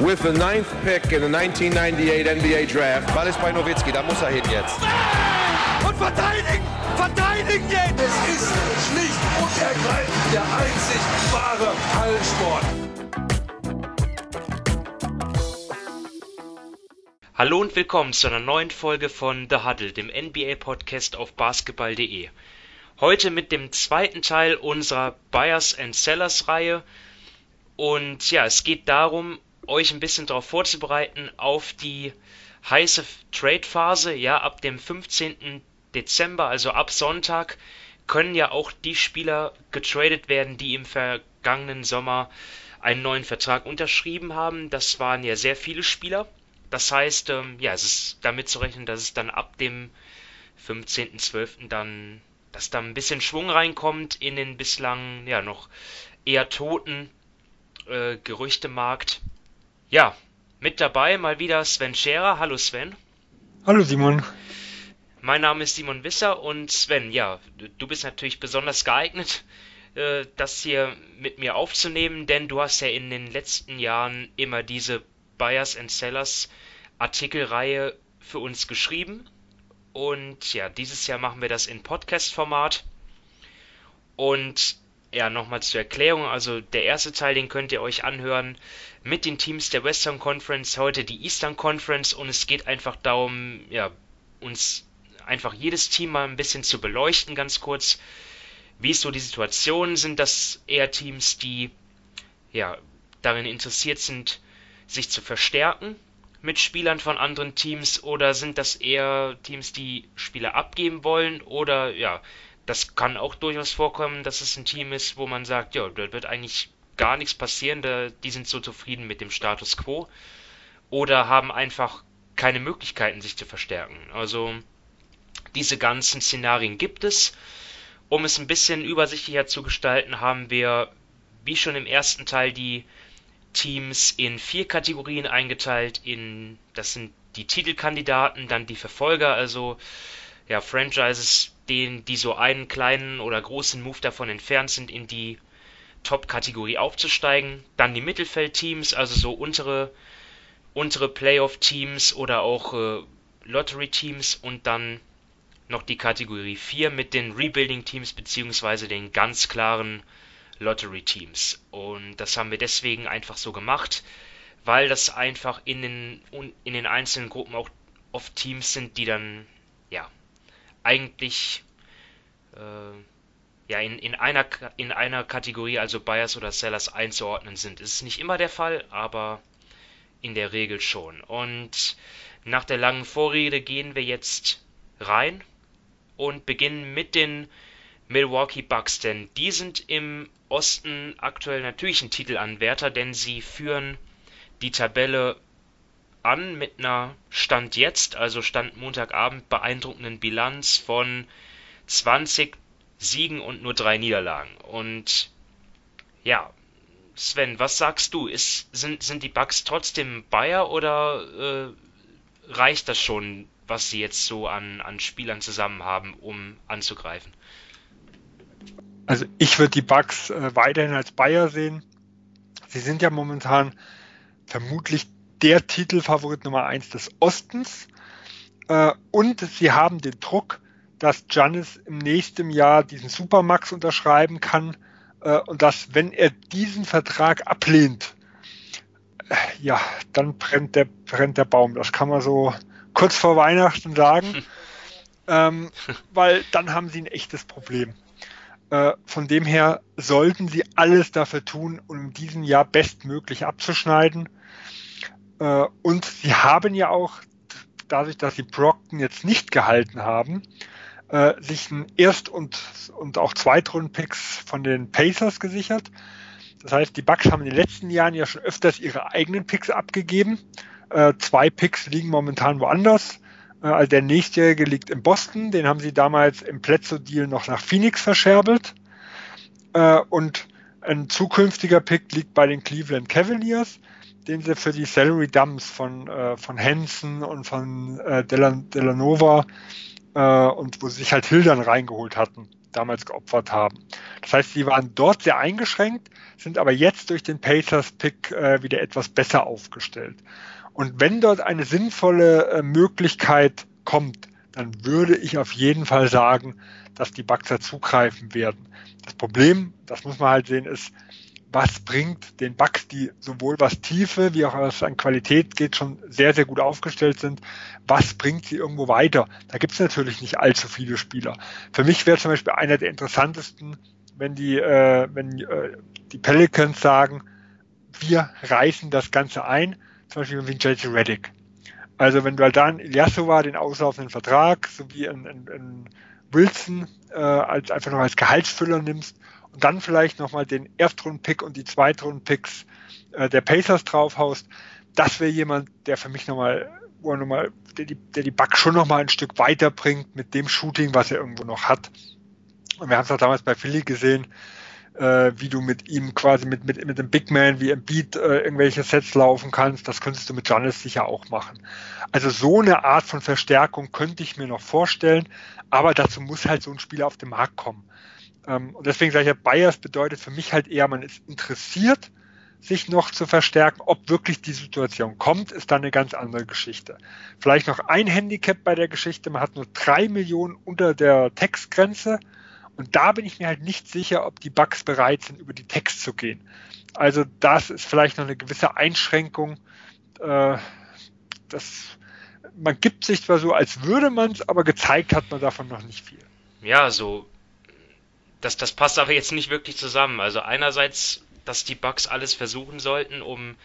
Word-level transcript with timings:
with 0.00 0.20
the 0.22 0.32
ninth 0.32 0.68
pick 0.82 1.12
in 1.12 1.20
the 1.22 1.28
1998 1.28 2.26
NBA 2.26 2.66
Draft. 2.66 3.14
Ball 3.14 3.28
ist 3.28 3.40
bei 3.40 3.52
Nowitzki, 3.52 3.92
da 3.92 4.02
muss 4.02 4.20
er 4.22 4.30
hin 4.30 4.42
jetzt. 4.50 4.78
Und 5.86 5.96
verteidigen! 5.96 6.64
Verteidigen 6.96 7.70
jetzt! 7.70 8.00
Es 8.00 8.14
ist 8.34 8.52
schlicht 8.88 9.20
und 9.40 9.62
ergreifend 9.62 10.32
der 10.32 10.42
einzig 10.42 11.00
wahre 11.32 11.72
Hallensport. 12.00 12.64
Hallo 17.36 17.60
und 17.60 17.76
willkommen 17.76 18.12
zu 18.12 18.26
einer 18.28 18.40
neuen 18.40 18.70
Folge 18.70 19.08
von 19.08 19.48
The 19.48 19.58
Huddle, 19.64 19.92
dem 19.92 20.06
NBA-Podcast 20.08 21.16
auf 21.16 21.32
basketball.de. 21.34 22.28
Heute 23.00 23.30
mit 23.30 23.52
dem 23.52 23.70
zweiten 23.72 24.22
Teil 24.22 24.54
unserer 24.54 25.16
Buyers 25.30 25.78
and 25.78 25.94
Sellers 25.94 26.48
Reihe. 26.48 26.82
Und 27.76 28.30
ja, 28.30 28.44
es 28.44 28.62
geht 28.62 28.88
darum, 28.88 29.38
euch 29.68 29.92
ein 29.92 30.00
bisschen 30.00 30.26
darauf 30.26 30.46
vorzubereiten 30.46 31.30
auf 31.36 31.72
die 31.74 32.12
heiße 32.68 33.04
Trade-Phase. 33.32 34.14
Ja, 34.14 34.38
ab 34.38 34.60
dem 34.60 34.78
15. 34.78 35.62
Dezember, 35.94 36.48
also 36.48 36.70
ab 36.70 36.90
Sonntag, 36.90 37.58
können 38.06 38.34
ja 38.34 38.50
auch 38.50 38.72
die 38.72 38.96
Spieler 38.96 39.54
getradet 39.70 40.28
werden, 40.28 40.56
die 40.56 40.74
im 40.74 40.84
vergangenen 40.84 41.84
Sommer 41.84 42.30
einen 42.80 43.02
neuen 43.02 43.24
Vertrag 43.24 43.64
unterschrieben 43.64 44.34
haben. 44.34 44.68
Das 44.70 45.00
waren 45.00 45.24
ja 45.24 45.36
sehr 45.36 45.56
viele 45.56 45.82
Spieler. 45.82 46.28
Das 46.70 46.90
heißt, 46.90 47.30
ähm, 47.30 47.56
ja, 47.60 47.72
es 47.72 47.84
ist 47.84 48.18
damit 48.22 48.48
zu 48.48 48.58
rechnen, 48.58 48.84
dass 48.84 49.00
es 49.00 49.14
dann 49.14 49.30
ab 49.30 49.56
dem 49.58 49.90
15.12. 50.66 51.68
dann, 51.68 52.20
dass 52.52 52.70
da 52.70 52.80
ein 52.80 52.94
bisschen 52.94 53.20
Schwung 53.20 53.48
reinkommt 53.48 54.16
in 54.16 54.36
den 54.36 54.56
bislang 54.56 55.26
ja 55.26 55.40
noch 55.40 55.68
eher 56.24 56.48
toten 56.48 57.10
äh, 57.86 58.16
Gerüchtemarkt. 58.18 59.20
Ja, 59.90 60.16
mit 60.60 60.80
dabei 60.80 61.18
mal 61.18 61.38
wieder 61.38 61.64
Sven 61.64 61.94
Scherer. 61.94 62.38
Hallo 62.38 62.56
Sven. 62.56 62.96
Hallo 63.66 63.82
Simon. 63.82 64.22
Mein 65.20 65.42
Name 65.42 65.64
ist 65.64 65.76
Simon 65.76 66.04
Wisser 66.04 66.42
und 66.42 66.70
Sven, 66.70 67.12
ja, 67.12 67.40
du 67.78 67.86
bist 67.86 68.04
natürlich 68.04 68.40
besonders 68.40 68.84
geeignet, 68.84 69.44
äh, 69.94 70.26
das 70.36 70.62
hier 70.62 70.94
mit 71.18 71.38
mir 71.38 71.54
aufzunehmen, 71.54 72.26
denn 72.26 72.48
du 72.48 72.60
hast 72.60 72.80
ja 72.80 72.88
in 72.88 73.08
den 73.08 73.30
letzten 73.30 73.78
Jahren 73.78 74.30
immer 74.36 74.62
diese 74.62 75.02
Buyers 75.38 75.76
and 75.76 75.90
Sellers 75.90 76.50
Artikelreihe 76.98 77.96
für 78.18 78.38
uns 78.38 78.66
geschrieben. 78.66 79.28
Und 79.92 80.52
ja, 80.54 80.68
dieses 80.68 81.06
Jahr 81.06 81.18
machen 81.18 81.40
wir 81.40 81.48
das 81.48 81.66
in 81.66 81.82
Podcast-Format. 81.82 82.84
Und 84.16 84.76
ja, 85.14 85.30
nochmal 85.30 85.62
zur 85.62 85.80
Erklärung, 85.80 86.24
also 86.24 86.60
der 86.60 86.84
erste 86.84 87.12
Teil, 87.12 87.34
den 87.34 87.48
könnt 87.48 87.70
ihr 87.70 87.80
euch 87.80 88.04
anhören 88.04 88.58
mit 89.04 89.24
den 89.24 89.38
Teams 89.38 89.70
der 89.70 89.84
Western 89.84 90.18
Conference, 90.18 90.76
heute 90.76 91.04
die 91.04 91.22
Eastern 91.22 91.56
Conference. 91.56 92.12
Und 92.12 92.28
es 92.28 92.46
geht 92.46 92.66
einfach 92.66 92.96
darum, 92.96 93.60
ja, 93.70 93.90
uns 94.40 94.86
einfach 95.24 95.54
jedes 95.54 95.88
Team 95.88 96.10
mal 96.10 96.28
ein 96.28 96.36
bisschen 96.36 96.64
zu 96.64 96.80
beleuchten, 96.80 97.34
ganz 97.34 97.60
kurz, 97.60 98.00
wie 98.78 98.90
ist 98.90 99.02
so 99.02 99.12
die 99.12 99.20
Situation, 99.20 99.96
sind 99.96 100.18
das 100.18 100.62
eher 100.66 100.90
Teams, 100.90 101.38
die 101.38 101.70
ja 102.52 102.76
darin 103.22 103.46
interessiert 103.46 103.98
sind, 103.98 104.40
sich 104.86 105.10
zu 105.10 105.22
verstärken 105.22 105.96
mit 106.42 106.58
Spielern 106.58 106.98
von 106.98 107.18
anderen 107.18 107.54
Teams? 107.54 108.02
Oder 108.02 108.34
sind 108.34 108.58
das 108.58 108.76
eher 108.76 109.36
Teams, 109.44 109.72
die 109.72 110.08
Spieler 110.16 110.54
abgeben 110.56 111.04
wollen? 111.04 111.40
Oder 111.40 111.94
ja, 111.94 112.20
das 112.66 112.94
kann 112.94 113.16
auch 113.16 113.34
durchaus 113.34 113.72
vorkommen, 113.72 114.22
dass 114.22 114.40
es 114.40 114.56
ein 114.56 114.64
Team 114.64 114.92
ist, 114.92 115.16
wo 115.16 115.26
man 115.26 115.44
sagt, 115.44 115.74
ja, 115.74 115.88
da 115.88 116.12
wird 116.12 116.26
eigentlich 116.26 116.70
gar 116.96 117.16
nichts 117.16 117.34
passieren, 117.34 117.82
da, 117.82 118.08
die 118.08 118.30
sind 118.30 118.46
so 118.46 118.60
zufrieden 118.60 119.06
mit 119.06 119.20
dem 119.20 119.30
Status 119.30 119.76
quo 119.76 120.08
oder 120.90 121.28
haben 121.28 121.50
einfach 121.50 122.04
keine 122.36 122.60
Möglichkeiten, 122.60 123.20
sich 123.20 123.36
zu 123.36 123.46
verstärken. 123.46 123.98
Also 124.12 124.54
diese 125.54 125.78
ganzen 125.78 126.20
Szenarien 126.20 126.78
gibt 126.78 127.04
es. 127.04 127.36
Um 128.08 128.24
es 128.24 128.38
ein 128.38 128.46
bisschen 128.46 128.84
übersichtlicher 128.84 129.46
zu 129.46 129.62
gestalten, 129.62 130.20
haben 130.20 130.50
wir, 130.50 130.92
wie 131.44 131.56
schon 131.56 131.74
im 131.74 131.86
ersten 131.86 132.26
Teil, 132.26 132.52
die 132.52 132.84
Teams 133.52 134.10
in 134.10 134.38
vier 134.38 134.68
Kategorien 134.68 135.26
eingeteilt. 135.26 136.00
In 136.04 136.58
das 136.74 136.92
sind 136.92 137.12
die 137.36 137.46
Titelkandidaten, 137.46 138.48
dann 138.48 138.66
die 138.66 138.76
Verfolger, 138.76 139.34
also 139.34 139.78
ja 140.48 140.60
Franchises, 140.60 141.54
denen 141.68 142.04
die 142.04 142.16
so 142.16 142.34
einen 142.34 142.68
kleinen 142.68 143.20
oder 143.20 143.40
großen 143.40 143.82
Move 143.82 144.00
davon 144.00 144.28
entfernt 144.28 144.70
sind, 144.70 144.90
in 144.90 145.06
die 145.06 145.38
Top-Kategorie 146.02 146.78
aufzusteigen. 146.78 147.64
Dann 147.76 147.94
die 147.94 148.02
Mittelfeldteams, 148.02 148.94
also 148.94 149.14
so 149.14 149.32
untere 149.32 149.92
untere 150.74 151.08
Playoff-Teams 151.08 152.14
oder 152.14 152.42
auch 152.42 152.74
äh, 152.74 153.02
Lottery-Teams 153.44 154.34
und 154.34 154.66
dann 154.66 155.00
noch 155.68 155.82
die 155.82 155.96
Kategorie 155.96 156.56
4 156.56 156.90
mit 156.90 157.14
den 157.14 157.32
Rebuilding-Teams 157.32 158.12
beziehungsweise 158.12 158.88
den 158.88 159.12
ganz 159.12 159.48
klaren 159.48 160.02
Lottery-Teams. 160.58 161.64
Und 161.70 162.16
das 162.16 162.36
haben 162.36 162.50
wir 162.50 162.58
deswegen 162.58 163.06
einfach 163.06 163.36
so 163.36 163.52
gemacht, 163.52 164.02
weil 164.64 164.88
das 164.88 165.10
einfach 165.10 165.62
in 165.64 165.82
den, 165.82 166.22
in 166.64 166.74
den 166.74 166.86
einzelnen 166.86 167.30
Gruppen 167.30 167.54
auch 167.54 167.70
oft 168.12 168.34
Teams 168.36 168.72
sind, 168.72 168.98
die 168.98 169.04
dann, 169.04 169.46
eigentlich 170.84 171.64
äh, 172.54 172.58
ja, 173.68 173.80
in, 173.80 173.98
in, 173.98 174.14
einer, 174.14 174.46
in 174.76 174.92
einer 174.92 175.24
Kategorie, 175.24 175.78
also 175.78 176.00
Buyers 176.00 176.36
oder 176.36 176.52
Sellers, 176.52 176.92
einzuordnen 176.92 177.56
sind. 177.56 177.80
Es 177.80 177.94
ist 177.94 178.02
nicht 178.02 178.20
immer 178.20 178.38
der 178.38 178.48
Fall, 178.48 178.84
aber 178.90 179.42
in 180.20 180.34
der 180.34 180.52
Regel 180.52 180.80
schon. 180.80 181.20
Und 181.22 181.96
nach 182.44 182.64
der 182.64 182.76
langen 182.76 183.04
Vorrede 183.04 183.60
gehen 183.60 183.94
wir 183.94 184.02
jetzt 184.02 184.62
rein 185.00 185.42
und 186.16 186.46
beginnen 186.46 186.94
mit 186.94 187.14
den 187.14 187.48
Milwaukee 188.08 188.62
Bucks, 188.62 189.00
denn 189.00 189.30
die 189.36 189.50
sind 189.50 189.88
im 189.88 190.28
Osten 190.48 191.14
aktuell 191.18 191.62
natürlich 191.62 192.02
ein 192.02 192.10
Titelanwärter, 192.10 192.90
denn 192.90 193.14
sie 193.14 193.40
führen 193.40 193.96
die 194.60 194.70
Tabelle 194.70 195.36
an 196.24 196.56
mit 196.56 196.78
einer 196.78 197.14
Stand 197.30 197.76
jetzt, 197.76 198.16
also 198.16 198.42
Stand 198.42 198.76
Montagabend, 198.76 199.48
beeindruckenden 199.48 200.18
Bilanz 200.18 200.78
von 200.78 201.26
20 201.86 202.56
Siegen 202.98 203.40
und 203.40 203.62
nur 203.62 203.74
drei 203.74 203.98
Niederlagen. 203.98 204.56
Und 204.56 205.30
ja, 206.24 206.50
Sven, 207.14 207.58
was 207.58 207.78
sagst 207.78 208.14
du? 208.14 208.26
Ist, 208.26 208.74
sind, 208.74 209.02
sind 209.02 209.22
die 209.22 209.28
Bucks 209.28 209.64
trotzdem 209.64 210.24
Bayer 210.30 210.70
oder 210.70 211.68
äh, 211.68 212.52
reicht 212.52 212.88
das 212.88 212.98
schon, 212.98 213.46
was 213.66 213.90
sie 213.90 214.00
jetzt 214.00 214.26
so 214.26 214.48
an, 214.48 214.80
an 214.80 215.00
Spielern 215.00 215.40
zusammen 215.40 215.82
haben, 215.82 216.14
um 216.14 216.56
anzugreifen? 216.66 217.32
Also 219.06 219.26
ich 219.38 219.58
würde 219.58 219.70
die 219.70 219.82
Bucks 219.82 220.30
äh, 220.30 220.56
weiterhin 220.56 220.94
als 220.94 221.12
Bayer 221.12 221.48
sehen. 221.48 221.84
Sie 222.68 222.80
sind 222.80 223.02
ja 223.02 223.10
momentan 223.10 223.78
vermutlich 224.46 225.06
der 225.44 225.66
Titelfavorit 225.66 226.44
Nummer 226.44 226.64
eins 226.64 226.88
des 226.88 227.10
Ostens. 227.20 227.86
Äh, 228.68 228.92
und 229.10 229.40
sie 229.40 229.72
haben 229.72 230.00
den 230.00 230.18
Druck, 230.18 230.60
dass 230.98 231.26
Giannis 231.28 231.76
im 231.76 231.98
nächsten 231.98 232.48
Jahr 232.48 232.82
diesen 232.82 233.10
Supermax 233.10 233.70
unterschreiben 233.70 234.40
kann 234.40 234.74
äh, 235.20 235.36
und 235.40 235.60
dass, 235.60 235.94
wenn 235.94 236.12
er 236.12 236.30
diesen 236.30 236.86
Vertrag 236.86 237.46
ablehnt, 237.46 238.14
äh, 239.28 239.34
ja, 239.60 239.78
dann 240.14 240.38
brennt 240.38 240.76
der, 240.76 240.86
brennt 240.86 241.36
der 241.36 241.44
Baum. 241.44 241.74
Das 241.74 241.92
kann 241.92 242.08
man 242.08 242.22
so 242.22 242.54
kurz 242.94 243.14
vor 243.14 243.36
Weihnachten 243.36 243.94
sagen, 243.94 244.32
hm. 244.32 244.44
ähm, 245.28 245.70
weil 246.14 246.42
dann 246.52 246.72
haben 246.72 246.88
sie 246.88 247.02
ein 247.02 247.06
echtes 247.06 247.44
Problem. 247.44 247.92
Äh, 248.70 248.92
von 249.04 249.28
dem 249.28 249.44
her 249.44 249.82
sollten 249.98 250.48
sie 250.48 250.64
alles 250.74 251.12
dafür 251.12 251.44
tun, 251.44 251.82
um 251.86 252.06
in 252.06 252.12
diesem 252.14 252.44
Jahr 252.44 252.64
bestmöglich 252.64 253.44
abzuschneiden. 253.44 254.30
Äh, 255.38 255.64
und 255.82 256.04
sie 256.04 256.34
haben 256.34 256.74
ja 256.74 256.88
auch, 256.88 257.20
dadurch, 257.88 258.16
dass 258.16 258.36
sie 258.36 258.42
Brockton 258.42 258.98
jetzt 258.98 259.24
nicht 259.24 259.50
gehalten 259.50 260.02
haben, 260.02 260.42
äh, 261.08 261.34
sich 261.40 261.70
ein 261.70 261.86
Erst- 261.96 262.28
und, 262.28 262.58
und 262.96 263.18
auch 263.18 263.34
Zweitrunden-Picks 263.34 264.38
von 264.46 264.64
den 264.64 264.90
Pacers 264.90 265.40
gesichert. 265.40 265.90
Das 266.62 266.72
heißt, 266.72 266.96
die 266.96 267.02
Bucks 267.02 267.30
haben 267.30 267.42
in 267.42 267.50
den 267.50 267.56
letzten 267.56 267.90
Jahren 267.90 268.14
ja 268.14 268.24
schon 268.24 268.42
öfters 268.42 268.80
ihre 268.80 269.12
eigenen 269.12 269.46
Picks 269.46 269.68
abgegeben. 269.70 270.38
Äh, 270.90 271.12
zwei 271.18 271.50
Picks 271.50 271.86
liegen 271.86 272.08
momentan 272.08 272.58
woanders. 272.58 273.20
Äh, 273.62 273.68
also 273.68 273.88
der 273.88 274.02
nächstjährige 274.02 274.64
liegt 274.64 274.90
in 274.90 275.02
Boston. 275.02 275.50
Den 275.50 275.66
haben 275.66 275.80
sie 275.80 275.92
damals 275.92 276.40
im 276.40 276.62
Plätzo-Deal 276.62 277.26
noch 277.26 277.48
nach 277.48 277.60
Phoenix 277.60 278.00
verscherbelt. 278.00 278.74
Äh, 279.74 279.98
und 280.08 280.46
ein 280.80 281.08
zukünftiger 281.08 281.80
Pick 281.80 282.12
liegt 282.12 282.34
bei 282.34 282.46
den 282.46 282.62
Cleveland 282.62 283.08
Cavaliers, 283.08 283.78
den 284.26 284.40
sie 284.40 284.54
für 284.54 284.72
die 284.72 284.84
Salary 284.84 285.28
Dumps 285.28 285.68
von, 285.68 286.08
äh, 286.08 286.36
von 286.36 286.58
Hansen 286.58 287.22
und 287.22 287.44
von 287.44 288.00
äh, 288.00 288.24
Delanova 288.24 289.46
äh, 290.14 290.46
und 290.46 290.82
wo 290.82 290.88
sie 290.88 291.00
sich 291.00 291.12
halt 291.12 291.26
Hildern 291.26 291.60
reingeholt 291.60 292.16
hatten, 292.16 292.48
damals 292.72 293.04
geopfert 293.06 293.52
haben. 293.52 293.78
Das 294.22 294.32
heißt, 294.32 294.54
sie 294.54 294.66
waren 294.66 294.94
dort 294.94 295.22
sehr 295.22 295.38
eingeschränkt, 295.38 296.08
sind 296.36 296.58
aber 296.58 296.72
jetzt 296.72 297.10
durch 297.10 297.22
den 297.22 297.40
Pacers-Pick 297.40 298.32
äh, 298.32 298.62
wieder 298.62 298.80
etwas 298.80 299.08
besser 299.08 299.46
aufgestellt. 299.46 300.16
Und 300.72 301.00
wenn 301.00 301.20
dort 301.20 301.40
eine 301.40 301.64
sinnvolle 301.64 302.50
äh, 302.50 302.62
Möglichkeit 302.62 303.66
kommt, 303.84 304.28
dann 304.52 304.84
würde 304.84 305.16
ich 305.16 305.38
auf 305.38 305.52
jeden 305.52 305.86
Fall 305.86 306.08
sagen, 306.08 306.56
dass 306.94 307.10
die 307.10 307.22
Bugs 307.22 307.52
zugreifen 307.60 308.34
werden. 308.34 308.68
Das 309.04 309.14
Problem, 309.14 309.72
das 309.86 310.04
muss 310.04 310.18
man 310.18 310.30
halt 310.30 310.46
sehen, 310.46 310.64
ist, 310.64 310.92
was 311.54 311.78
bringt 311.78 312.40
den 312.40 312.56
Bugs, 312.56 312.88
die 312.88 313.12
sowohl 313.20 313.54
was 313.58 313.80
Tiefe 313.80 314.34
wie 314.34 314.44
auch 314.44 314.54
was 314.54 314.82
an 314.82 314.96
Qualität 314.96 315.54
geht, 315.54 315.76
schon 315.76 315.98
sehr, 316.08 316.34
sehr 316.34 316.46
gut 316.46 316.58
aufgestellt 316.58 317.20
sind, 317.20 317.40
was 317.86 318.14
bringt 318.14 318.46
sie 318.46 318.56
irgendwo 318.56 318.88
weiter? 318.88 319.26
Da 319.48 319.58
gibt 319.58 319.72
es 319.72 319.78
natürlich 319.78 320.20
nicht 320.20 320.38
allzu 320.38 320.66
viele 320.66 320.96
Spieler. 320.96 321.38
Für 321.72 321.84
mich 321.84 322.06
wäre 322.06 322.18
zum 322.18 322.32
Beispiel 322.32 322.52
einer 322.54 322.76
der 322.76 322.90
interessantesten, 322.90 323.76
wenn 324.16 324.34
die, 324.34 324.58
äh, 324.58 325.08
wenn 325.12 325.38
äh, 325.38 325.76
die 326.10 326.18
Pelicans 326.18 326.80
sagen, 326.80 327.22
wir 328.00 328.30
reißen 328.42 328.90
das 328.90 329.12
Ganze 329.12 329.44
ein, 329.44 329.76
zum 330.08 330.22
Beispiel 330.22 330.48
wie 330.48 330.54
JJ 330.54 330.88
Reddick. 330.88 331.30
Also 331.98 332.24
wenn 332.24 332.36
du 332.36 332.42
halt 332.42 332.56
dann 332.56 332.80
Ilyasova 332.80 333.44
den 333.44 333.54
auslaufenden 333.54 334.10
Vertrag 334.10 334.66
sowie 334.66 335.08
ein, 335.08 335.24
ein, 335.28 335.48
ein 335.48 335.90
Wilson 336.32 336.88
äh, 337.12 337.20
als 337.20 337.70
einfach 337.70 337.92
noch 337.92 338.00
als 338.00 338.16
Gehaltsfüller 338.16 338.82
nimmst 338.82 339.16
und 339.54 339.62
dann 339.62 339.80
vielleicht 339.80 340.18
nochmal 340.18 340.46
den 340.46 340.68
Erstrunden-Pick 340.78 341.42
und 341.42 341.56
die 341.56 341.64
Zweitrunden-Picks 341.64 342.66
äh, 343.12 343.28
der 343.28 343.40
Pacers 343.40 343.84
draufhaust, 343.84 344.48
das 344.96 345.20
wäre 345.20 345.30
jemand, 345.30 345.70
der 345.86 345.96
für 345.96 346.08
mich 346.08 346.26
nochmal, 346.26 346.70
wo 347.00 347.12
er 347.12 347.18
nochmal, 347.18 347.52
der 347.78 347.84
die, 347.84 347.94
der 347.94 348.24
die 348.24 348.32
Bugs 348.32 348.58
schon 348.58 348.74
nochmal 348.74 349.02
ein 349.02 349.08
Stück 349.08 349.38
weiterbringt 349.38 350.16
mit 350.16 350.34
dem 350.34 350.48
Shooting, 350.48 350.92
was 350.92 351.12
er 351.12 351.18
irgendwo 351.18 351.44
noch 351.44 351.64
hat. 351.64 351.90
Und 352.78 352.90
wir 352.90 352.96
haben 352.96 353.04
es 353.04 353.12
auch 353.12 353.16
damals 353.16 353.42
bei 353.42 353.54
Philly 353.54 353.82
gesehen, 353.82 354.26
äh, 354.94 355.30
wie 355.36 355.48
du 355.48 355.60
mit 355.60 355.88
ihm 355.88 356.14
quasi 356.14 356.46
mit, 356.46 356.64
mit, 356.64 356.84
mit 356.84 356.98
dem 356.98 357.10
Big 357.10 357.30
Man 357.30 357.60
wie 357.60 357.70
Embiid 357.70 358.16
äh, 358.16 358.40
irgendwelche 358.40 358.82
Sets 358.82 359.14
laufen 359.14 359.52
kannst. 359.52 359.86
Das 359.86 360.00
könntest 360.00 360.28
du 360.28 360.34
mit 360.34 360.46
Giannis 360.46 360.82
sicher 360.82 361.06
auch 361.06 361.28
machen. 361.28 361.58
Also 362.10 362.30
so 362.30 362.60
eine 362.60 362.84
Art 362.84 363.04
von 363.04 363.20
Verstärkung 363.20 363.92
könnte 363.92 364.24
ich 364.24 364.36
mir 364.36 364.48
noch 364.48 364.60
vorstellen, 364.60 365.28
aber 365.70 365.94
dazu 365.94 366.20
muss 366.20 366.46
halt 366.46 366.62
so 366.64 366.72
ein 366.72 366.80
Spieler 366.80 367.06
auf 367.06 367.16
den 367.16 367.28
Markt 367.28 367.54
kommen. 367.54 367.84
Ähm, 368.46 368.74
und 368.74 368.86
deswegen 368.86 369.12
sage 369.12 369.22
ich 369.22 369.28
ja, 369.28 369.34
Bias 369.34 369.78
bedeutet 369.78 370.20
für 370.20 370.30
mich 370.30 370.52
halt 370.52 370.68
eher, 370.68 370.88
man 370.88 371.02
ist 371.02 371.22
interessiert, 371.28 372.10
sich 372.60 372.88
noch 372.88 373.10
zu 373.10 373.26
verstärken. 373.26 373.82
Ob 373.84 374.08
wirklich 374.08 374.40
die 374.40 374.52
Situation 374.52 375.18
kommt, 375.18 375.52
ist 375.52 375.70
dann 375.70 375.82
eine 375.82 375.90
ganz 375.90 376.14
andere 376.14 376.46
Geschichte. 376.46 376.96
Vielleicht 377.38 377.66
noch 377.66 377.78
ein 377.80 378.06
Handicap 378.06 378.64
bei 378.64 378.74
der 378.74 378.88
Geschichte. 378.88 379.30
Man 379.30 379.42
hat 379.42 379.54
nur 379.54 379.66
drei 379.72 380.08
Millionen 380.08 380.56
unter 380.64 380.94
der 380.94 381.34
Textgrenze. 381.34 382.20
Und 382.76 382.96
da 382.96 383.12
bin 383.12 383.24
ich 383.24 383.38
mir 383.38 383.46
halt 383.46 383.62
nicht 383.62 383.88
sicher, 383.88 384.26
ob 384.26 384.40
die 384.40 384.50
Bugs 384.50 384.82
bereit 384.82 385.22
sind, 385.22 385.40
über 385.40 385.52
die 385.52 385.66
Text 385.66 386.02
zu 386.02 386.14
gehen. 386.14 386.40
Also 386.94 387.24
das 387.40 387.70
ist 387.70 387.84
vielleicht 387.84 388.18
noch 388.18 388.24
eine 388.24 388.36
gewisse 388.36 388.76
Einschränkung. 388.76 389.58
Äh, 390.20 390.56
das, 391.48 391.98
man 392.56 392.80
gibt 392.80 393.04
sich 393.04 393.22
zwar 393.22 393.38
so, 393.38 393.52
als 393.52 393.82
würde 393.82 394.10
man 394.10 394.32
es, 394.32 394.48
aber 394.48 394.64
gezeigt 394.64 395.14
hat 395.14 395.30
man 395.30 395.40
davon 395.40 395.68
noch 395.68 395.82
nicht 395.82 396.04
viel. 396.04 396.18
Ja, 396.62 396.90
so. 396.90 397.26
Das, 398.44 398.56
das 398.56 398.72
passt 398.72 398.98
aber 398.98 399.12
jetzt 399.12 399.32
nicht 399.32 399.50
wirklich 399.50 399.76
zusammen. 399.76 400.20
Also 400.20 400.40
einerseits, 400.40 401.24
dass 401.44 401.64
die 401.64 401.74
Bugs 401.74 402.06
alles 402.06 402.34
versuchen 402.34 402.78
sollten, 402.78 403.22
um 403.22 403.56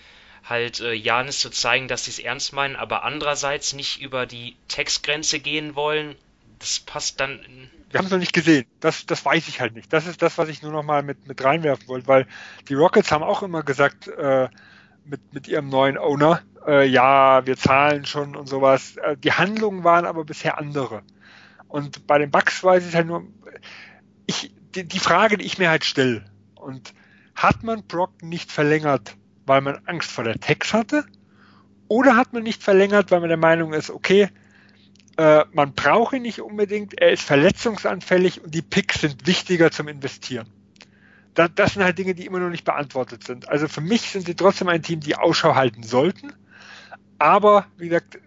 halt 0.43 0.79
äh, 0.79 0.93
Janis 0.93 1.39
zu 1.39 1.49
zeigen, 1.49 1.87
dass 1.87 2.05
sie 2.05 2.11
es 2.11 2.19
ernst 2.19 2.53
meinen, 2.53 2.75
aber 2.75 3.03
andererseits 3.03 3.73
nicht 3.73 4.01
über 4.01 4.25
die 4.25 4.55
Textgrenze 4.67 5.39
gehen 5.39 5.75
wollen. 5.75 6.15
Das 6.59 6.79
passt 6.79 7.19
dann 7.19 7.39
wir 7.91 7.97
haben 7.97 8.05
es 8.05 8.11
noch 8.11 8.19
nicht 8.19 8.33
gesehen. 8.33 8.67
Das, 8.79 9.05
das 9.07 9.25
weiß 9.25 9.47
ich 9.47 9.59
halt 9.59 9.73
nicht. 9.73 9.91
Das 9.91 10.05
ist 10.05 10.21
das, 10.21 10.37
was 10.37 10.47
ich 10.47 10.61
nur 10.61 10.71
noch 10.71 10.83
mal 10.83 11.01
mit, 11.01 11.27
mit 11.27 11.43
reinwerfen 11.43 11.87
wollte, 11.87 12.07
weil 12.07 12.27
die 12.67 12.75
Rockets 12.75 13.11
haben 13.11 13.23
auch 13.23 13.41
immer 13.41 13.63
gesagt, 13.63 14.07
äh, 14.07 14.47
mit, 15.05 15.33
mit 15.33 15.47
ihrem 15.47 15.69
neuen 15.69 15.97
Owner, 15.97 16.41
äh, 16.67 16.87
ja, 16.87 17.45
wir 17.47 17.57
zahlen 17.57 18.05
schon 18.05 18.35
und 18.35 18.47
sowas. 18.47 18.97
Äh, 18.97 19.17
die 19.17 19.33
Handlungen 19.33 19.83
waren 19.83 20.05
aber 20.05 20.23
bisher 20.23 20.59
andere. 20.59 21.01
Und 21.67 22.05
bei 22.05 22.19
den 22.19 22.29
Bucks 22.29 22.63
weiß 22.63 22.87
ich 22.87 22.95
halt 22.95 23.07
nur, 23.07 23.25
ich, 24.27 24.53
die, 24.75 24.87
die 24.87 24.99
Frage, 24.99 25.37
die 25.37 25.45
ich 25.45 25.57
mir 25.57 25.69
halt 25.69 25.85
stelle, 25.85 26.25
und 26.55 26.93
hat 27.35 27.63
man 27.63 27.85
Brock 27.87 28.21
nicht 28.21 28.51
verlängert, 28.51 29.15
weil 29.45 29.61
man 29.61 29.79
Angst 29.85 30.11
vor 30.11 30.23
der 30.23 30.39
Tex 30.39 30.73
hatte? 30.73 31.05
Oder 31.87 32.15
hat 32.15 32.33
man 32.33 32.43
nicht 32.43 32.61
verlängert, 32.61 33.11
weil 33.11 33.21
man 33.21 33.29
der 33.29 33.37
Meinung 33.37 33.73
ist, 33.73 33.89
okay, 33.89 34.29
äh, 35.17 35.45
man 35.53 35.73
braucht 35.73 36.13
ihn 36.13 36.21
nicht 36.21 36.41
unbedingt, 36.41 36.99
er 36.99 37.11
ist 37.11 37.23
verletzungsanfällig 37.23 38.43
und 38.43 38.53
die 38.53 38.61
Picks 38.61 39.01
sind 39.01 39.25
wichtiger 39.25 39.71
zum 39.71 39.87
Investieren. 39.87 40.47
Das, 41.33 41.49
das 41.55 41.73
sind 41.73 41.83
halt 41.83 41.97
Dinge, 41.97 42.13
die 42.13 42.25
immer 42.25 42.39
noch 42.39 42.49
nicht 42.49 42.65
beantwortet 42.65 43.23
sind. 43.23 43.49
Also 43.49 43.67
für 43.67 43.81
mich 43.81 44.01
sind 44.01 44.25
sie 44.25 44.35
trotzdem 44.35 44.67
ein 44.67 44.83
Team, 44.83 44.99
die 44.99 45.15
Ausschau 45.15 45.55
halten 45.55 45.83
sollten. 45.83 46.33
Aber 47.17 47.65
wie 47.77 47.89
gesagt, 47.89 48.19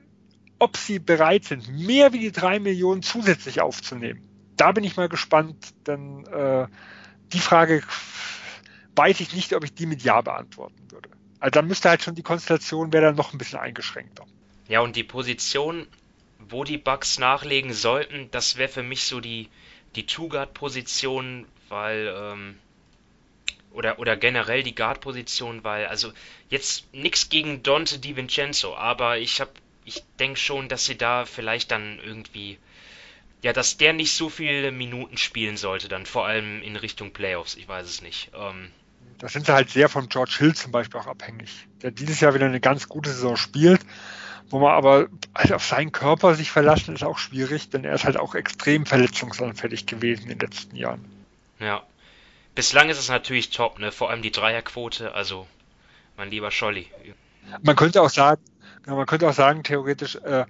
ob 0.58 0.76
sie 0.76 0.98
bereit 0.98 1.44
sind, 1.44 1.68
mehr 1.68 2.12
wie 2.12 2.18
die 2.18 2.32
drei 2.32 2.58
Millionen 2.58 3.02
zusätzlich 3.02 3.60
aufzunehmen, 3.60 4.22
da 4.62 4.72
bin 4.72 4.84
ich 4.84 4.96
mal 4.96 5.08
gespannt, 5.08 5.74
denn 5.86 6.26
äh, 6.26 6.66
die 7.32 7.40
Frage 7.40 7.82
weiß 8.96 9.20
ich 9.20 9.34
nicht, 9.34 9.54
ob 9.54 9.64
ich 9.64 9.74
die 9.74 9.86
mit 9.86 10.02
Ja 10.02 10.20
beantworten 10.20 10.90
würde. 10.90 11.10
Also 11.40 11.50
da 11.50 11.62
müsste 11.62 11.88
halt 11.88 12.02
schon 12.02 12.14
die 12.14 12.22
Konstellation 12.22 12.92
wäre 12.92 13.06
dann 13.06 13.16
noch 13.16 13.32
ein 13.32 13.38
bisschen 13.38 13.58
eingeschränkter. 13.58 14.24
Ja, 14.68 14.80
und 14.80 14.96
die 14.96 15.04
Position 15.04 15.86
wo 16.48 16.64
die 16.64 16.78
Bugs 16.78 17.18
nachlegen 17.18 17.72
sollten, 17.72 18.30
das 18.30 18.56
wäre 18.56 18.68
für 18.68 18.82
mich 18.82 19.04
so 19.04 19.20
die, 19.20 19.48
die 19.94 20.06
Two-Guard-Position, 20.06 21.46
weil, 21.68 22.14
ähm, 22.16 22.58
oder, 23.72 23.98
oder 23.98 24.16
generell 24.16 24.62
die 24.62 24.74
Guard-Position, 24.74 25.64
weil, 25.64 25.86
also 25.86 26.12
jetzt 26.50 26.92
nichts 26.92 27.28
gegen 27.28 27.62
Dante 27.62 27.98
DiVincenzo, 27.98 28.74
aber 28.74 29.18
ich 29.18 29.40
hab, 29.40 29.50
ich 29.84 30.02
denke 30.18 30.38
schon, 30.38 30.68
dass 30.68 30.84
sie 30.84 30.96
da 30.96 31.24
vielleicht 31.24 31.70
dann 31.70 31.98
irgendwie, 32.04 32.58
ja, 33.42 33.52
dass 33.52 33.76
der 33.76 33.92
nicht 33.92 34.14
so 34.14 34.28
viele 34.28 34.72
Minuten 34.72 35.16
spielen 35.16 35.56
sollte, 35.56 35.88
dann 35.88 36.06
vor 36.06 36.26
allem 36.26 36.62
in 36.62 36.76
Richtung 36.76 37.12
Playoffs, 37.12 37.56
ich 37.56 37.68
weiß 37.68 37.86
es 37.86 38.02
nicht. 38.02 38.30
Ähm, 38.34 38.70
da 39.18 39.28
sind 39.28 39.46
sie 39.46 39.52
halt 39.52 39.70
sehr 39.70 39.88
von 39.88 40.08
George 40.08 40.36
Hill 40.38 40.54
zum 40.54 40.72
Beispiel 40.72 41.00
auch 41.00 41.06
abhängig, 41.06 41.50
der 41.82 41.90
dieses 41.90 42.20
Jahr 42.20 42.34
wieder 42.34 42.46
eine 42.46 42.60
ganz 42.60 42.88
gute 42.88 43.10
Saison 43.10 43.36
spielt 43.36 43.80
wo 44.52 44.58
man 44.58 44.72
aber 44.72 45.08
halt 45.34 45.52
auf 45.52 45.64
seinen 45.64 45.92
Körper 45.92 46.34
sich 46.34 46.50
verlassen 46.50 46.94
ist 46.94 47.02
auch 47.02 47.18
schwierig, 47.18 47.70
denn 47.70 47.84
er 47.84 47.94
ist 47.94 48.04
halt 48.04 48.18
auch 48.18 48.34
extrem 48.34 48.84
verletzungsanfällig 48.84 49.86
gewesen 49.86 50.24
in 50.24 50.38
den 50.38 50.40
letzten 50.40 50.76
Jahren. 50.76 51.04
Ja. 51.58 51.82
Bislang 52.54 52.90
ist 52.90 52.98
es 52.98 53.08
natürlich 53.08 53.48
top, 53.48 53.78
ne? 53.78 53.90
Vor 53.92 54.10
allem 54.10 54.20
die 54.20 54.30
Dreierquote, 54.30 55.14
also 55.14 55.46
mein 56.18 56.30
lieber 56.30 56.50
Scholli. 56.50 56.86
Man 57.62 57.76
könnte 57.76 58.02
auch 58.02 58.10
sagen, 58.10 58.42
man 58.84 59.06
könnte 59.06 59.26
auch 59.26 59.32
sagen, 59.32 59.62
theoretisch, 59.62 60.16
äh, 60.16 60.44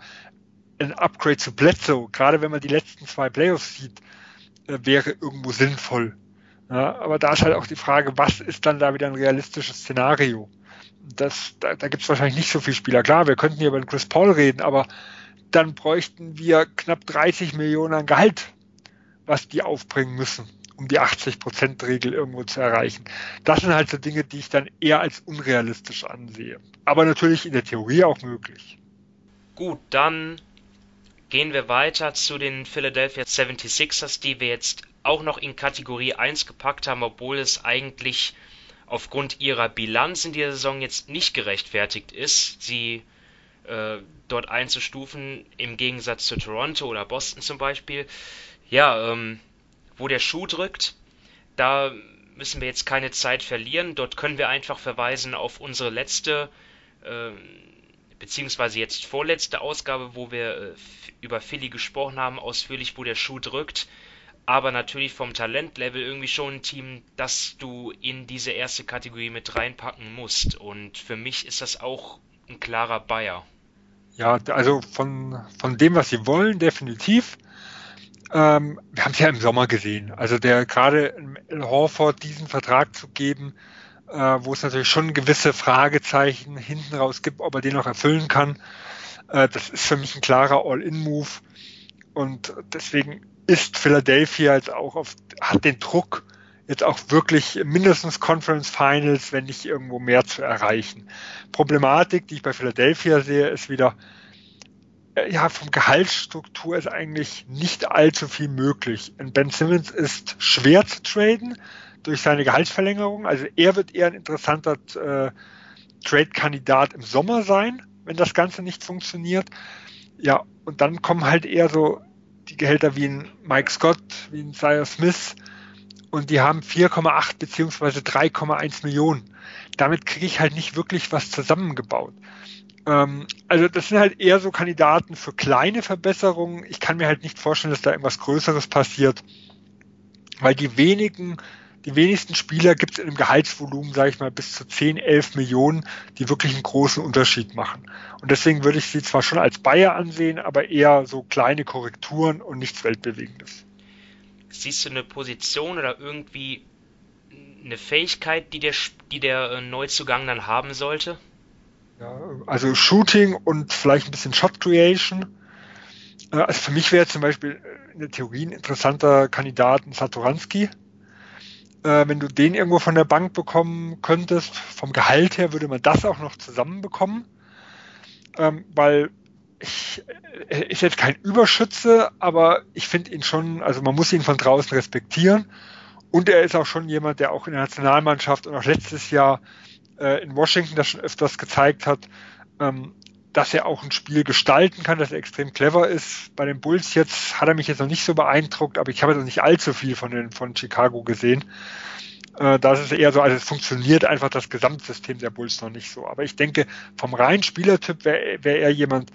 ein 0.85 0.93
Upgrade 0.93 1.37
zu 1.37 1.55
Bledsoe, 1.55 2.09
gerade 2.11 2.41
wenn 2.41 2.51
man 2.51 2.61
die 2.61 2.69
letzten 2.69 3.07
zwei 3.07 3.31
Playoffs 3.31 3.77
sieht, 3.77 4.01
äh, 4.67 4.79
wäre 4.83 5.11
irgendwo 5.11 5.53
sinnvoll. 5.53 6.17
Ja, 6.71 6.99
aber 7.01 7.19
da 7.19 7.33
ist 7.33 7.43
halt 7.43 7.55
auch 7.55 7.67
die 7.67 7.77
Frage, 7.77 8.13
was 8.17 8.41
ist 8.41 8.65
dann 8.65 8.79
da 8.79 8.95
wieder 8.95 9.07
ein 9.07 9.15
realistisches 9.15 9.79
Szenario? 9.79 10.49
das, 11.17 11.55
da, 11.61 11.75
da 11.75 11.89
gibt 11.89 12.03
es 12.03 12.09
wahrscheinlich 12.09 12.37
nicht 12.37 12.53
so 12.53 12.61
viele 12.61 12.77
Spieler. 12.77 13.03
Klar, 13.03 13.27
wir 13.27 13.37
könnten 13.37 13.59
hier 13.59 13.69
über 13.69 13.81
den 13.81 13.87
Chris 13.87 14.07
Paul 14.07 14.31
reden, 14.31 14.61
aber 14.61 14.87
dann 15.51 15.75
bräuchten 15.75 16.39
wir 16.39 16.67
knapp 16.77 17.07
30 17.07 17.55
Millionen 17.55 17.95
an 17.95 18.07
Gehalt, 18.07 18.53
was 19.27 19.49
die 19.49 19.63
aufbringen 19.63 20.15
müssen, 20.15 20.49
um 20.77 20.89
die 20.89 21.01
80%-Regel 21.01 22.15
irgendwo 22.15 22.45
zu 22.45 22.61
erreichen. 22.61 23.05
Das 23.45 23.61
sind 23.61 23.75
halt 23.75 23.91
so 23.91 23.99
Dinge, 23.99 24.25
die 24.25 24.39
ich 24.39 24.49
dann 24.49 24.71
eher 24.81 25.01
als 25.01 25.21
unrealistisch 25.21 26.05
ansehe. 26.05 26.59
Aber 26.85 27.05
natürlich 27.05 27.47
in 27.47 27.53
der 27.53 27.65
Theorie 27.65 28.05
auch 28.05 28.23
möglich. 28.23 28.79
Gut, 29.55 29.79
dann 29.91 30.41
gehen 31.33 31.55
wir 31.55 31.67
weiter 31.67 32.13
zu 32.13 32.37
den 32.37 32.67
Philadelphia 32.67 33.23
76ers, 33.23 34.21
die 34.21 34.39
wir 34.39 34.49
jetzt 34.49 34.83
auch 35.03 35.23
noch 35.23 35.39
in 35.39 35.57
Kategorie 35.57 36.13
1 36.13 36.45
gepackt 36.45 36.87
haben, 36.87 37.03
obwohl 37.03 37.39
es 37.39 37.65
eigentlich 37.65 38.35
aufgrund 38.85 39.41
ihrer 39.41 39.71
Bilanz 39.71 40.27
in 40.27 40.35
dieser 40.35 40.53
Saison 40.53 40.83
jetzt 40.83 41.09
nicht 41.09 41.33
gerechtfertigt 41.33 42.13
ist, 42.13 42.61
sie 42.61 43.03
äh, 43.65 43.97
dort 44.29 44.51
einzustufen, 44.51 45.47
im 45.57 45.79
Gegensatz 45.79 46.27
zu 46.27 46.37
Toronto 46.37 46.87
oder 46.87 47.07
Boston 47.07 47.41
zum 47.41 47.57
Beispiel. 47.57 48.07
Ja, 48.69 49.11
ähm, 49.11 49.41
wo 49.97 50.09
der 50.09 50.19
Schuh 50.19 50.47
drückt, 50.47 50.95
da 51.57 51.95
müssen 52.37 52.61
wir 52.61 52.69
jetzt 52.69 52.85
keine 52.85 53.11
Zeit 53.11 53.43
verlieren. 53.43 53.95
Dort 53.95 54.19
können 54.19 54.37
wir 54.37 54.51
einfach 54.51 54.79
verweisen 54.79 55.35
auf 55.35 55.61
unsere 55.61 55.89
letzte, 55.89 56.51
äh, 57.05 57.31
beziehungsweise 58.23 58.79
jetzt 58.79 59.05
vorletzte 59.05 59.61
Ausgabe, 59.61 60.15
wo 60.15 60.31
wir 60.31 60.57
äh, 60.57 60.75
über 61.21 61.41
Philly 61.41 61.71
gesprochen 61.71 62.21
haben, 62.21 62.39
ausführlich, 62.39 62.97
wo 62.97 63.03
der 63.03 63.17
Schuh 63.17 63.41
drückt 63.41 63.89
aber 64.47 64.73
natürlich 64.73 65.13
vom 65.13 65.35
Talentlevel 65.35 66.03
irgendwie 66.03 66.29
schon 66.29 66.55
ein 66.55 66.63
Team, 66.63 67.03
das 67.17 67.57
du 67.59 67.93
in 68.01 68.27
diese 68.27 68.51
erste 68.51 68.85
Kategorie 68.85 69.31
mit 69.31 69.55
reinpacken 69.55 70.15
musst. 70.15 70.57
Und 70.57 70.99
für 70.99 71.17
mich 71.17 71.47
ist 71.47 71.61
das 71.61 71.81
auch 71.81 72.19
ein 72.49 72.59
klarer 72.59 73.01
Bayer. 73.01 73.45
Ja, 74.17 74.39
also 74.49 74.81
von, 74.83 75.41
von 75.61 75.79
dem, 75.79 75.95
was 75.95 76.11
sie 76.11 76.27
wollen, 76.27 76.59
definitiv. 76.59 77.39
Ähm, 78.33 78.81
wir 78.91 79.05
haben 79.05 79.13
es 79.13 79.19
ja 79.21 79.29
im 79.29 79.37
Sommer 79.37 79.67
gesehen. 79.67 80.11
Also 80.11 80.39
der 80.39 80.67
gerade 80.67 81.15
Horford 81.53 82.23
diesen 82.23 82.49
Vertrag 82.49 82.97
zu 82.97 83.09
geben, 83.09 83.55
wo 84.15 84.53
es 84.53 84.63
natürlich 84.63 84.89
schon 84.89 85.15
gewisse 85.15 85.53
Fragezeichen 85.53 86.57
hinten 86.57 86.95
raus 86.95 87.23
gibt, 87.23 87.41
ob 87.41 87.55
er 87.55 87.61
den 87.61 87.75
noch 87.75 87.87
erfüllen 87.87 88.29
kann. 88.29 88.59
Äh, 89.29 89.49
das 89.49 89.71
ist 89.71 89.87
für 89.87 89.97
mich 89.97 90.15
ein 90.15 90.21
klarer 90.21 90.65
All-In-Move. 90.65 91.29
Und 92.15 92.53
deswegen 92.73 93.23
ist 93.47 93.79
Philadelphia 93.79 94.55
jetzt 94.55 94.73
auch 94.73 94.97
auf, 94.97 95.17
hat 95.41 95.65
den 95.65 95.79
Druck, 95.79 96.25
jetzt 96.69 96.85
auch 96.85 96.99
wirklich 97.09 97.61
mindestens 97.65 98.21
Conference 98.21 98.69
Finals, 98.69 99.33
wenn 99.33 99.45
nicht 99.45 99.65
irgendwo 99.65 99.99
mehr 99.99 100.25
zu 100.25 100.43
erreichen. 100.43 101.09
Problematik, 101.51 102.29
die 102.29 102.37
ich 102.37 102.43
bei 102.43 102.53
Philadelphia 102.53 103.21
sehe, 103.21 103.49
ist 103.49 103.69
wieder, 103.69 103.97
äh, 105.15 105.33
ja, 105.33 105.49
vom 105.49 105.71
Gehaltsstruktur 105.71 106.77
ist 106.77 106.87
eigentlich 106.87 107.47
nicht 107.49 107.91
allzu 107.91 108.29
viel 108.29 108.49
möglich. 108.49 109.15
Und 109.19 109.35
Ben 109.35 109.51
Simmons 109.51 109.91
ist 109.91 110.37
schwer 110.39 110.87
zu 110.87 111.03
traden 111.03 111.57
durch 112.03 112.23
seine 112.23 112.45
Gehaltsverlängerung. 112.45 113.27
Also 113.27 113.47
er 113.57 113.77
wird 113.77 113.95
eher 113.95 114.09
ein 114.09 114.15
interessanter 114.15 114.77
äh, 114.97 115.31
Trade-Kandidat 116.05 116.95
im 116.95 117.03
Sommer 117.03 117.43
sein, 117.43 117.83
wenn 118.05 118.17
das 118.17 118.35
Ganze 118.35 118.63
nicht 118.63 118.85
funktioniert. 118.85 119.49
Ja, 120.19 120.43
und 120.65 120.81
dann 120.81 121.03
kommen 121.03 121.25
halt 121.25 121.45
eher 121.45 121.69
so 121.69 122.01
die 122.49 122.57
Gehälter 122.57 122.97
wie 122.97 123.07
ein 123.07 123.29
Mike 123.45 123.71
Scott, 123.71 124.03
wie 124.31 124.41
ein 124.41 124.53
Sire 124.53 124.87
Smith 124.87 125.37
und 126.13 126.29
die 126.29 126.41
haben 126.41 126.61
4,8 126.61 127.39
beziehungsweise 127.39 128.01
3,1 128.01 128.85
Millionen. 128.85 129.25
Damit 129.79 130.05
kriege 130.05 130.27
ich 130.27 130.41
halt 130.41 130.55
nicht 130.55 130.77
wirklich 130.77 131.11
was 131.11 131.31
zusammengebaut. 131.31 132.13
Ähm, 132.85 133.27
also 133.49 133.67
das 133.67 133.89
sind 133.89 133.99
halt 133.99 134.21
eher 134.21 134.39
so 134.39 134.51
Kandidaten 134.51 135.17
für 135.17 135.33
kleine 135.33 135.81
Verbesserungen. 135.83 136.65
Ich 136.69 136.81
kann 136.81 136.99
mir 136.99 137.07
halt 137.07 137.23
nicht 137.23 137.39
vorstellen, 137.39 137.73
dass 137.73 137.81
da 137.81 137.91
irgendwas 137.93 138.19
Größeres 138.19 138.67
passiert, 138.67 139.25
weil 140.41 140.55
die 140.55 140.77
wenigen, 140.77 141.39
die 141.85 141.97
wenigsten 141.97 142.35
Spieler 142.35 142.75
gibt 142.75 142.93
es 142.93 142.99
in 142.99 143.09
einem 143.09 143.17
Gehaltsvolumen, 143.17 143.93
sage 143.93 144.11
ich 144.11 144.21
mal, 144.21 144.31
bis 144.31 144.53
zu 144.53 144.65
10, 144.65 144.99
11 144.99 145.35
Millionen, 145.35 145.85
die 146.19 146.29
wirklich 146.29 146.55
einen 146.55 146.63
großen 146.63 147.03
Unterschied 147.03 147.55
machen. 147.55 147.91
Und 148.21 148.31
deswegen 148.31 148.63
würde 148.65 148.79
ich 148.79 148.87
sie 148.87 149.03
zwar 149.03 149.23
schon 149.23 149.39
als 149.39 149.59
Bayer 149.59 149.95
ansehen, 149.95 150.39
aber 150.39 150.69
eher 150.69 151.07
so 151.07 151.23
kleine 151.23 151.65
Korrekturen 151.65 152.41
und 152.41 152.59
nichts 152.59 152.85
Weltbewegendes. 152.85 153.65
Siehst 154.49 154.85
du 154.85 154.91
eine 154.91 155.03
Position 155.03 155.79
oder 155.79 155.99
irgendwie 155.99 156.65
eine 157.65 157.77
Fähigkeit, 157.77 158.53
die 158.53 158.61
der, 158.61 158.75
die 159.11 159.21
der 159.21 159.51
äh, 159.51 159.61
Neuzugang 159.61 160.27
dann 160.27 160.47
haben 160.47 160.75
sollte? 160.75 161.19
Ja, 162.01 162.19
also 162.47 162.75
Shooting 162.75 163.35
und 163.35 163.73
vielleicht 163.73 164.07
ein 164.07 164.11
bisschen 164.11 164.35
Shot 164.35 164.61
Creation. 164.61 165.27
Äh, 166.33 166.37
also 166.37 166.61
für 166.61 166.73
mich 166.73 166.93
wäre 166.93 167.07
zum 167.07 167.23
Beispiel 167.23 167.61
in 167.95 168.01
der 168.01 168.11
Theorie 168.11 168.47
ein 168.47 168.53
interessanter 168.53 169.29
Kandidat 169.29 169.87
ein 169.87 169.93
Satoranski. 169.93 170.69
Äh, 171.85 172.07
wenn 172.07 172.21
du 172.21 172.29
den 172.29 172.55
irgendwo 172.55 172.79
von 172.79 172.95
der 172.95 173.05
Bank 173.05 173.33
bekommen 173.33 174.01
könntest, 174.03 174.57
vom 174.57 174.93
Gehalt 174.93 175.39
her 175.39 175.53
würde 175.53 175.69
man 175.69 175.83
das 175.83 176.05
auch 176.05 176.19
noch 176.19 176.37
zusammenbekommen. 176.37 177.27
Ähm, 178.39 178.65
weil 178.75 179.11
ich, 179.59 180.03
er 180.49 180.71
ist 180.71 180.83
jetzt 180.83 180.97
kein 180.97 181.17
Überschütze, 181.23 182.11
aber 182.19 182.63
ich 182.73 182.89
finde 182.89 183.13
ihn 183.13 183.23
schon, 183.23 183.63
also 183.63 183.83
man 183.83 183.95
muss 183.95 184.13
ihn 184.13 184.23
von 184.23 184.37
draußen 184.37 184.75
respektieren. 184.77 185.51
Und 186.11 186.29
er 186.29 186.43
ist 186.43 186.55
auch 186.55 186.67
schon 186.67 186.89
jemand, 186.89 187.21
der 187.21 187.33
auch 187.33 187.47
in 187.47 187.55
der 187.55 187.63
Nationalmannschaft 187.63 188.47
und 188.47 188.55
auch 188.55 188.65
letztes 188.65 189.11
Jahr 189.11 189.41
äh, 189.99 190.23
in 190.23 190.37
Washington 190.37 190.77
das 190.77 190.89
schon 190.89 191.01
öfters 191.01 191.39
gezeigt 191.39 191.87
hat, 191.87 192.09
ähm, 192.61 192.95
dass 193.33 193.55
er 193.55 193.67
auch 193.67 193.83
ein 193.83 193.93
Spiel 193.93 194.25
gestalten 194.25 194.83
kann, 194.83 194.99
dass 194.99 195.13
er 195.13 195.19
extrem 195.19 195.53
clever 195.53 195.89
ist. 195.89 196.35
Bei 196.37 196.45
den 196.45 196.61
Bulls 196.61 196.95
jetzt 196.95 197.41
hat 197.41 197.49
er 197.49 197.55
mich 197.55 197.67
jetzt 197.67 197.81
noch 197.81 197.87
nicht 197.87 198.05
so 198.05 198.15
beeindruckt, 198.15 198.79
aber 198.79 198.91
ich 198.91 199.03
habe 199.03 199.15
jetzt 199.15 199.25
nicht 199.25 199.43
allzu 199.43 199.73
viel 199.73 199.97
von, 199.97 200.11
den, 200.11 200.31
von 200.31 200.55
Chicago 200.55 201.03
gesehen. 201.03 201.45
Äh, 202.39 202.59
da 202.59 202.73
ist 202.73 202.81
es 202.81 202.93
eher 202.93 203.13
so, 203.13 203.21
also 203.23 203.37
es 203.37 203.45
funktioniert 203.45 204.05
einfach 204.05 204.29
das 204.29 204.51
Gesamtsystem 204.51 205.19
der 205.19 205.31
Bulls 205.31 205.61
noch 205.63 205.71
nicht 205.71 205.91
so. 205.91 206.07
Aber 206.07 206.23
ich 206.23 206.37
denke, 206.37 206.67
vom 206.97 207.15
reinen 207.15 207.43
Spielertyp 207.43 208.05
wäre 208.05 208.43
wär 208.43 208.61
er 208.61 208.71
jemand, 208.71 209.11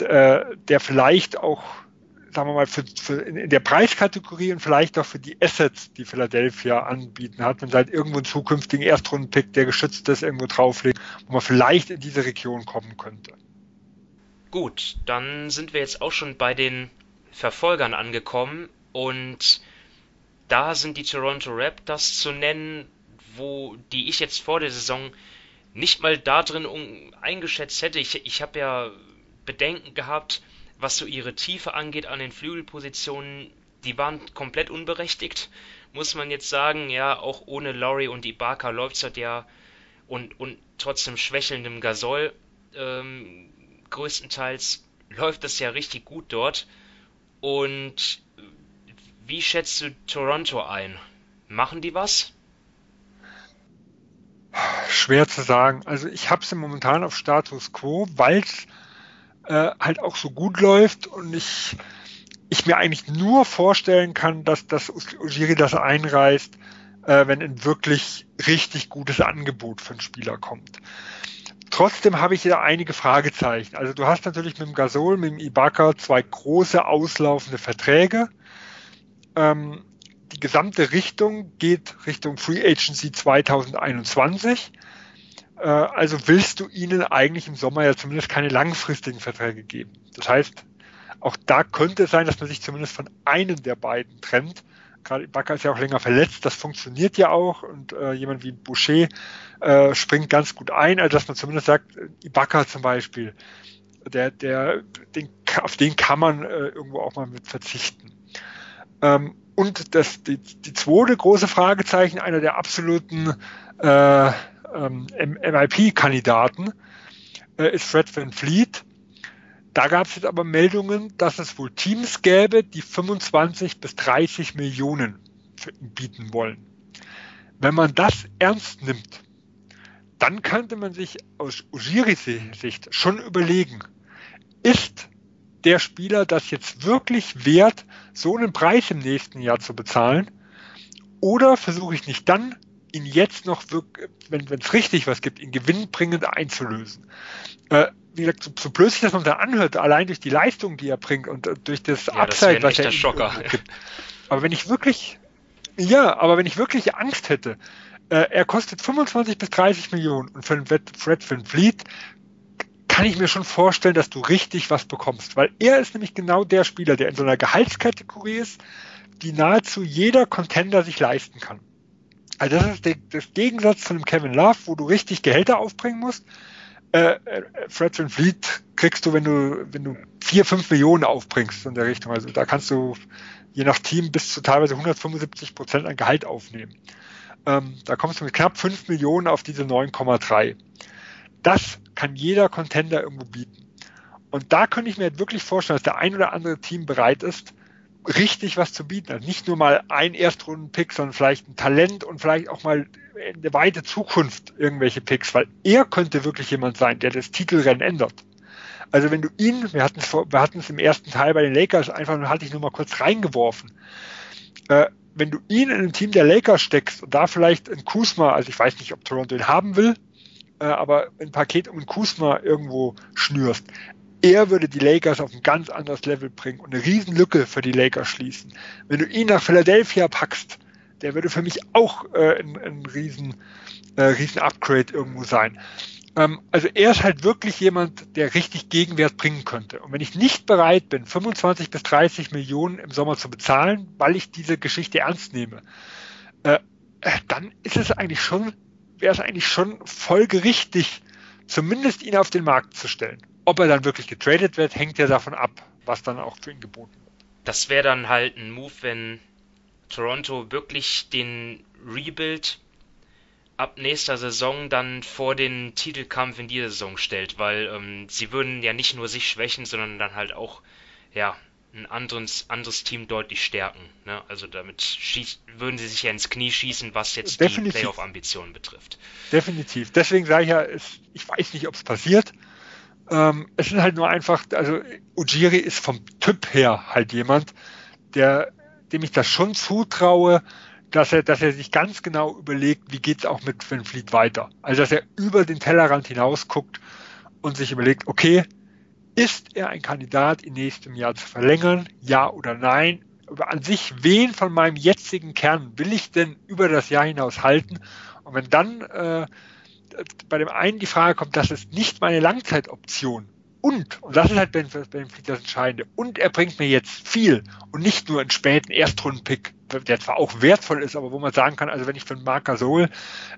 äh, 0.00 0.44
der 0.68 0.80
vielleicht 0.80 1.38
auch 1.38 1.64
sagen 2.34 2.48
wir 2.48 2.54
mal, 2.54 2.66
für, 2.66 2.84
für 3.00 3.20
in 3.22 3.48
der 3.48 3.60
Preiskategorie 3.60 4.52
und 4.52 4.60
vielleicht 4.60 4.98
auch 4.98 5.06
für 5.06 5.18
die 5.18 5.40
Assets, 5.40 5.92
die 5.92 6.04
Philadelphia 6.04 6.80
anbieten 6.80 7.44
hat, 7.44 7.62
wenn 7.62 7.70
sie 7.70 7.76
halt 7.76 7.90
irgendwo 7.90 8.18
einen 8.18 8.24
zukünftigen 8.24 8.84
Erstrundenpick, 8.84 9.52
der 9.52 9.64
geschützt 9.64 10.08
ist, 10.08 10.22
irgendwo 10.22 10.46
drauflegt, 10.46 11.00
wo 11.26 11.32
man 11.32 11.42
vielleicht 11.42 11.90
in 11.90 12.00
diese 12.00 12.24
Region 12.24 12.64
kommen 12.64 12.96
könnte. 12.96 13.32
Gut, 14.50 14.96
dann 15.06 15.50
sind 15.50 15.72
wir 15.72 15.80
jetzt 15.80 16.00
auch 16.00 16.12
schon 16.12 16.36
bei 16.36 16.54
den 16.54 16.90
Verfolgern 17.32 17.94
angekommen 17.94 18.68
und 18.92 19.60
da 20.48 20.74
sind 20.74 20.96
die 20.96 21.02
Toronto 21.02 21.50
Raptors 21.52 22.18
zu 22.18 22.32
nennen, 22.32 22.86
wo 23.36 23.76
die 23.92 24.08
ich 24.08 24.20
jetzt 24.20 24.40
vor 24.40 24.60
der 24.60 24.70
Saison 24.70 25.10
nicht 25.72 26.02
mal 26.02 26.16
da 26.16 26.42
drin 26.42 26.66
eingeschätzt 27.20 27.82
hätte. 27.82 27.98
Ich, 27.98 28.24
ich 28.24 28.42
habe 28.42 28.58
ja 28.60 28.90
Bedenken 29.44 29.94
gehabt, 29.94 30.42
was 30.84 30.98
so 30.98 31.06
ihre 31.06 31.34
Tiefe 31.34 31.72
angeht 31.72 32.04
an 32.04 32.18
den 32.18 32.30
Flügelpositionen, 32.30 33.50
die 33.84 33.96
waren 33.96 34.20
komplett 34.34 34.68
unberechtigt, 34.68 35.48
muss 35.94 36.14
man 36.14 36.30
jetzt 36.30 36.50
sagen. 36.50 36.90
Ja, 36.90 37.18
auch 37.18 37.44
ohne 37.46 37.72
Laurie 37.72 38.08
und 38.08 38.26
Ibaka 38.26 38.68
läuft 38.68 38.96
es 38.96 39.02
halt 39.02 39.16
ja 39.16 39.46
und, 40.06 40.38
und 40.38 40.58
trotzdem 40.76 41.16
schwächelndem 41.16 41.80
Gasol 41.80 42.34
ähm, 42.74 43.48
größtenteils 43.88 44.84
läuft 45.08 45.42
das 45.44 45.58
ja 45.58 45.70
richtig 45.70 46.04
gut 46.04 46.26
dort. 46.28 46.66
Und 47.40 48.22
wie 49.26 49.40
schätzt 49.40 49.80
du 49.80 49.94
Toronto 50.06 50.62
ein? 50.62 50.98
Machen 51.48 51.80
die 51.80 51.94
was? 51.94 52.32
Schwer 54.88 55.26
zu 55.26 55.40
sagen. 55.40 55.80
Also 55.86 56.08
ich 56.08 56.28
habe 56.28 56.44
sie 56.44 56.56
momentan 56.56 57.04
auf 57.04 57.16
Status 57.16 57.72
Quo, 57.72 58.06
weil 58.16 58.40
es 58.40 58.66
äh, 59.46 59.70
halt 59.78 60.00
auch 60.00 60.16
so 60.16 60.30
gut 60.30 60.60
läuft 60.60 61.06
und 61.06 61.34
ich, 61.34 61.76
ich 62.48 62.66
mir 62.66 62.76
eigentlich 62.76 63.08
nur 63.08 63.44
vorstellen 63.44 64.14
kann, 64.14 64.44
dass 64.44 64.66
das 64.66 64.90
Ujiri 64.90 65.54
das 65.54 65.74
einreißt, 65.74 66.56
äh, 67.06 67.26
wenn 67.26 67.42
ein 67.42 67.64
wirklich 67.64 68.26
richtig 68.46 68.88
gutes 68.88 69.20
Angebot 69.20 69.80
für 69.80 69.92
einen 69.92 70.00
Spieler 70.00 70.38
kommt. 70.38 70.80
Trotzdem 71.70 72.20
habe 72.20 72.34
ich 72.34 72.42
hier 72.42 72.60
einige 72.60 72.92
Fragezeichen. 72.92 73.76
Also 73.76 73.92
du 73.92 74.06
hast 74.06 74.24
natürlich 74.26 74.58
mit 74.58 74.68
dem 74.68 74.74
Gasol, 74.74 75.16
mit 75.16 75.32
dem 75.32 75.38
Ibaka 75.38 75.96
zwei 75.96 76.22
große 76.22 76.84
auslaufende 76.84 77.58
Verträge. 77.58 78.28
Ähm, 79.34 79.84
die 80.32 80.40
gesamte 80.40 80.92
Richtung 80.92 81.56
geht 81.58 81.96
Richtung 82.06 82.36
Free 82.36 82.64
Agency 82.64 83.12
2021. 83.12 84.72
Äh, 85.58 85.68
also 85.68 86.18
willst 86.26 86.60
du 86.60 86.68
ihnen 86.68 87.02
eigentlich 87.02 87.48
im 87.48 87.56
Sommer 87.56 87.84
ja 87.84 87.94
zumindest 87.94 88.28
keine 88.28 88.48
langfristigen 88.48 89.20
Verträge 89.20 89.62
geben. 89.62 89.92
Das 90.16 90.28
heißt, 90.28 90.64
auch 91.20 91.36
da 91.46 91.64
könnte 91.64 92.04
es 92.04 92.10
sein, 92.10 92.26
dass 92.26 92.40
man 92.40 92.48
sich 92.48 92.60
zumindest 92.60 92.92
von 92.92 93.08
einem 93.24 93.62
der 93.62 93.76
beiden 93.76 94.20
trennt. 94.20 94.62
Gerade 95.04 95.24
Ibaka 95.24 95.54
ist 95.54 95.64
ja 95.64 95.72
auch 95.72 95.78
länger 95.78 96.00
verletzt, 96.00 96.46
das 96.46 96.54
funktioniert 96.54 97.18
ja 97.18 97.28
auch 97.28 97.62
und 97.62 97.92
äh, 97.92 98.12
jemand 98.12 98.42
wie 98.42 98.52
Boucher 98.52 99.08
äh, 99.60 99.94
springt 99.94 100.30
ganz 100.30 100.54
gut 100.54 100.70
ein, 100.70 100.98
also 100.98 101.16
dass 101.16 101.28
man 101.28 101.36
zumindest 101.36 101.66
sagt, 101.66 101.98
Ibaka 102.24 102.66
zum 102.66 102.80
Beispiel, 102.80 103.34
der, 104.08 104.30
der, 104.30 104.82
den, 105.14 105.28
auf 105.62 105.76
den 105.76 105.96
kann 105.96 106.18
man 106.18 106.42
äh, 106.42 106.68
irgendwo 106.68 107.00
auch 107.00 107.14
mal 107.16 107.26
mit 107.26 107.46
verzichten. 107.46 108.12
Ähm, 109.02 109.34
und 109.54 109.94
das, 109.94 110.22
die, 110.22 110.38
die 110.38 110.72
zweite 110.72 111.16
große 111.16 111.48
Fragezeichen, 111.48 112.18
einer 112.18 112.40
der 112.40 112.56
absoluten 112.56 113.34
äh, 113.78 114.30
ähm, 114.74 115.06
MIP-Kandidaten 115.16 116.72
äh, 117.58 117.74
ist 117.74 117.84
Fred 117.84 118.14
Van 118.14 118.32
Fleet. 118.32 118.84
Da 119.72 119.88
gab 119.88 120.06
es 120.06 120.16
jetzt 120.16 120.26
aber 120.26 120.44
Meldungen, 120.44 121.16
dass 121.18 121.38
es 121.38 121.58
wohl 121.58 121.70
Teams 121.70 122.22
gäbe, 122.22 122.62
die 122.62 122.82
25 122.82 123.80
bis 123.80 123.96
30 123.96 124.54
Millionen 124.54 125.18
bieten 125.80 126.32
wollen. 126.32 126.64
Wenn 127.58 127.74
man 127.74 127.94
das 127.94 128.26
ernst 128.38 128.82
nimmt, 128.82 129.22
dann 130.18 130.42
könnte 130.42 130.76
man 130.76 130.92
sich 130.92 131.18
aus 131.38 131.64
Ujiris 131.72 132.24
Sicht 132.58 132.94
schon 132.94 133.18
überlegen, 133.18 133.80
ist 134.62 135.08
der 135.64 135.78
Spieler 135.78 136.26
das 136.26 136.50
jetzt 136.50 136.84
wirklich 136.84 137.44
wert, 137.44 137.84
so 138.12 138.36
einen 138.36 138.52
Preis 138.52 138.90
im 138.90 138.98
nächsten 138.98 139.40
Jahr 139.40 139.58
zu 139.58 139.74
bezahlen? 139.74 140.30
Oder 141.20 141.56
versuche 141.56 141.94
ich 141.94 142.06
nicht 142.06 142.28
dann 142.28 142.54
ihn 142.94 143.04
jetzt 143.04 143.44
noch, 143.46 143.64
wenn 144.28 144.46
es 144.60 144.72
richtig 144.72 145.06
was 145.06 145.20
gibt, 145.20 145.40
ihn 145.40 145.50
gewinnbringend 145.50 146.26
einzulösen. 146.26 147.10
Äh, 147.70 147.88
wie 148.14 148.22
gesagt, 148.22 148.44
so, 148.44 148.52
so 148.58 148.70
blöd 148.70 148.90
sich 148.92 149.00
das 149.00 149.12
man 149.12 149.24
da 149.24 149.34
anhört, 149.34 149.76
allein 149.76 150.06
durch 150.06 150.20
die 150.20 150.30
Leistung, 150.30 150.76
die 150.76 150.88
er 150.88 150.96
bringt 150.96 151.26
und 151.26 151.46
äh, 151.46 151.54
durch 151.64 151.82
das 151.82 152.06
ja, 152.06 152.14
Upside, 152.14 152.60
das 152.60 152.78
was 152.78 152.84
er 152.84 152.92
Schocker. 152.92 153.32
gibt. 153.50 153.64
Aber 154.28 154.42
wenn 154.42 154.52
ich 154.52 154.68
wirklich, 154.68 155.18
ja, 155.76 156.16
aber 156.18 156.36
wenn 156.36 156.46
ich 156.46 156.56
wirklich 156.56 156.94
Angst 156.94 157.28
hätte, 157.28 157.58
äh, 158.10 158.30
er 158.30 158.44
kostet 158.44 158.80
25 158.80 159.38
bis 159.38 159.50
30 159.50 159.92
Millionen 159.92 160.28
und 160.28 160.44
für 160.44 160.54
einen 160.54 160.66
Fred 160.66 161.28
Van 161.28 161.44
Fleet 161.44 161.82
kann 162.88 163.06
ich 163.06 163.18
mir 163.18 163.26
schon 163.26 163.44
vorstellen, 163.44 163.94
dass 163.94 164.08
du 164.08 164.20
richtig 164.20 164.70
was 164.70 164.84
bekommst, 164.84 165.34
weil 165.36 165.50
er 165.58 165.80
ist 165.80 165.94
nämlich 165.94 166.14
genau 166.14 166.44
der 166.44 166.62
Spieler, 166.62 166.94
der 166.94 167.08
in 167.08 167.16
so 167.16 167.24
einer 167.24 167.36
Gehaltskategorie 167.36 168.36
ist, 168.36 168.62
die 169.22 169.32
nahezu 169.32 169.82
jeder 169.82 170.26
Contender 170.26 170.84
sich 170.84 171.00
leisten 171.00 171.40
kann. 171.40 171.58
Also 172.38 172.56
das 172.56 172.74
ist 172.74 172.84
der, 172.84 172.96
das 173.10 173.32
Gegensatz 173.34 173.82
zu 173.82 173.94
einem 173.94 174.04
Kevin 174.04 174.34
Love, 174.34 174.58
wo 174.66 174.74
du 174.74 174.84
richtig 174.84 175.22
Gehälter 175.22 175.58
aufbringen 175.58 176.00
musst. 176.00 176.24
Äh, 176.92 177.14
äh 177.24 177.42
Fred 177.68 177.98
Van 177.98 178.08
Fleet 178.08 178.62
kriegst 178.76 179.06
du, 179.06 179.12
wenn 179.12 179.24
du, 179.24 179.66
wenn 179.72 179.84
du 179.84 179.96
vier, 180.22 180.44
fünf 180.44 180.70
Millionen 180.70 181.04
aufbringst 181.04 181.66
in 181.66 181.74
der 181.74 181.86
Richtung. 181.86 182.12
Also 182.12 182.28
da 182.28 182.44
kannst 182.44 182.70
du 182.70 182.96
je 183.52 183.64
nach 183.64 183.78
Team 183.78 184.10
bis 184.10 184.32
zu 184.32 184.42
teilweise 184.42 184.74
175 184.74 185.54
Prozent 185.54 185.86
an 185.86 185.96
Gehalt 185.96 186.24
aufnehmen. 186.24 186.74
Ähm, 187.46 187.76
da 187.84 187.96
kommst 187.96 188.20
du 188.20 188.24
mit 188.24 188.34
knapp 188.34 188.58
fünf 188.58 188.88
Millionen 188.88 189.26
auf 189.26 189.42
diese 189.42 189.62
9,3. 189.62 190.56
Das 191.42 191.78
kann 191.94 192.16
jeder 192.16 192.48
Contender 192.48 193.02
irgendwo 193.02 193.26
bieten. 193.26 193.64
Und 194.30 194.52
da 194.52 194.66
könnte 194.66 194.90
ich 194.90 194.98
mir 194.98 195.04
halt 195.04 195.18
wirklich 195.18 195.42
vorstellen, 195.42 195.76
dass 195.76 195.84
der 195.84 195.98
ein 195.98 196.14
oder 196.14 196.32
andere 196.32 196.58
Team 196.58 196.86
bereit 196.86 197.22
ist, 197.22 197.54
richtig 198.06 198.56
was 198.56 198.72
zu 198.72 198.86
bieten. 198.86 199.12
Also 199.12 199.26
nicht 199.26 199.46
nur 199.46 199.56
mal 199.56 199.82
ein 199.88 200.14
Erstrunden-Pick, 200.14 200.92
sondern 200.92 201.12
vielleicht 201.12 201.48
ein 201.48 201.56
Talent 201.56 202.04
und 202.04 202.20
vielleicht 202.20 202.48
auch 202.48 202.62
mal 202.64 202.86
in 203.32 203.42
der 203.42 203.52
weite 203.52 203.82
Zukunft 203.82 204.54
irgendwelche 204.58 205.00
Picks, 205.00 205.34
weil 205.34 205.46
er 205.62 205.84
könnte 205.84 206.24
wirklich 206.24 206.50
jemand 206.50 206.76
sein, 206.76 206.98
der 206.98 207.10
das 207.10 207.30
Titelrennen 207.30 207.80
ändert. 207.80 208.24
Also 208.90 209.10
wenn 209.10 209.22
du 209.22 209.28
ihn, 209.38 209.72
wir 209.72 209.82
hatten 209.82 210.00
es, 210.00 210.12
wir 210.12 210.40
hatten 210.40 210.58
es 210.58 210.70
im 210.70 210.78
ersten 210.78 211.10
Teil 211.10 211.34
bei 211.34 211.42
den 211.42 211.54
Lakers 211.54 211.90
einfach, 211.90 212.18
hatte 212.28 212.44
ich 212.44 212.52
nur 212.52 212.60
mal 212.60 212.70
kurz 212.70 213.00
reingeworfen. 213.00 213.72
Äh, 214.68 214.86
wenn 215.14 215.30
du 215.30 215.38
ihn 215.48 215.70
in 215.70 215.80
ein 215.80 215.92
Team 215.92 216.10
der 216.10 216.24
Lakers 216.24 216.60
steckst 216.62 217.02
und 217.02 217.14
da 217.14 217.26
vielleicht 217.26 217.70
ein 217.70 217.84
Kusma, 217.84 218.32
also 218.32 218.48
ich 218.48 218.58
weiß 218.58 218.78
nicht, 218.78 218.92
ob 218.92 219.04
Toronto 219.04 219.34
ihn 219.34 219.48
haben 219.48 219.76
will, 219.76 219.94
äh, 220.60 220.66
aber 220.66 221.08
ein 221.20 221.32
Paket 221.32 221.68
um 221.68 221.78
ein 221.78 221.86
Kusma 221.86 222.40
irgendwo 222.42 222.94
schnürst, 223.14 223.66
er 224.24 224.48
würde 224.48 224.70
die 224.70 224.78
Lakers 224.78 225.20
auf 225.20 225.34
ein 225.34 225.42
ganz 225.42 225.68
anderes 225.68 226.06
Level 226.06 226.30
bringen 226.30 226.60
und 226.60 226.74
eine 226.74 226.82
Riesenlücke 226.82 227.46
für 227.46 227.60
die 227.60 227.72
Lakers 227.72 228.08
schließen. 228.08 228.54
Wenn 228.88 229.00
du 229.00 229.04
ihn 229.04 229.26
nach 229.26 229.42
Philadelphia 229.42 230.08
packst, 230.08 230.58
der 231.02 231.14
würde 231.14 231.28
für 231.28 231.42
mich 231.42 231.60
auch 231.74 232.06
äh, 232.14 232.40
ein, 232.40 232.56
ein 232.56 232.86
riesen, 232.86 233.36
äh, 233.96 234.04
riesen 234.04 234.40
Upgrade 234.40 234.94
irgendwo 234.94 235.24
sein. 235.24 235.60
Ähm, 236.16 236.40
also 236.50 236.68
er 236.72 236.92
ist 236.92 237.02
halt 237.02 237.22
wirklich 237.22 237.60
jemand, 237.60 238.16
der 238.16 238.34
richtig 238.34 238.70
Gegenwert 238.70 239.18
bringen 239.18 239.44
könnte. 239.44 239.80
Und 239.80 239.92
wenn 239.92 240.00
ich 240.00 240.14
nicht 240.14 240.46
bereit 240.46 240.88
bin, 240.88 241.04
25 241.04 241.68
bis 241.68 241.82
30 241.82 242.30
Millionen 242.30 242.78
im 242.78 242.90
Sommer 242.90 243.18
zu 243.18 243.28
bezahlen, 243.28 243.88
weil 243.98 244.16
ich 244.16 244.30
diese 244.30 244.56
Geschichte 244.56 245.00
ernst 245.00 245.34
nehme, 245.34 245.60
äh, 246.44 246.60
dann 247.28 247.52
ist 247.62 247.76
es 247.76 247.92
eigentlich 247.92 248.22
schon, 248.22 248.54
wäre 248.98 249.12
es 249.12 249.20
eigentlich 249.20 249.46
schon 249.46 249.80
folgerichtig, 249.84 251.02
zumindest 251.46 252.02
ihn 252.02 252.16
auf 252.16 252.30
den 252.30 252.44
Markt 252.44 252.74
zu 252.74 252.88
stellen. 252.88 253.18
Ob 253.44 253.58
er 253.58 253.68
dann 253.68 253.84
wirklich 253.84 254.06
getradet 254.06 254.56
wird, 254.56 254.74
hängt 254.74 254.98
ja 254.98 255.06
davon 255.06 255.34
ab, 255.34 255.50
was 255.84 256.02
dann 256.02 256.18
auch 256.18 256.36
für 256.40 256.52
ihn 256.52 256.60
geboten 256.60 256.92
wird. 256.92 257.26
Das 257.44 257.68
wäre 257.68 257.82
dann 257.82 258.08
halt 258.08 258.36
ein 258.36 258.50
Move, 258.50 258.72
wenn 258.80 259.20
Toronto 259.88 260.50
wirklich 260.50 261.08
den 261.10 261.64
Rebuild 261.86 262.58
ab 263.56 263.78
nächster 263.78 264.16
Saison 264.16 264.68
dann 264.68 265.02
vor 265.02 265.34
den 265.34 265.74
Titelkampf 265.74 266.38
in 266.38 266.48
dieser 266.48 266.70
Saison 266.70 266.96
stellt, 266.96 267.38
weil 267.38 267.70
ähm, 267.72 268.08
sie 268.08 268.32
würden 268.32 268.62
ja 268.62 268.72
nicht 268.72 268.96
nur 268.96 269.08
sich 269.08 269.28
schwächen, 269.28 269.64
sondern 269.64 269.98
dann 269.98 270.14
halt 270.14 270.32
auch 270.32 270.62
ja 271.12 271.36
ein 271.74 271.86
anderes, 271.86 272.46
anderes 272.48 272.84
Team 272.84 273.08
deutlich 273.08 273.44
stärken. 273.44 273.80
Ne? 274.04 274.22
Also 274.28 274.46
damit 274.46 274.82
schieß, 274.82 275.40
würden 275.56 275.76
sie 275.76 275.88
sich 275.88 276.02
ja 276.04 276.10
ins 276.10 276.30
Knie 276.30 276.50
schießen, 276.50 276.94
was 276.94 277.16
jetzt 277.16 277.40
Definitiv. 277.40 277.74
die 277.74 277.78
Playoff-Ambitionen 277.80 278.52
betrifft. 278.52 278.98
Definitiv. 279.32 279.90
Deswegen 279.90 280.26
sage 280.26 280.44
ich 280.44 280.50
ja, 280.50 280.66
ich 281.12 281.28
weiß 281.28 281.52
nicht, 281.54 281.66
ob 281.66 281.74
es 281.74 281.82
passiert. 281.82 282.32
Ähm, 283.10 283.48
es 283.56 283.72
ist 283.72 283.80
halt 283.80 283.96
nur 283.96 284.08
einfach, 284.08 284.44
also 284.54 284.80
Ujiri 285.16 285.58
ist 285.58 285.78
vom 285.78 286.00
Typ 286.20 286.52
her 286.54 286.94
halt 286.94 287.12
jemand, 287.12 287.54
der, 288.14 288.52
dem 288.92 289.02
ich 289.02 289.12
das 289.12 289.26
schon 289.26 289.54
zutraue, 289.54 290.42
dass 290.90 291.12
er, 291.12 291.22
dass 291.22 291.42
er 291.42 291.52
sich 291.52 291.70
ganz 291.70 292.02
genau 292.02 292.38
überlegt, 292.38 292.92
wie 292.92 293.00
geht's 293.00 293.26
auch 293.26 293.42
mit 293.42 293.64
Fleet 293.64 294.12
weiter. 294.12 294.50
Also 294.62 294.82
dass 294.82 294.92
er 294.92 295.02
über 295.18 295.44
den 295.44 295.58
Tellerrand 295.58 296.06
hinaus 296.06 296.48
guckt 296.48 296.80
und 297.42 297.56
sich 297.56 297.72
überlegt, 297.72 298.06
okay, 298.06 298.44
ist 299.16 299.56
er 299.56 299.68
ein 299.68 299.82
Kandidat 299.82 300.42
in 300.42 300.54
nächstem 300.54 300.94
Jahr 300.94 301.14
zu 301.14 301.26
verlängern? 301.26 301.88
Ja 302.00 302.30
oder 302.30 302.54
nein? 302.54 303.04
Aber 303.26 303.50
an 303.52 303.62
sich, 303.62 303.94
wen 304.02 304.32
von 304.32 304.52
meinem 304.52 304.76
jetzigen 304.76 305.34
Kern 305.34 305.72
will 305.76 305.92
ich 305.92 306.10
denn 306.10 306.36
über 306.46 306.68
das 306.68 306.90
Jahr 306.90 307.04
hinaus 307.04 307.42
halten? 307.42 307.78
Und 308.24 308.34
wenn 308.34 308.50
dann 308.50 308.80
äh, 308.82 309.26
bei 310.28 310.38
dem 310.38 310.48
einen 310.48 310.78
die 310.78 310.86
Frage 310.86 311.14
kommt, 311.14 311.36
das 311.36 311.50
ist 311.50 311.72
nicht 311.72 312.00
meine 312.00 312.20
Langzeitoption. 312.20 313.28
Und, 313.60 314.02
und 314.02 314.14
das 314.14 314.30
ist 314.30 314.36
halt 314.36 314.52
Ben, 314.52 314.68
ben 314.90 315.08
Fleet 315.08 315.26
das 315.26 315.38
Entscheidende, 315.38 315.86
und 315.96 316.18
er 316.18 316.28
bringt 316.28 316.58
mir 316.58 316.68
jetzt 316.68 317.08
viel 317.08 317.42
und 317.72 317.82
nicht 317.82 318.10
nur 318.10 318.20
einen 318.20 318.30
späten 318.30 318.70
Erstrundenpick, 318.70 319.54
der 319.72 319.98
zwar 319.98 320.18
auch 320.18 320.42
wertvoll 320.42 320.82
ist, 320.82 320.96
aber 320.96 321.12
wo 321.12 321.18
man 321.18 321.32
sagen 321.32 321.56
kann, 321.56 321.70
also 321.70 321.86
wenn 321.86 321.96
ich 321.96 322.04
von 322.04 322.22
Marc 322.22 322.44
Gasol 322.44 322.90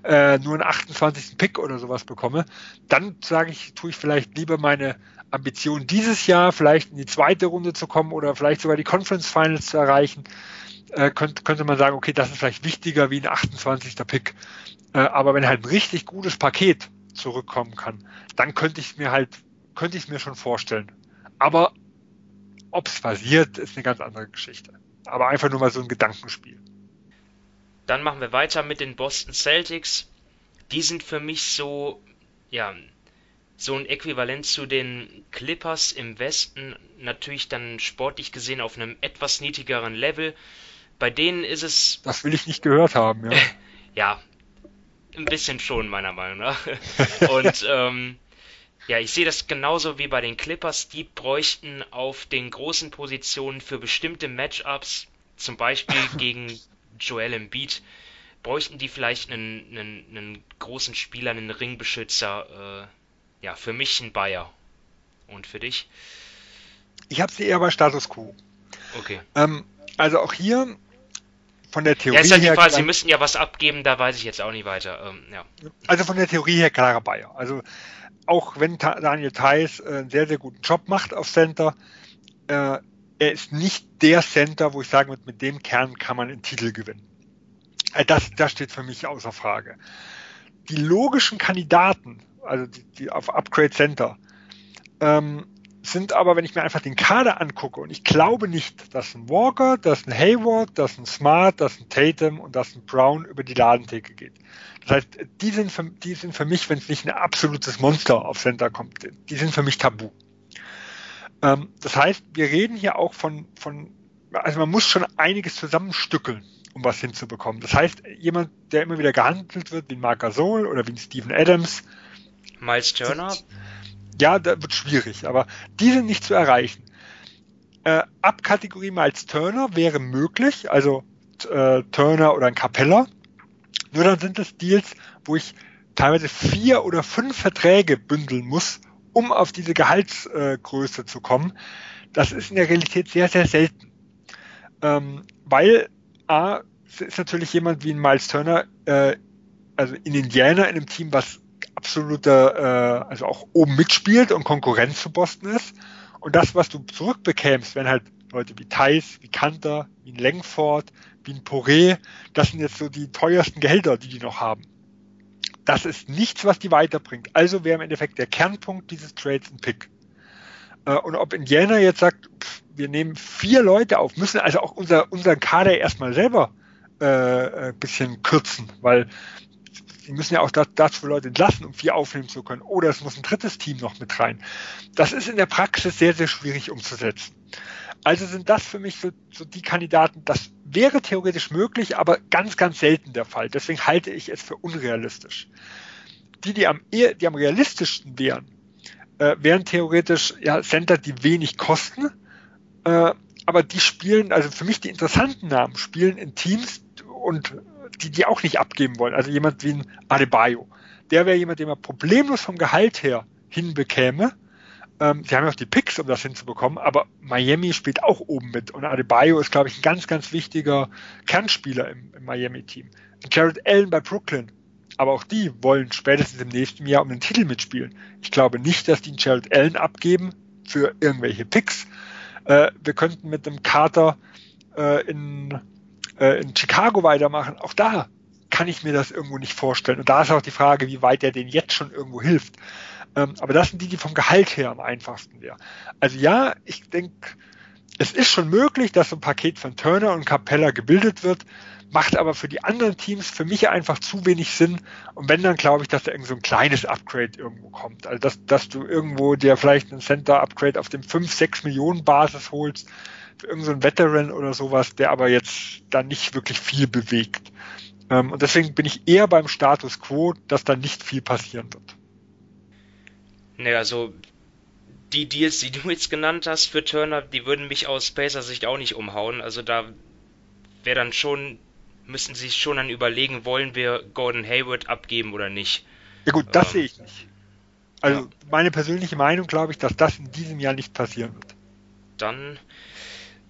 äh, 0.03 0.37
nur 0.39 0.55
einen 0.55 0.63
28. 0.63 1.37
Pick 1.37 1.57
oder 1.57 1.79
sowas 1.79 2.03
bekomme, 2.03 2.43
dann 2.89 3.15
sage 3.23 3.51
ich, 3.51 3.73
tue 3.73 3.91
ich 3.91 3.95
vielleicht 3.95 4.37
lieber 4.37 4.57
meine 4.57 4.97
Ambition 5.31 5.87
dieses 5.87 6.27
Jahr, 6.27 6.51
vielleicht 6.51 6.91
in 6.91 6.97
die 6.97 7.05
zweite 7.05 7.45
Runde 7.45 7.71
zu 7.71 7.87
kommen 7.87 8.11
oder 8.11 8.35
vielleicht 8.35 8.59
sogar 8.59 8.75
die 8.75 8.83
Conference 8.83 9.27
Finals 9.27 9.67
zu 9.67 9.77
erreichen, 9.77 10.25
äh, 10.91 11.09
könnte, 11.11 11.43
könnte 11.43 11.63
man 11.63 11.77
sagen, 11.77 11.95
okay, 11.95 12.13
das 12.13 12.31
ist 12.31 12.37
vielleicht 12.37 12.63
wichtiger 12.63 13.09
wie 13.09 13.21
ein 13.21 13.27
28. 13.27 13.95
Pick. 14.07 14.35
Äh, 14.93 14.99
aber 14.99 15.33
wenn 15.33 15.47
halt 15.47 15.63
ein 15.63 15.69
richtig 15.69 16.05
gutes 16.05 16.37
Paket 16.37 16.89
zurückkommen 17.13 17.75
kann, 17.75 18.07
dann 18.35 18.53
könnte 18.53 18.81
ich 18.81 18.97
mir 18.97 19.11
halt, 19.11 19.29
könnte 19.75 19.97
ich 19.97 20.03
es 20.03 20.09
mir 20.09 20.19
schon 20.19 20.35
vorstellen. 20.35 20.91
Aber 21.39 21.73
ob 22.71 22.87
es 22.87 23.01
passiert, 23.01 23.57
ist 23.57 23.75
eine 23.75 23.83
ganz 23.83 23.99
andere 23.99 24.27
Geschichte. 24.27 24.73
Aber 25.05 25.29
einfach 25.29 25.49
nur 25.49 25.59
mal 25.59 25.71
so 25.71 25.81
ein 25.81 25.87
Gedankenspiel. 25.87 26.59
Dann 27.85 28.03
machen 28.03 28.19
wir 28.19 28.33
weiter 28.33 28.63
mit 28.63 28.79
den 28.79 28.95
Boston 28.95 29.33
Celtics. 29.33 30.09
Die 30.71 30.81
sind 30.81 31.03
für 31.03 31.19
mich 31.21 31.43
so, 31.43 32.03
ja, 32.49 32.75
so 33.55 33.75
ein 33.75 33.85
Äquivalent 33.85 34.45
zu 34.45 34.65
den 34.65 35.25
Clippers 35.31 35.91
im 35.91 36.19
Westen. 36.19 36.75
Natürlich 36.99 37.47
dann 37.47 37.79
sportlich 37.79 38.31
gesehen 38.31 38.61
auf 38.61 38.75
einem 38.75 38.97
etwas 39.01 39.41
niedrigeren 39.41 39.95
Level. 39.95 40.35
Bei 40.99 41.09
denen 41.09 41.43
ist 41.43 41.63
es. 41.63 42.01
Das 42.03 42.23
will 42.23 42.33
ich 42.33 42.47
nicht 42.47 42.61
gehört 42.61 42.95
haben, 42.95 43.31
ja. 43.31 43.37
ja, 43.95 44.21
ein 45.17 45.25
bisschen 45.25 45.59
schon, 45.59 45.87
meiner 45.87 46.13
Meinung 46.13 46.39
nach. 46.39 46.59
Und 47.29 47.65
ähm, 47.69 48.17
ja, 48.87 48.99
ich 48.99 49.11
sehe 49.11 49.25
das 49.25 49.47
genauso 49.47 49.97
wie 49.97 50.07
bei 50.07 50.21
den 50.21 50.37
Clippers. 50.37 50.87
Die 50.87 51.03
bräuchten 51.03 51.83
auf 51.91 52.25
den 52.25 52.49
großen 52.49 52.91
Positionen 52.91 53.59
für 53.59 53.79
bestimmte 53.79 54.27
Matchups, 54.27 55.07
zum 55.35 55.57
Beispiel 55.57 56.01
gegen 56.17 56.59
Joel 56.99 57.33
Embiid, 57.33 57.81
bräuchten 58.43 58.77
die 58.77 58.87
vielleicht 58.87 59.31
einen, 59.31 59.67
einen, 59.71 60.05
einen 60.09 60.43
großen 60.59 60.95
Spieler, 60.95 61.31
einen 61.31 61.51
Ringbeschützer. 61.51 62.87
Äh, 63.41 63.45
ja, 63.45 63.55
für 63.55 63.73
mich 63.73 63.99
ein 64.01 64.11
Bayer. 64.13 64.51
Und 65.27 65.45
für 65.45 65.59
dich? 65.59 65.89
Ich 67.09 67.19
habe 67.19 67.31
sie 67.31 67.45
eher 67.45 67.59
bei 67.59 67.69
Status 67.69 68.07
Quo. 68.07 68.33
Okay. 68.97 69.19
Ähm, 69.35 69.65
also 69.97 70.19
auch 70.19 70.33
hier 70.33 70.77
von 71.69 71.83
der 71.83 71.97
Theorie 71.97 72.17
ja, 72.17 72.21
ist 72.21 72.31
halt 72.31 72.43
die 72.43 72.47
Frage, 72.47 72.73
Sie 72.73 72.83
müssen 72.83 73.09
ja 73.09 73.19
was 73.19 73.35
abgeben, 73.35 73.83
da 73.83 73.99
weiß 73.99 74.17
ich 74.17 74.23
jetzt 74.23 74.41
auch 74.41 74.51
nicht 74.51 74.65
weiter. 74.65 74.99
Ähm, 75.09 75.23
ja. 75.31 75.45
Also 75.87 76.03
von 76.03 76.15
der 76.17 76.27
Theorie 76.27 76.57
her 76.57 76.69
klarer 76.69 77.01
Bayer. 77.01 77.31
Also 77.35 77.61
auch 78.25 78.59
wenn 78.59 78.77
Daniel 78.77 79.31
Theiss 79.31 79.79
äh, 79.79 79.87
einen 79.87 80.09
sehr, 80.09 80.27
sehr 80.27 80.37
guten 80.37 80.61
Job 80.61 80.87
macht 80.87 81.13
auf 81.13 81.29
Center, 81.29 81.75
äh, 82.47 82.77
er 83.19 83.31
ist 83.31 83.51
nicht 83.51 84.01
der 84.01 84.21
Center, 84.21 84.73
wo 84.73 84.81
ich 84.81 84.87
sage, 84.87 85.11
mit, 85.11 85.25
mit 85.25 85.41
dem 85.41 85.61
Kern 85.63 85.97
kann 85.97 86.17
man 86.17 86.29
einen 86.29 86.41
Titel 86.41 86.71
gewinnen. 86.71 87.01
Äh, 87.93 88.05
das, 88.05 88.31
das 88.35 88.51
steht 88.51 88.71
für 88.71 88.83
mich 88.83 89.07
außer 89.07 89.31
Frage. 89.31 89.77
Die 90.69 90.75
logischen 90.75 91.37
Kandidaten, 91.37 92.19
also 92.43 92.65
die, 92.65 92.83
die 92.83 93.09
auf 93.09 93.33
Upgrade 93.33 93.71
Center, 93.71 94.17
ähm, 94.99 95.47
sind 95.87 96.13
aber, 96.13 96.35
wenn 96.35 96.45
ich 96.45 96.55
mir 96.55 96.63
einfach 96.63 96.81
den 96.81 96.95
Kader 96.95 97.41
angucke, 97.41 97.79
und 97.79 97.89
ich 97.89 98.03
glaube 98.03 98.47
nicht, 98.47 98.93
dass 98.93 99.15
ein 99.15 99.29
Walker, 99.29 99.77
dass 99.77 100.05
ein 100.07 100.13
Hayward, 100.13 100.77
dass 100.77 100.97
ein 100.97 101.05
Smart, 101.05 101.61
dass 101.61 101.79
ein 101.79 101.89
Tatum 101.89 102.39
und 102.39 102.55
dass 102.55 102.75
ein 102.75 102.85
Brown 102.85 103.25
über 103.25 103.43
die 103.43 103.53
Ladentheke 103.53 104.13
geht. 104.13 104.33
Das 104.81 104.91
heißt, 104.91 105.07
die 105.41 105.49
sind 105.49 105.71
für, 105.71 105.83
die 105.83 106.13
sind 106.13 106.33
für 106.33 106.45
mich, 106.45 106.69
wenn 106.69 106.77
es 106.77 106.89
nicht 106.89 107.05
ein 107.05 107.11
absolutes 107.11 107.79
Monster 107.79 108.25
auf 108.25 108.39
Center 108.39 108.69
kommt, 108.69 109.07
die 109.29 109.35
sind 109.35 109.53
für 109.53 109.63
mich 109.63 109.77
tabu. 109.77 110.11
Ähm, 111.41 111.69
das 111.81 111.95
heißt, 111.95 112.23
wir 112.33 112.45
reden 112.45 112.75
hier 112.75 112.97
auch 112.97 113.13
von, 113.13 113.47
von, 113.59 113.91
also 114.33 114.59
man 114.59 114.69
muss 114.69 114.87
schon 114.87 115.05
einiges 115.17 115.55
zusammenstückeln, 115.55 116.43
um 116.73 116.83
was 116.83 116.99
hinzubekommen. 116.99 117.61
Das 117.61 117.73
heißt, 117.73 118.03
jemand, 118.17 118.49
der 118.71 118.83
immer 118.83 118.97
wieder 118.97 119.13
gehandelt 119.13 119.71
wird, 119.71 119.89
wie 119.89 119.95
ein 119.95 119.99
Marc 119.99 120.19
Gasol 120.19 120.67
oder 120.67 120.87
wie 120.87 120.91
ein 120.91 120.97
Steven 120.97 121.31
Adams. 121.31 121.83
Miles 122.59 122.93
Turner. 122.93 123.35
Ja, 124.19 124.39
da 124.39 124.61
wird 124.61 124.73
schwierig, 124.73 125.27
aber 125.27 125.47
die 125.79 125.91
sind 125.91 126.05
nicht 126.05 126.23
zu 126.23 126.33
erreichen. 126.33 126.83
Äh, 127.83 128.03
ab 128.21 128.43
Kategorie 128.43 128.91
Miles 128.91 129.25
Turner 129.25 129.69
wäre 129.75 129.99
möglich, 129.99 130.71
also 130.71 131.03
äh, 131.49 131.83
Turner 131.91 132.33
oder 132.35 132.47
ein 132.47 132.55
Capella. 132.55 133.07
Nur 133.91 134.03
dann 134.03 134.19
sind 134.19 134.39
es 134.39 134.57
Deals, 134.57 134.95
wo 135.25 135.35
ich 135.35 135.53
teilweise 135.95 136.29
vier 136.29 136.83
oder 136.83 137.03
fünf 137.03 137.37
Verträge 137.37 137.97
bündeln 137.97 138.45
muss, 138.45 138.81
um 139.13 139.31
auf 139.31 139.51
diese 139.51 139.73
Gehaltsgröße 139.73 141.05
zu 141.05 141.21
kommen, 141.21 141.53
das 142.13 142.31
ist 142.31 142.49
in 142.49 142.55
der 142.55 142.69
Realität 142.69 143.09
sehr, 143.09 143.27
sehr 143.27 143.47
selten. 143.47 143.91
Ähm, 144.81 145.23
weil 145.45 145.89
A, 146.27 146.61
ist 146.99 147.17
natürlich 147.17 147.53
jemand 147.53 147.83
wie 147.83 147.93
ein 147.93 147.99
Miles 147.99 148.27
Turner, 148.27 148.65
äh, 148.85 149.17
also 149.75 149.95
in 149.95 150.13
Indiana, 150.13 150.63
in 150.63 150.75
einem 150.75 150.85
Team, 150.87 151.13
was 151.13 151.39
absoluter, 151.77 153.05
äh, 153.05 153.09
also 153.09 153.27
auch 153.27 153.47
oben 153.53 153.75
mitspielt 153.75 154.31
und 154.31 154.43
Konkurrenz 154.43 154.99
zu 154.99 155.11
Boston 155.11 155.55
ist. 155.55 155.75
Und 156.19 156.35
das, 156.35 156.55
was 156.55 156.69
du 156.69 156.79
zurückbekämst, 156.79 157.75
wenn 157.75 157.87
halt 157.87 158.01
Leute 158.31 158.55
wie 158.57 158.65
Thais, 158.65 159.19
wie 159.21 159.27
Kanter, 159.27 159.87
wie 160.03 160.11
ein 160.11 160.17
Langford, 160.17 160.91
wie 161.23 161.33
ein 161.33 161.43
Poré, 161.43 161.97
das 162.33 162.49
sind 162.49 162.61
jetzt 162.61 162.79
so 162.79 162.89
die 162.89 163.11
teuersten 163.11 163.59
Gehälter, 163.59 163.97
die 163.97 164.09
die 164.09 164.17
noch 164.17 164.41
haben. 164.41 164.63
Das 165.65 165.85
ist 165.85 166.09
nichts, 166.09 166.45
was 166.45 166.57
die 166.57 166.71
weiterbringt. 166.71 167.29
Also 167.33 167.63
wäre 167.63 167.75
im 167.75 167.81
Endeffekt 167.81 168.17
der 168.17 168.25
Kernpunkt 168.25 168.89
dieses 168.89 169.13
Trades 169.13 169.51
ein 169.51 169.57
Pick. 169.57 169.91
Äh, 170.85 170.95
und 170.95 171.15
ob 171.15 171.33
Indiana 171.33 171.77
jetzt 171.77 171.99
sagt, 171.99 172.27
wir 172.75 172.89
nehmen 172.89 173.15
vier 173.15 173.61
Leute 173.61 173.99
auf, 173.99 174.17
müssen 174.17 174.39
also 174.39 174.61
auch 174.61 174.71
unser, 174.71 175.11
unseren 175.11 175.39
Kader 175.39 175.77
erstmal 175.77 176.13
selber 176.13 176.53
äh, 176.99 177.67
ein 177.67 177.75
bisschen 177.77 178.23
kürzen, 178.23 178.71
weil 178.81 179.07
sie 180.07 180.13
müssen 180.13 180.35
ja 180.35 180.41
auch 180.41 180.51
für 180.51 181.07
Leute 181.07 181.27
entlassen, 181.27 181.65
um 181.65 181.73
vier 181.73 181.93
aufnehmen 181.93 182.29
zu 182.29 182.41
können. 182.41 182.61
Oder 182.61 182.87
es 182.89 183.03
muss 183.03 183.17
ein 183.17 183.23
drittes 183.23 183.57
Team 183.57 183.77
noch 183.77 183.99
mit 183.99 184.17
rein. 184.19 184.41
Das 184.95 185.11
ist 185.11 185.27
in 185.27 185.35
der 185.35 185.45
Praxis 185.45 185.99
sehr, 185.99 186.13
sehr 186.13 186.27
schwierig 186.27 186.71
umzusetzen. 186.71 187.35
Also 188.05 188.25
sind 188.25 188.47
das 188.47 188.63
für 188.63 188.79
mich 188.79 188.95
so, 188.95 189.09
so 189.31 189.43
die 189.43 189.61
Kandidaten, 189.61 190.23
das 190.23 190.51
wäre 190.63 191.01
theoretisch 191.01 191.51
möglich, 191.51 191.97
aber 191.97 192.19
ganz, 192.29 192.55
ganz 192.55 192.79
selten 192.79 193.11
der 193.11 193.25
Fall. 193.25 193.49
Deswegen 193.49 193.85
halte 193.85 194.11
ich 194.11 194.29
es 194.29 194.41
für 194.41 194.55
unrealistisch. 194.55 195.49
Die, 196.45 196.53
die 196.53 196.67
am, 196.67 196.79
eher, 196.89 197.13
die 197.13 197.27
am 197.27 197.35
realistischsten 197.35 198.17
wären, 198.17 198.45
äh, 199.17 199.35
wären 199.39 199.65
theoretisch 199.65 200.35
ja, 200.41 200.61
Center, 200.61 200.97
die 200.97 201.21
wenig 201.21 201.57
kosten, 201.57 202.11
äh, 202.85 203.11
aber 203.45 203.63
die 203.63 203.81
spielen, 203.81 204.31
also 204.31 204.49
für 204.51 204.63
mich 204.63 204.79
die 204.79 204.89
interessanten 204.89 205.47
Namen, 205.47 205.75
spielen 205.75 206.17
in 206.17 206.33
Teams 206.33 206.81
und 207.23 207.55
die, 208.01 208.11
die 208.11 208.25
auch 208.25 208.43
nicht 208.43 208.59
abgeben 208.59 208.99
wollen. 208.99 209.13
Also 209.13 209.31
jemand 209.31 209.63
wie 209.63 209.73
ein 209.73 209.85
Adebayo. 210.07 210.67
Der 211.11 211.25
wäre 211.25 211.37
jemand, 211.37 211.59
den 211.59 211.67
man 211.67 211.81
problemlos 211.81 212.41
vom 212.41 212.57
Gehalt 212.57 213.03
her 213.03 213.25
hinbekäme. 213.49 214.33
Ähm, 214.99 215.23
sie 215.23 215.35
haben 215.35 215.43
ja 215.43 215.49
auch 215.49 215.55
die 215.55 215.65
Picks, 215.65 215.99
um 215.99 216.07
das 216.07 216.21
hinzubekommen, 216.21 216.77
aber 216.77 217.05
Miami 217.21 217.73
spielt 217.73 218.03
auch 218.03 218.19
oben 218.19 218.51
mit. 218.51 218.71
Und 218.71 218.83
Adebayo 218.83 219.39
ist, 219.39 219.51
glaube 219.51 219.69
ich, 219.69 219.77
ein 219.77 219.81
ganz, 219.81 220.07
ganz 220.07 220.33
wichtiger 220.33 220.89
Kernspieler 221.25 221.89
im, 221.89 222.11
im 222.15 222.25
Miami-Team. 222.25 222.89
Jared 223.31 223.65
Allen 223.67 223.89
bei 223.89 223.99
Brooklyn. 223.99 224.51
Aber 224.97 225.11
auch 225.11 225.23
die 225.23 225.51
wollen 225.61 225.91
spätestens 225.91 226.41
im 226.41 226.47
nächsten 226.49 226.87
Jahr 226.87 227.03
um 227.03 227.09
den 227.09 227.19
Titel 227.19 227.45
mitspielen. 227.45 227.93
Ich 228.21 228.31
glaube 228.31 228.59
nicht, 228.59 228.87
dass 228.87 229.01
die 229.01 229.11
einen 229.11 229.19
Jared 229.19 229.53
Allen 229.55 229.75
abgeben 229.75 230.31
für 230.67 230.95
irgendwelche 230.99 231.45
Picks. 231.45 231.85
Äh, 232.45 232.71
wir 232.83 232.93
könnten 232.93 233.29
mit 233.29 233.47
einem 233.47 233.61
Carter 233.61 234.17
äh, 234.75 235.05
in 235.05 235.61
äh, 236.19 236.41
in 236.41 236.55
Chicago 236.55 237.03
weitermachen, 237.03 237.57
auch 237.59 237.73
da 237.73 238.07
kann 238.49 238.67
ich 238.67 238.83
mir 238.83 238.93
das 238.93 239.11
irgendwo 239.11 239.37
nicht 239.37 239.53
vorstellen. 239.53 239.99
Und 239.99 240.09
da 240.09 240.21
ist 240.21 240.31
auch 240.31 240.41
die 240.41 240.51
Frage, 240.51 240.87
wie 240.87 241.01
weit 241.01 241.23
er 241.23 241.31
denen 241.31 241.49
jetzt 241.49 241.73
schon 241.73 241.91
irgendwo 241.91 242.21
hilft. 242.21 242.55
Ähm, 243.15 243.33
aber 243.39 243.53
das 243.53 243.69
sind 243.69 243.81
die, 243.81 243.87
die 243.87 243.97
vom 243.97 244.13
Gehalt 244.13 244.55
her 244.57 244.69
am 244.69 244.79
einfachsten 244.79 245.41
wären. 245.41 245.57
Also 245.99 246.17
ja, 246.17 246.55
ich 246.65 246.89
denke, 246.89 247.29
es 247.97 248.11
ist 248.11 248.29
schon 248.29 248.49
möglich, 248.49 248.91
dass 248.91 249.09
so 249.09 249.15
ein 249.15 249.21
Paket 249.21 249.59
von 249.59 249.75
Turner 249.75 250.13
und 250.13 250.25
Capella 250.25 250.71
gebildet 250.71 251.23
wird, 251.23 251.45
macht 251.89 252.17
aber 252.17 252.33
für 252.33 252.47
die 252.47 252.63
anderen 252.63 252.97
Teams 252.97 253.29
für 253.29 253.45
mich 253.45 253.69
einfach 253.69 253.99
zu 253.99 254.25
wenig 254.25 254.51
Sinn. 254.51 254.79
Und 255.15 255.29
wenn, 255.29 255.41
dann 255.41 255.55
glaube 255.55 255.83
ich, 255.83 255.87
dass 255.87 256.03
da 256.03 256.11
irgend 256.11 256.27
so 256.27 256.35
ein 256.35 256.41
kleines 256.41 256.85
Upgrade 256.85 257.31
irgendwo 257.37 257.69
kommt. 257.69 258.05
Also 258.05 258.19
dass, 258.19 258.45
dass 258.45 258.69
du 258.69 258.83
irgendwo 258.83 259.35
dir 259.35 259.57
vielleicht 259.57 259.91
ein 259.91 260.01
Center-Upgrade 260.01 260.79
auf 260.79 260.89
dem 260.89 261.01
5, 261.01 261.31
6 261.31 261.63
Millionen 261.63 262.03
Basis 262.03 262.51
holst, 262.51 262.87
für 263.37 263.47
irgendeinen 263.47 263.81
so 263.81 263.83
Veteran 263.83 264.31
oder 264.31 264.53
sowas, 264.53 264.95
der 264.95 265.11
aber 265.11 265.29
jetzt 265.29 265.81
da 265.89 266.03
nicht 266.03 266.33
wirklich 266.33 266.59
viel 266.59 266.87
bewegt. 266.87 267.51
Ähm, 268.09 268.31
und 268.31 268.41
deswegen 268.41 268.73
bin 268.73 268.85
ich 268.85 269.07
eher 269.07 269.27
beim 269.27 269.47
Status 269.47 269.99
quo, 269.99 270.33
dass 270.47 270.63
da 270.63 270.75
nicht 270.75 271.03
viel 271.03 271.21
passieren 271.21 271.71
wird. 271.73 271.95
Naja, 273.57 273.79
also 273.79 274.13
die 275.13 275.27
Deals, 275.27 275.59
die 275.59 275.71
du 275.71 275.89
jetzt 275.89 276.09
genannt 276.09 276.47
hast 276.47 276.67
für 276.67 276.83
Turner, 276.83 277.21
die 277.21 277.45
würden 277.45 277.67
mich 277.67 277.87
aus 277.87 278.07
Spacer 278.07 278.41
Sicht 278.41 278.65
auch 278.65 278.77
nicht 278.77 278.95
umhauen. 278.95 279.41
Also 279.41 279.61
da 279.61 279.85
wäre 280.83 280.95
dann 280.95 281.13
schon, 281.13 281.59
müssen 282.05 282.35
sie 282.35 282.47
sich 282.47 282.57
schon 282.57 282.77
dann 282.77 282.89
überlegen, 282.89 283.45
wollen 283.45 283.75
wir 283.75 284.03
Gordon 284.13 284.45
Hayward 284.45 284.89
abgeben 284.89 285.33
oder 285.33 285.49
nicht. 285.49 285.85
Ja 286.25 286.31
gut, 286.31 286.47
das 286.51 286.67
ähm, 286.67 286.71
sehe 286.73 286.83
ich 286.85 286.99
nicht. 286.99 287.27
Also 288.01 288.21
ja. 288.21 288.27
meine 288.51 288.71
persönliche 288.71 289.15
Meinung 289.15 289.47
glaube 289.47 289.71
ich, 289.71 289.77
dass 289.77 289.95
das 289.95 290.19
in 290.19 290.31
diesem 290.31 290.59
Jahr 290.59 290.73
nicht 290.73 290.93
passieren 290.93 291.33
wird. 291.33 291.55
Dann 292.17 292.59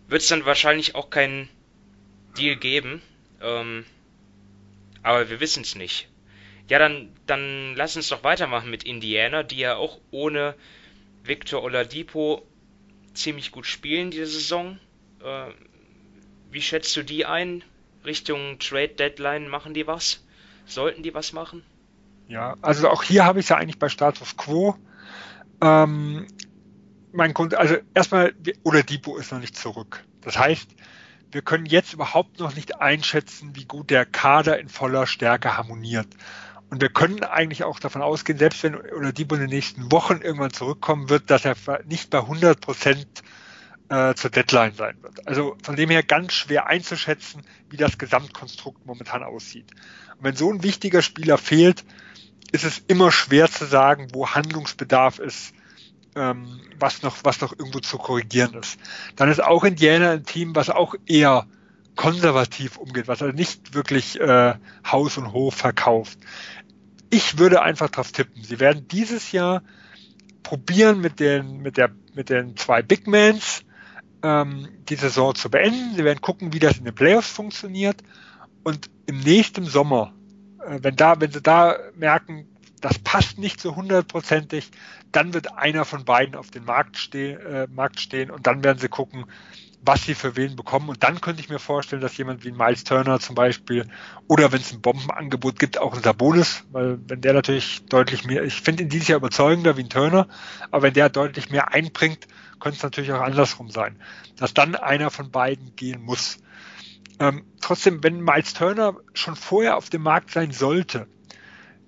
wird 0.07 0.21
es 0.21 0.27
dann 0.27 0.45
wahrscheinlich 0.45 0.95
auch 0.95 1.09
keinen 1.09 1.49
Deal 2.37 2.55
geben. 2.55 3.01
Ähm, 3.41 3.85
aber 5.03 5.29
wir 5.29 5.39
wissen 5.39 5.63
es 5.63 5.75
nicht. 5.75 6.09
Ja, 6.69 6.79
dann, 6.79 7.09
dann 7.25 7.75
lass 7.75 7.95
uns 7.95 8.09
doch 8.09 8.23
weitermachen 8.23 8.69
mit 8.69 8.83
Indiana, 8.83 9.43
die 9.43 9.57
ja 9.57 9.75
auch 9.75 9.99
ohne 10.11 10.55
Victor 11.23 11.63
Oladipo 11.63 12.45
ziemlich 13.13 13.51
gut 13.51 13.65
spielen 13.65 14.11
diese 14.11 14.25
Saison. 14.25 14.79
Äh, 15.23 15.51
wie 16.51 16.61
schätzt 16.61 16.95
du 16.95 17.03
die 17.03 17.25
ein? 17.25 17.63
Richtung 18.05 18.59
Trade 18.59 18.89
Deadline 18.89 19.49
machen 19.49 19.73
die 19.73 19.87
was? 19.87 20.23
Sollten 20.65 21.03
die 21.03 21.13
was 21.13 21.33
machen? 21.33 21.63
Ja, 22.27 22.55
also 22.61 22.89
auch 22.89 23.03
hier 23.03 23.25
habe 23.25 23.39
ich 23.39 23.45
es 23.45 23.49
ja 23.49 23.57
eigentlich 23.57 23.79
bei 23.79 23.89
Status 23.89 24.35
Quo. 24.35 24.75
Ähm, 25.61 26.27
mein 27.11 27.33
Grund, 27.33 27.55
also 27.55 27.77
erstmal, 27.93 28.33
oder 28.63 28.83
Depot 28.83 29.19
ist 29.19 29.31
noch 29.31 29.39
nicht 29.39 29.55
zurück. 29.55 30.03
Das 30.21 30.37
heißt, 30.37 30.69
wir 31.31 31.41
können 31.41 31.65
jetzt 31.65 31.93
überhaupt 31.93 32.39
noch 32.39 32.55
nicht 32.55 32.79
einschätzen, 32.79 33.55
wie 33.55 33.65
gut 33.65 33.89
der 33.89 34.05
Kader 34.05 34.59
in 34.59 34.69
voller 34.69 35.07
Stärke 35.07 35.57
harmoniert. 35.57 36.07
Und 36.69 36.81
wir 36.81 36.89
können 36.89 37.23
eigentlich 37.23 37.63
auch 37.63 37.79
davon 37.79 38.01
ausgehen, 38.01 38.37
selbst 38.37 38.63
wenn 38.63 38.75
Oladipo 38.75 39.35
in 39.35 39.41
den 39.41 39.49
nächsten 39.49 39.91
Wochen 39.91 40.21
irgendwann 40.21 40.51
zurückkommen 40.51 41.09
wird, 41.09 41.29
dass 41.29 41.45
er 41.45 41.55
nicht 41.85 42.09
bei 42.09 42.19
100 42.19 42.59
Prozent 42.59 43.07
äh, 43.89 44.13
zur 44.15 44.31
Deadline 44.31 44.73
sein 44.73 44.97
wird. 45.01 45.25
Also 45.27 45.55
von 45.63 45.75
dem 45.75 45.89
her 45.89 46.03
ganz 46.03 46.33
schwer 46.33 46.67
einzuschätzen, 46.67 47.43
wie 47.69 47.77
das 47.77 47.97
Gesamtkonstrukt 47.97 48.85
momentan 48.85 49.23
aussieht. 49.23 49.71
Und 50.17 50.25
wenn 50.25 50.35
so 50.35 50.51
ein 50.51 50.63
wichtiger 50.63 51.01
Spieler 51.01 51.37
fehlt, 51.37 51.85
ist 52.51 52.65
es 52.65 52.79
immer 52.87 53.11
schwer 53.11 53.49
zu 53.49 53.65
sagen, 53.65 54.07
wo 54.13 54.29
Handlungsbedarf 54.29 55.19
ist 55.19 55.53
ähm, 56.17 56.59
was 56.79 57.03
noch, 57.03 57.17
was 57.23 57.41
noch 57.41 57.53
irgendwo 57.57 57.79
zu 57.79 57.97
korrigieren 57.97 58.55
ist. 58.55 58.79
Dann 59.15 59.29
ist 59.29 59.43
auch 59.43 59.63
Indiana 59.63 60.11
ein 60.11 60.25
Team, 60.25 60.55
was 60.55 60.69
auch 60.69 60.95
eher 61.05 61.45
konservativ 61.95 62.77
umgeht, 62.77 63.07
was 63.07 63.21
also 63.21 63.35
nicht 63.35 63.73
wirklich 63.73 64.19
äh, 64.19 64.55
Haus 64.85 65.17
und 65.17 65.33
Hof 65.33 65.55
verkauft. 65.55 66.17
Ich 67.09 67.37
würde 67.37 67.61
einfach 67.61 67.89
drauf 67.89 68.11
tippen. 68.11 68.43
Sie 68.43 68.59
werden 68.59 68.87
dieses 68.87 69.31
Jahr 69.31 69.63
probieren 70.43 71.01
mit 71.01 71.19
den, 71.19 71.61
mit 71.61 71.77
der, 71.77 71.91
mit 72.13 72.29
den 72.29 72.55
zwei 72.57 72.81
Big 72.81 73.07
Mans 73.07 73.63
ähm, 74.23 74.67
die 74.89 74.95
Saison 74.95 75.35
zu 75.35 75.49
beenden. 75.49 75.95
Sie 75.95 76.03
werden 76.03 76.21
gucken, 76.21 76.53
wie 76.53 76.59
das 76.59 76.77
in 76.77 76.85
den 76.85 76.95
Playoffs 76.95 77.29
funktioniert. 77.29 78.01
Und 78.63 78.89
im 79.05 79.19
nächsten 79.19 79.65
Sommer, 79.65 80.13
äh, 80.65 80.79
wenn 80.81 80.95
da, 80.95 81.19
wenn 81.19 81.31
sie 81.31 81.41
da 81.41 81.77
merken, 81.95 82.47
das 82.81 82.99
passt 82.99 83.37
nicht 83.37 83.59
so 83.59 83.75
hundertprozentig, 83.75 84.69
dann 85.11 85.33
wird 85.33 85.57
einer 85.57 85.85
von 85.85 86.05
beiden 86.05 86.35
auf 86.35 86.51
den 86.51 86.65
Markt, 86.65 86.97
steh, 86.97 87.31
äh, 87.31 87.67
Markt 87.73 87.99
stehen 87.99 88.29
und 88.29 88.45
dann 88.45 88.63
werden 88.63 88.77
sie 88.77 88.89
gucken, 88.89 89.25
was 89.81 90.03
sie 90.03 90.15
für 90.15 90.35
wen 90.35 90.55
bekommen. 90.55 90.89
Und 90.89 91.03
dann 91.03 91.21
könnte 91.21 91.41
ich 91.41 91.49
mir 91.49 91.59
vorstellen, 91.59 92.01
dass 92.01 92.17
jemand 92.17 92.43
wie 92.43 92.49
ein 92.49 92.57
Miles 92.57 92.83
Turner 92.83 93.19
zum 93.19 93.35
Beispiel 93.35 93.87
oder 94.27 94.51
wenn 94.51 94.61
es 94.61 94.73
ein 94.73 94.81
Bombenangebot 94.81 95.59
gibt, 95.59 95.79
auch 95.79 95.95
ein 95.95 96.03
Sabonis, 96.03 96.65
weil 96.71 96.99
wenn 97.07 97.21
der 97.21 97.33
natürlich 97.33 97.85
deutlich 97.85 98.25
mehr, 98.25 98.43
ich 98.43 98.61
finde 98.61 98.83
ihn 98.83 98.89
dieses 98.89 99.07
Jahr 99.07 99.17
überzeugender 99.17 99.77
wie 99.77 99.83
ein 99.83 99.89
Turner, 99.89 100.27
aber 100.71 100.83
wenn 100.83 100.93
der 100.93 101.09
deutlich 101.09 101.49
mehr 101.49 101.73
einbringt, 101.73 102.27
könnte 102.59 102.77
es 102.77 102.83
natürlich 102.83 103.11
auch 103.11 103.21
andersrum 103.21 103.69
sein, 103.69 104.01
dass 104.35 104.53
dann 104.53 104.75
einer 104.75 105.09
von 105.09 105.31
beiden 105.31 105.75
gehen 105.75 106.01
muss. 106.01 106.39
Ähm, 107.19 107.45
trotzdem, 107.61 108.03
wenn 108.03 108.21
Miles 108.21 108.53
Turner 108.53 108.95
schon 109.13 109.35
vorher 109.35 109.77
auf 109.77 109.89
dem 109.89 110.03
Markt 110.03 110.31
sein 110.31 110.51
sollte, 110.51 111.07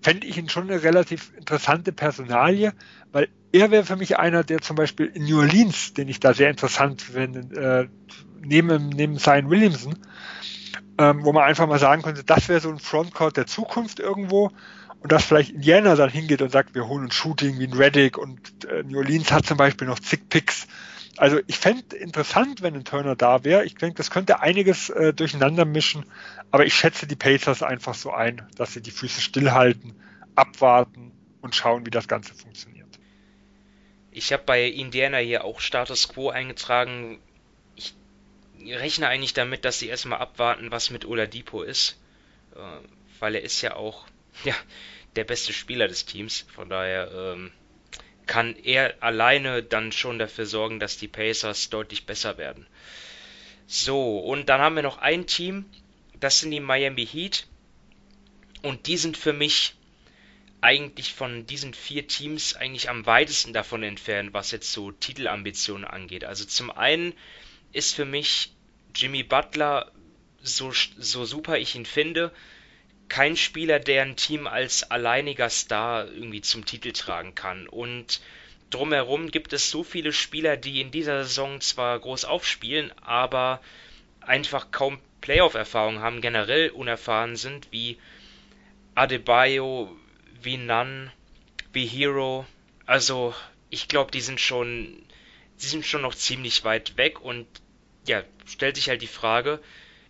fände 0.02 0.28
ich 0.28 0.38
ihn 0.38 0.50
schon 0.50 0.70
eine 0.70 0.84
relativ 0.84 1.34
interessante 1.38 1.92
Personalie, 1.92 2.74
weil 3.12 3.28
er 3.52 3.72
wäre 3.72 3.84
für 3.84 3.96
mich 3.96 4.18
einer, 4.18 4.44
der 4.44 4.60
zum 4.60 4.76
Beispiel 4.76 5.08
in 5.08 5.26
New 5.26 5.40
Orleans, 5.40 5.94
den 5.94 6.08
ich 6.08 6.20
da 6.20 6.34
sehr 6.34 6.50
interessant 6.50 7.02
finde, 7.02 7.40
äh, 7.60 7.88
neben, 8.42 8.90
neben 8.90 9.18
Zion 9.18 9.50
Williamson, 9.50 9.98
ähm, 10.98 11.24
wo 11.24 11.34
man 11.34 11.44
einfach 11.44 11.68
mal 11.68 11.80
sagen 11.80 12.02
könnte, 12.02 12.24
das 12.24 12.48
wäre 12.48 12.60
so 12.60 12.70
ein 12.70 12.80
Frontcourt 12.80 13.38
der 13.38 13.48
Zukunft 13.48 14.00
irgendwo 14.00 14.52
und 15.02 15.12
dass 15.12 15.26
vielleicht 15.26 15.52
Indiana 15.52 15.96
dann 15.96 16.10
hingeht 16.10 16.42
und 16.42 16.52
sagt, 16.52 16.76
wir 16.76 16.88
holen 16.88 17.06
ein 17.06 17.12
Shooting 17.12 17.60
wie 17.60 17.68
ein 17.68 17.74
Reddick 17.74 18.18
und 18.18 18.66
äh, 18.66 18.84
New 18.84 18.98
Orleans 18.98 19.32
hat 19.32 19.46
zum 19.46 19.58
Beispiel 19.58 19.88
noch 19.88 20.00
zig 20.00 20.30
Picks. 20.30 20.68
Also 21.20 21.42
ich 21.48 21.58
fände 21.58 21.98
interessant, 21.98 22.62
wenn 22.62 22.76
ein 22.76 22.86
Turner 22.86 23.14
da 23.14 23.44
wäre. 23.44 23.66
Ich 23.66 23.76
denke, 23.76 23.98
das 23.98 24.10
könnte 24.10 24.40
einiges 24.40 24.90
äh, 24.90 25.14
durcheinander 25.14 25.66
mischen, 25.66 26.06
aber 26.50 26.66
ich 26.66 26.74
schätze 26.74 27.08
die 27.08 27.18
Pacers 27.18 27.62
einfach 27.62 27.94
so 27.94 28.12
ein, 28.12 28.48
dass 28.56 28.72
sie 28.72 28.82
die 28.82 28.92
Füße 28.92 29.20
stillhalten, 29.20 30.02
abwarten 30.36 31.12
und 31.42 31.56
schauen, 31.56 31.86
wie 31.86 31.90
das 31.90 32.08
Ganze 32.08 32.34
funktioniert. 32.34 32.88
Ich 34.12 34.32
habe 34.32 34.44
bei 34.46 34.64
Indiana 34.66 35.18
hier 35.18 35.44
auch 35.44 35.60
Status 35.60 36.08
Quo 36.08 36.30
eingetragen. 36.30 37.20
Ich 37.76 37.94
rechne 38.64 39.10
eigentlich 39.10 39.34
damit, 39.34 39.66
dass 39.66 39.78
sie 39.78 39.90
erstmal 39.90 40.20
abwarten, 40.20 40.72
was 40.72 40.90
mit 40.90 41.04
Oladipo 41.04 41.64
ist. 41.64 42.00
Äh, 42.56 42.60
weil 43.20 43.36
er 43.36 43.42
ist 43.42 43.62
ja 43.62 43.76
auch 43.76 44.08
ja, 44.46 44.56
der 45.18 45.26
beste 45.26 45.52
Spieler 45.52 45.90
des 45.90 46.06
Teams. 46.06 46.46
Von 46.56 46.70
daher 46.70 47.12
ähm, 47.12 47.52
kann 48.30 48.56
er 48.56 48.94
alleine 49.00 49.64
dann 49.64 49.92
schon 49.92 50.20
dafür 50.20 50.46
sorgen, 50.46 50.80
dass 50.80 50.98
die 50.98 51.08
Pacers 51.08 51.72
deutlich 51.72 52.06
besser 52.06 52.38
werden. 52.38 52.68
So, 53.66 54.20
und 54.20 54.50
dann 54.50 54.62
haben 54.62 54.76
wir 54.76 54.84
noch 54.84 55.00
ein 55.00 55.26
Team, 55.26 55.66
das 56.20 56.40
sind 56.40 56.52
die 56.52 56.60
Miami 56.60 57.08
Heat. 57.08 57.48
Und 58.62 58.86
die 58.86 58.98
sind 58.98 59.18
für 59.18 59.34
mich 59.34 59.74
eigentlich 60.62 61.12
von 61.12 61.48
diesen 61.48 61.74
vier 61.74 62.08
Teams 62.08 62.56
eigentlich 62.56 62.88
am 62.90 63.08
weitesten 63.08 63.52
davon 63.52 63.82
entfernt, 63.82 64.32
was 64.32 64.52
jetzt 64.52 64.72
so 64.72 64.92
Titelambitionen 64.92 65.86
angeht. 65.86 66.24
Also 66.24 66.46
zum 66.46 66.70
einen 66.70 67.14
ist 67.72 67.96
für 67.96 68.06
mich 68.06 68.52
Jimmy 68.94 69.24
Butler, 69.24 69.92
so, 70.44 70.72
so 70.72 71.26
super 71.26 71.58
ich 71.58 71.74
ihn 71.74 71.88
finde, 71.88 72.32
kein 73.10 73.36
Spieler, 73.36 73.80
der 73.80 74.04
ein 74.04 74.16
Team 74.16 74.48
als 74.48 74.90
alleiniger 74.90 75.50
Star 75.50 76.08
irgendwie 76.08 76.42
zum 76.42 76.66
Titel 76.66 76.92
tragen 76.92 77.36
kann. 77.36 77.68
Und 77.68 78.22
drumherum 78.70 79.32
gibt 79.32 79.52
es 79.52 79.70
so 79.70 79.84
viele 79.84 80.14
Spieler, 80.14 80.58
die 80.58 80.80
in 80.80 80.92
dieser 80.92 81.24
Saison 81.24 81.60
zwar 81.60 82.00
groß 82.00 82.26
aufspielen, 82.26 82.92
aber 83.02 83.62
einfach 84.22 84.72
kaum 84.72 85.00
Playoff-Erfahrung 85.22 86.00
haben, 86.00 86.22
generell 86.22 86.70
unerfahren 86.70 87.36
sind, 87.36 87.68
wie 87.72 87.98
Adebayo, 88.96 89.96
wie 90.42 90.58
Nunn, 90.58 91.12
wie 91.74 91.86
Hero. 91.86 92.46
Also, 92.86 93.34
ich 93.70 93.88
glaube, 93.88 94.12
die 94.12 94.22
sind 94.22 94.40
schon, 94.40 95.04
die 95.62 95.66
sind 95.66 95.86
schon 95.86 96.02
noch 96.02 96.16
ziemlich 96.16 96.64
weit 96.64 96.96
weg 96.96 97.22
und 97.22 97.48
ja, 98.08 98.24
stellt 98.46 98.76
sich 98.76 98.90
halt 98.90 99.02
die 99.02 99.08
Frage, 99.08 99.60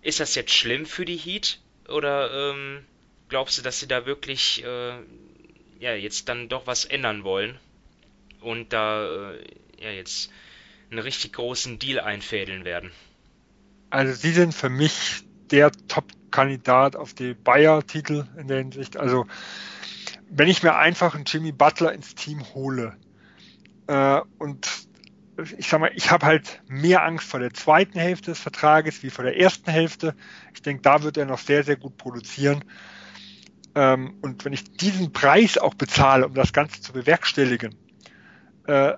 ist 0.02 0.20
das 0.20 0.36
jetzt 0.36 0.54
schlimm 0.54 0.86
für 0.86 1.06
die 1.06 1.18
Heat? 1.18 1.60
Oder 1.88 2.52
ähm, 2.52 2.86
glaubst 3.30 3.58
du, 3.58 3.62
dass 3.62 3.80
sie 3.80 3.88
da 3.88 4.06
wirklich 4.06 4.64
äh, 4.64 4.94
ja, 5.80 5.94
jetzt 5.94 6.28
dann 6.28 6.50
doch 6.50 6.68
was 6.68 6.86
ändern 6.86 7.24
wollen 7.24 7.58
und 8.42 8.74
da 8.74 9.32
äh, 9.32 9.44
ja, 9.80 9.92
jetzt 9.92 10.32
einen 10.92 11.00
richtig 11.00 11.34
großen 11.34 11.80
Deal 11.80 12.00
einfädeln 12.00 12.66
werden? 12.66 12.92
Also 13.90 14.14
sie 14.14 14.32
sind 14.32 14.54
für 14.54 14.70
mich 14.70 15.24
der 15.52 15.72
Top-Kandidat 15.88 16.96
auf 16.96 17.14
die 17.14 17.34
Bayer-Titel 17.34 18.26
in 18.38 18.48
der 18.48 18.58
Hinsicht. 18.58 18.98
Also 18.98 19.26
wenn 20.30 20.48
ich 20.48 20.62
mir 20.62 20.76
einfach 20.76 21.16
einen 21.16 21.26
Jimmy 21.26 21.52
Butler 21.52 21.94
ins 21.94 22.14
Team 22.16 22.44
hole 22.54 22.96
äh, 23.88 24.22
und 24.38 24.68
ich 25.58 25.70
sag 25.70 25.80
mal, 25.80 25.92
ich 25.96 26.12
habe 26.12 26.26
halt 26.26 26.62
mehr 26.68 27.04
Angst 27.04 27.26
vor 27.26 27.40
der 27.40 27.54
zweiten 27.54 27.98
Hälfte 27.98 28.32
des 28.32 28.40
Vertrages 28.40 29.04
wie 29.04 29.10
vor 29.10 29.24
der 29.24 29.40
ersten 29.40 29.72
Hälfte. 29.72 30.14
Ich 30.54 30.62
denke, 30.62 30.82
da 30.82 31.02
wird 31.02 31.16
er 31.16 31.26
noch 31.26 31.40
sehr, 31.40 31.64
sehr 31.64 31.78
gut 31.78 31.98
produzieren. 31.98 32.66
Ähm, 33.80 34.16
und 34.22 34.44
wenn 34.44 34.52
ich 34.52 34.66
diesen 34.74 35.14
Preis 35.14 35.58
auch 35.58 35.74
bezahle, 35.74 36.28
um 36.28 36.34
das 36.34 36.52
Ganze 36.52 36.82
zu 36.82 36.92
bewerkstelligen, 36.92 37.76
äh, 38.68 38.96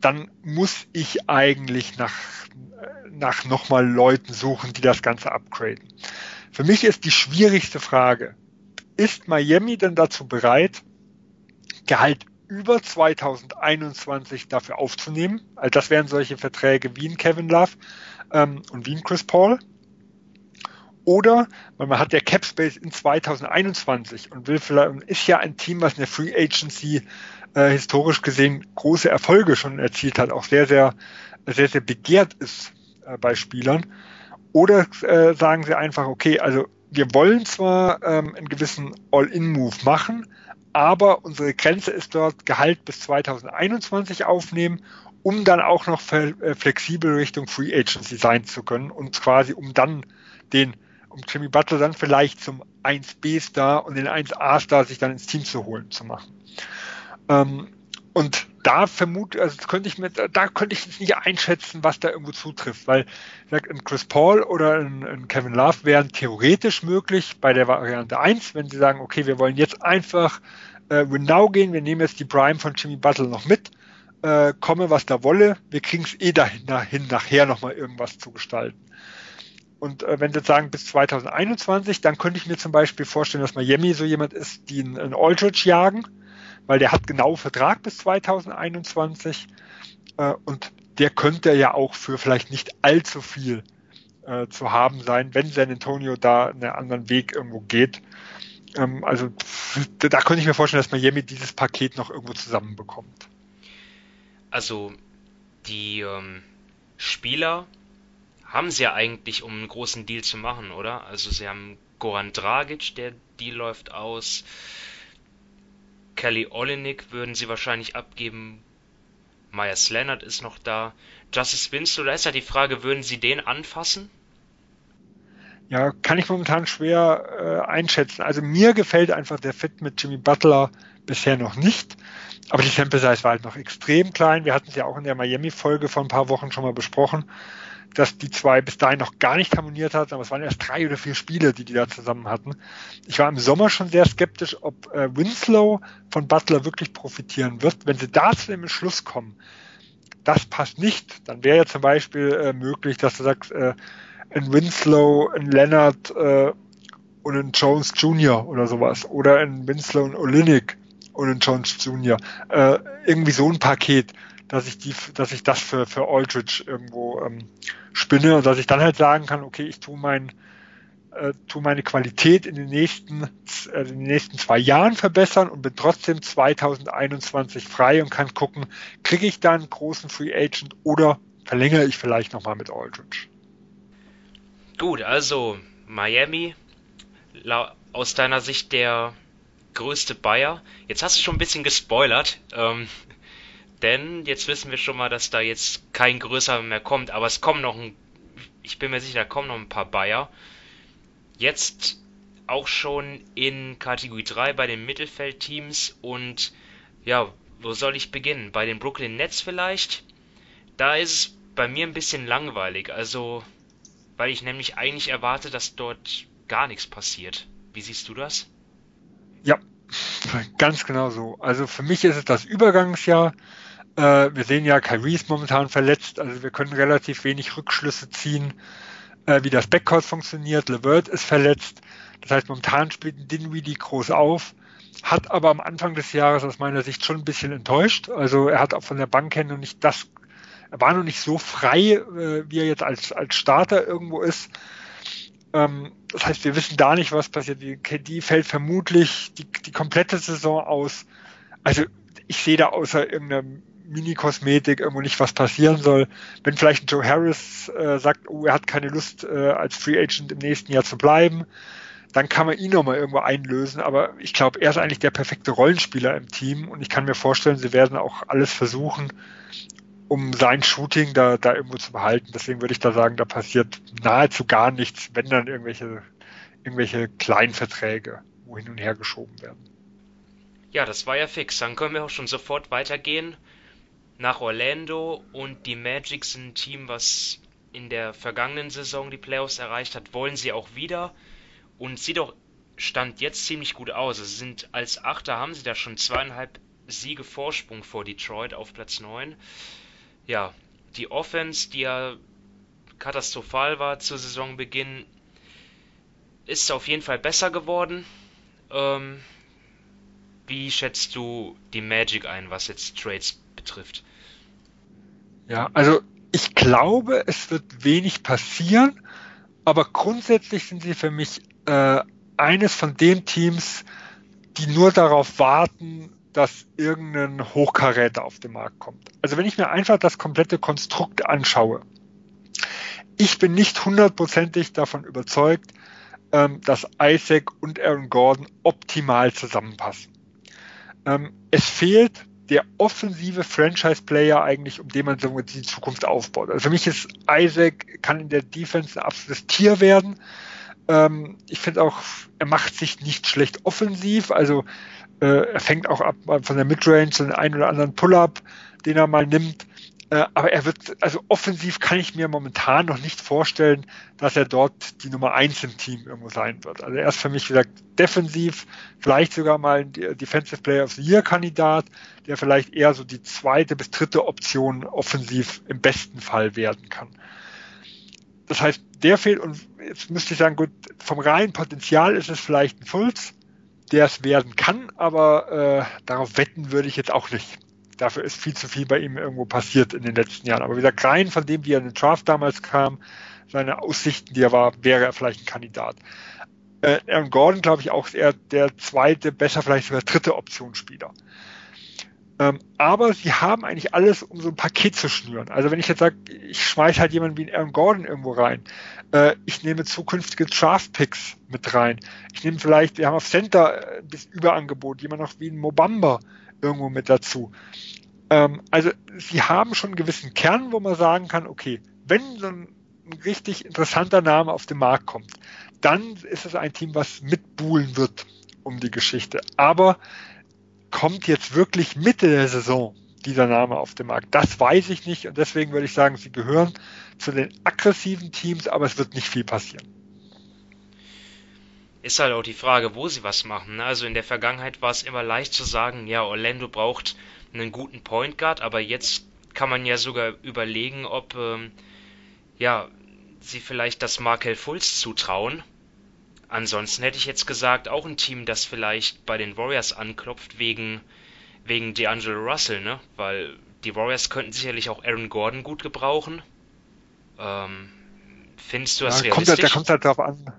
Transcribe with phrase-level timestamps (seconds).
[0.00, 2.14] dann muss ich eigentlich nach,
[3.10, 5.88] nach nochmal Leuten suchen, die das Ganze upgraden.
[6.52, 8.36] Für mich ist die schwierigste Frage,
[8.96, 10.84] ist Miami denn dazu bereit,
[11.88, 15.40] Gehalt über 2021 dafür aufzunehmen?
[15.56, 17.72] Also das wären solche Verträge wie ein Kevin Love
[18.32, 19.58] ähm, und wie ein Chris Paul.
[21.04, 25.80] Oder, man hat der Cap Space in 2021 und will vielleicht, ist ja ein Team,
[25.80, 27.02] was in der Free Agency
[27.54, 30.94] äh, historisch gesehen große Erfolge schon erzielt hat, auch sehr, sehr,
[31.46, 32.72] sehr, sehr begehrt ist
[33.06, 33.86] äh, bei Spielern.
[34.52, 40.26] Oder äh, sagen sie einfach, okay, also wir wollen zwar ähm, einen gewissen All-In-Move machen,
[40.72, 44.82] aber unsere Grenze ist dort Gehalt bis 2021 aufnehmen,
[45.22, 49.72] um dann auch noch äh, flexibel Richtung Free Agency sein zu können und quasi um
[49.74, 50.04] dann
[50.52, 50.74] den,
[51.12, 55.64] um Jimmy Butler dann vielleicht zum 1B-Star und den 1A-Star sich dann ins Team zu
[55.64, 56.32] holen zu machen.
[57.28, 57.68] Ähm,
[58.14, 62.10] und da vermute, also könnte ich mir, da könnte ich jetzt nicht einschätzen, was da
[62.10, 63.06] irgendwo zutrifft, weil
[63.50, 68.20] sag, ein Chris Paul oder ein, ein, Kevin Love wären theoretisch möglich bei der Variante
[68.20, 70.40] 1, wenn sie sagen, okay, wir wollen jetzt einfach
[70.90, 73.70] äh, Win Now gehen, wir nehmen jetzt die Prime von Jimmy Butler noch mit,
[74.22, 78.30] äh, komme was da wolle, wir kriegen es eh dahin, dahin nachher nochmal irgendwas zu
[78.30, 78.78] gestalten.
[79.82, 83.42] Und äh, wenn Sie jetzt sagen, bis 2021, dann könnte ich mir zum Beispiel vorstellen,
[83.42, 86.06] dass Miami so jemand ist, die einen Aldridge jagen,
[86.68, 89.48] weil der hat genau Vertrag bis 2021
[90.18, 93.64] äh, und der könnte ja auch für vielleicht nicht allzu viel
[94.24, 98.02] äh, zu haben sein, wenn San Antonio da einen anderen Weg irgendwo geht.
[98.76, 99.30] Ähm, also
[99.98, 103.26] da könnte ich mir vorstellen, dass Miami dieses Paket noch irgendwo zusammenbekommt.
[104.48, 104.92] Also
[105.66, 106.44] die ähm,
[106.98, 107.66] Spieler
[108.52, 111.06] haben sie ja eigentlich, um einen großen Deal zu machen, oder?
[111.06, 114.44] Also sie haben Goran Dragic, der Deal läuft aus.
[116.16, 118.62] Kelly Olenek würden sie wahrscheinlich abgeben.
[119.52, 120.92] Myers Leonard ist noch da.
[121.32, 124.10] Justice Winslow, da ist ja die Frage, würden sie den anfassen?
[125.70, 128.20] Ja, kann ich momentan schwer äh, einschätzen.
[128.20, 130.70] Also mir gefällt einfach der Fit mit Jimmy Butler
[131.06, 131.96] bisher noch nicht.
[132.50, 134.44] Aber die Sample Size war halt noch extrem klein.
[134.44, 137.24] Wir hatten es ja auch in der Miami-Folge vor ein paar Wochen schon mal besprochen
[137.94, 140.86] dass die zwei bis dahin noch gar nicht harmoniert hatten, aber es waren erst drei
[140.86, 142.52] oder vier Spiele, die die da zusammen hatten.
[143.06, 147.86] Ich war im Sommer schon sehr skeptisch, ob äh, Winslow von Butler wirklich profitieren wird.
[147.86, 149.36] Wenn sie da zu dem Schluss kommen,
[150.24, 153.74] das passt nicht, dann wäre ja zum Beispiel äh, möglich, dass du sagst, äh,
[154.30, 156.52] ein Winslow, ein Leonard äh,
[157.22, 158.46] und ein Jones Jr.
[158.46, 160.76] oder sowas oder ein Winslow und Olinik
[161.12, 162.16] und ein Jones Jr.
[162.48, 164.12] Äh, irgendwie so ein Paket
[164.52, 167.48] dass ich die, dass ich das für, für Aldridge irgendwo ähm,
[167.94, 170.30] spinne und dass ich dann halt sagen kann, okay, ich tue mein,
[171.12, 173.30] äh, tue meine Qualität in den nächsten,
[173.72, 178.66] äh, in den nächsten zwei Jahren verbessern und bin trotzdem 2021 frei und kann gucken,
[179.02, 183.28] kriege ich da einen großen Free Agent oder verlängere ich vielleicht nochmal mit Aldridge.
[184.76, 186.54] Gut, also Miami,
[187.94, 189.14] aus deiner Sicht der
[189.72, 190.60] größte Bayer.
[190.88, 192.38] Jetzt hast du schon ein bisschen gespoilert.
[192.54, 192.86] Ähm,
[193.82, 197.40] denn jetzt wissen wir schon mal, dass da jetzt kein größerer mehr kommt, aber es
[197.40, 197.96] kommen noch ein,
[198.62, 200.30] ich bin mir sicher, da kommen noch ein paar Bayer.
[201.38, 202.00] Jetzt
[202.46, 206.52] auch schon in Kategorie 3 bei den Mittelfeldteams und
[207.04, 208.52] ja, wo soll ich beginnen?
[208.52, 210.04] Bei den Brooklyn Nets vielleicht?
[210.76, 213.42] Da ist es bei mir ein bisschen langweilig, also
[214.16, 217.48] weil ich nämlich eigentlich erwarte, dass dort gar nichts passiert.
[217.72, 218.48] Wie siehst du das?
[219.42, 219.58] Ja,
[220.58, 221.36] ganz genau so.
[221.40, 223.34] Also für mich ist es das Übergangsjahr.
[223.96, 228.54] Äh, wir sehen ja, Kyrie ist momentan verletzt, also wir können relativ wenig Rückschlüsse ziehen,
[229.26, 230.68] äh, wie das Backcourt funktioniert.
[230.68, 231.82] LeVert ist verletzt.
[232.22, 234.54] Das heißt, momentan spielt Dinwiddie groß auf,
[235.02, 238.08] hat aber am Anfang des Jahres aus meiner Sicht schon ein bisschen enttäuscht.
[238.08, 240.06] Also er hat auch von der Bank her noch nicht das,
[240.70, 244.50] er war noch nicht so frei, äh, wie er jetzt als, als Starter irgendwo ist.
[245.52, 247.60] Ähm, das heißt, wir wissen da nicht, was passiert.
[247.60, 251.04] Die KD fällt vermutlich die, die komplette Saison aus.
[251.62, 251.84] Also
[252.26, 253.44] ich sehe da außer irgendeiner
[253.86, 256.08] Mini-Kosmetik irgendwo nicht, was passieren soll.
[256.44, 260.32] Wenn vielleicht Joe Harris äh, sagt, oh, er hat keine Lust, äh, als Free Agent
[260.32, 261.44] im nächsten Jahr zu bleiben,
[262.12, 263.80] dann kann man ihn nochmal irgendwo einlösen.
[263.80, 267.14] Aber ich glaube, er ist eigentlich der perfekte Rollenspieler im Team und ich kann mir
[267.14, 269.12] vorstellen, sie werden auch alles versuchen,
[270.08, 272.28] um sein Shooting da, da irgendwo zu behalten.
[272.34, 276.02] Deswegen würde ich da sagen, da passiert nahezu gar nichts, wenn dann irgendwelche,
[276.64, 278.20] irgendwelche kleinen Verträge
[278.52, 279.58] wo hin und her geschoben werden.
[280.70, 281.58] Ja, das war ja fix.
[281.58, 283.36] Dann können wir auch schon sofort weitergehen
[284.22, 287.40] nach Orlando und die Magic sind ein Team, was
[287.72, 291.14] in der vergangenen Saison die Playoffs erreicht hat, wollen sie auch wieder
[291.78, 292.34] und sieht auch
[292.76, 294.16] Stand jetzt ziemlich gut aus.
[294.16, 299.00] Sie sind als Achter haben sie da schon zweieinhalb Siege Vorsprung vor Detroit auf Platz
[299.00, 299.36] 9
[300.26, 300.54] ja,
[300.96, 302.16] die Offense, die ja
[302.98, 305.04] katastrophal war zu Saisonbeginn,
[306.46, 308.04] ist auf jeden Fall besser geworden.
[308.70, 309.20] Ähm,
[310.46, 314.04] wie schätzt du die Magic ein, was jetzt Trades betrifft?
[315.48, 316.00] Ja, also
[316.32, 319.00] ich glaube, es wird wenig passieren,
[319.64, 322.00] aber grundsätzlich sind sie für mich äh,
[322.36, 323.84] eines von den Teams,
[324.56, 329.10] die nur darauf warten, dass irgendein Hochkaräter auf den Markt kommt.
[329.20, 331.82] Also wenn ich mir einfach das komplette Konstrukt anschaue,
[333.18, 335.72] ich bin nicht hundertprozentig davon überzeugt,
[336.32, 340.12] ähm, dass Isaac und Aaron Gordon optimal zusammenpassen.
[341.04, 346.50] Ähm, es fehlt der offensive Franchise-Player eigentlich, um den man so die Zukunft aufbaut.
[346.50, 350.16] Also für mich ist Isaac, kann in der Defense ein absolutes Tier werden.
[350.86, 352.02] Ähm, ich finde auch,
[352.38, 354.30] er macht sich nicht schlecht offensiv.
[354.30, 354.64] Also
[355.20, 358.42] äh, er fängt auch ab von der Midrange den einen oder anderen Pull-up,
[358.84, 359.66] den er mal nimmt.
[360.12, 363.86] Äh, aber er wird, also offensiv kann ich mir momentan noch nicht vorstellen,
[364.18, 366.84] dass er dort die Nummer eins im Team irgendwo sein wird.
[366.84, 368.66] Also er ist für mich, wie gesagt, defensiv,
[368.98, 371.86] vielleicht sogar mal ein Defensive Player of the Year Kandidat,
[372.26, 377.08] der vielleicht eher so die zweite bis dritte Option offensiv im besten Fall werden kann.
[378.48, 382.38] Das heißt, der fehlt und jetzt müsste ich sagen, gut, vom reinen Potenzial ist es
[382.38, 383.32] vielleicht ein Fulz,
[383.92, 387.58] der es werden kann, aber äh, darauf wetten würde ich jetzt auch nicht.
[388.02, 390.62] Dafür ist viel zu viel bei ihm irgendwo passiert in den letzten Jahren.
[390.62, 392.98] Aber wie gesagt, rein von dem, wie er in den Draft damals kam,
[393.46, 395.94] seine Aussichten, die er war, wäre er vielleicht ein Kandidat.
[396.80, 401.12] Äh, Aaron Gordon, glaube ich, auch eher der zweite, besser vielleicht sogar dritte Optionsspieler.
[402.40, 405.48] Ähm, aber sie haben eigentlich alles, um so ein Paket zu schnüren.
[405.50, 408.62] Also wenn ich jetzt sage, ich schmeiße halt jemanden wie Aaron Gordon irgendwo rein,
[409.12, 412.00] äh, ich nehme zukünftige Draft-Picks mit rein,
[412.34, 416.18] ich nehme vielleicht, wir haben auf Center ein bisschen Überangebot, jemand noch wie ein Mobamba
[416.62, 417.52] irgendwo mit dazu.
[418.32, 422.46] Ähm, also sie haben schon einen gewissen Kern, wo man sagen kann, okay, wenn so
[422.46, 422.68] ein,
[423.26, 425.30] richtig interessanter Name auf den Markt kommt,
[425.82, 428.24] dann ist es ein Team, was mitbuhlen wird
[428.62, 429.42] um die Geschichte.
[429.58, 429.98] Aber
[430.90, 432.94] kommt jetzt wirklich Mitte der Saison
[433.26, 434.28] dieser Name auf den Markt?
[434.30, 436.72] Das weiß ich nicht und deswegen würde ich sagen, sie gehören
[437.18, 439.86] zu den aggressiven Teams, aber es wird nicht viel passieren.
[442.00, 443.76] Ist halt auch die Frage, wo sie was machen.
[443.76, 443.84] Ne?
[443.84, 447.14] Also in der Vergangenheit war es immer leicht zu sagen, ja, Orlando braucht
[447.52, 451.72] einen guten Point Guard, aber jetzt kann man ja sogar überlegen, ob ähm,
[452.58, 452.88] ja,
[453.40, 455.62] sie vielleicht das Markel Fultz zutrauen,
[456.52, 461.00] Ansonsten hätte ich jetzt gesagt, auch ein Team, das vielleicht bei den Warriors anklopft wegen,
[461.64, 463.00] wegen D'Angelo Russell, ne?
[463.16, 466.42] Weil die Warriors könnten sicherlich auch Aaron Gordon gut gebrauchen.
[467.38, 467.88] Ähm,
[468.58, 469.34] findest du das ja, realistisch?
[469.34, 470.52] Kommt halt, der kommt halt darauf an.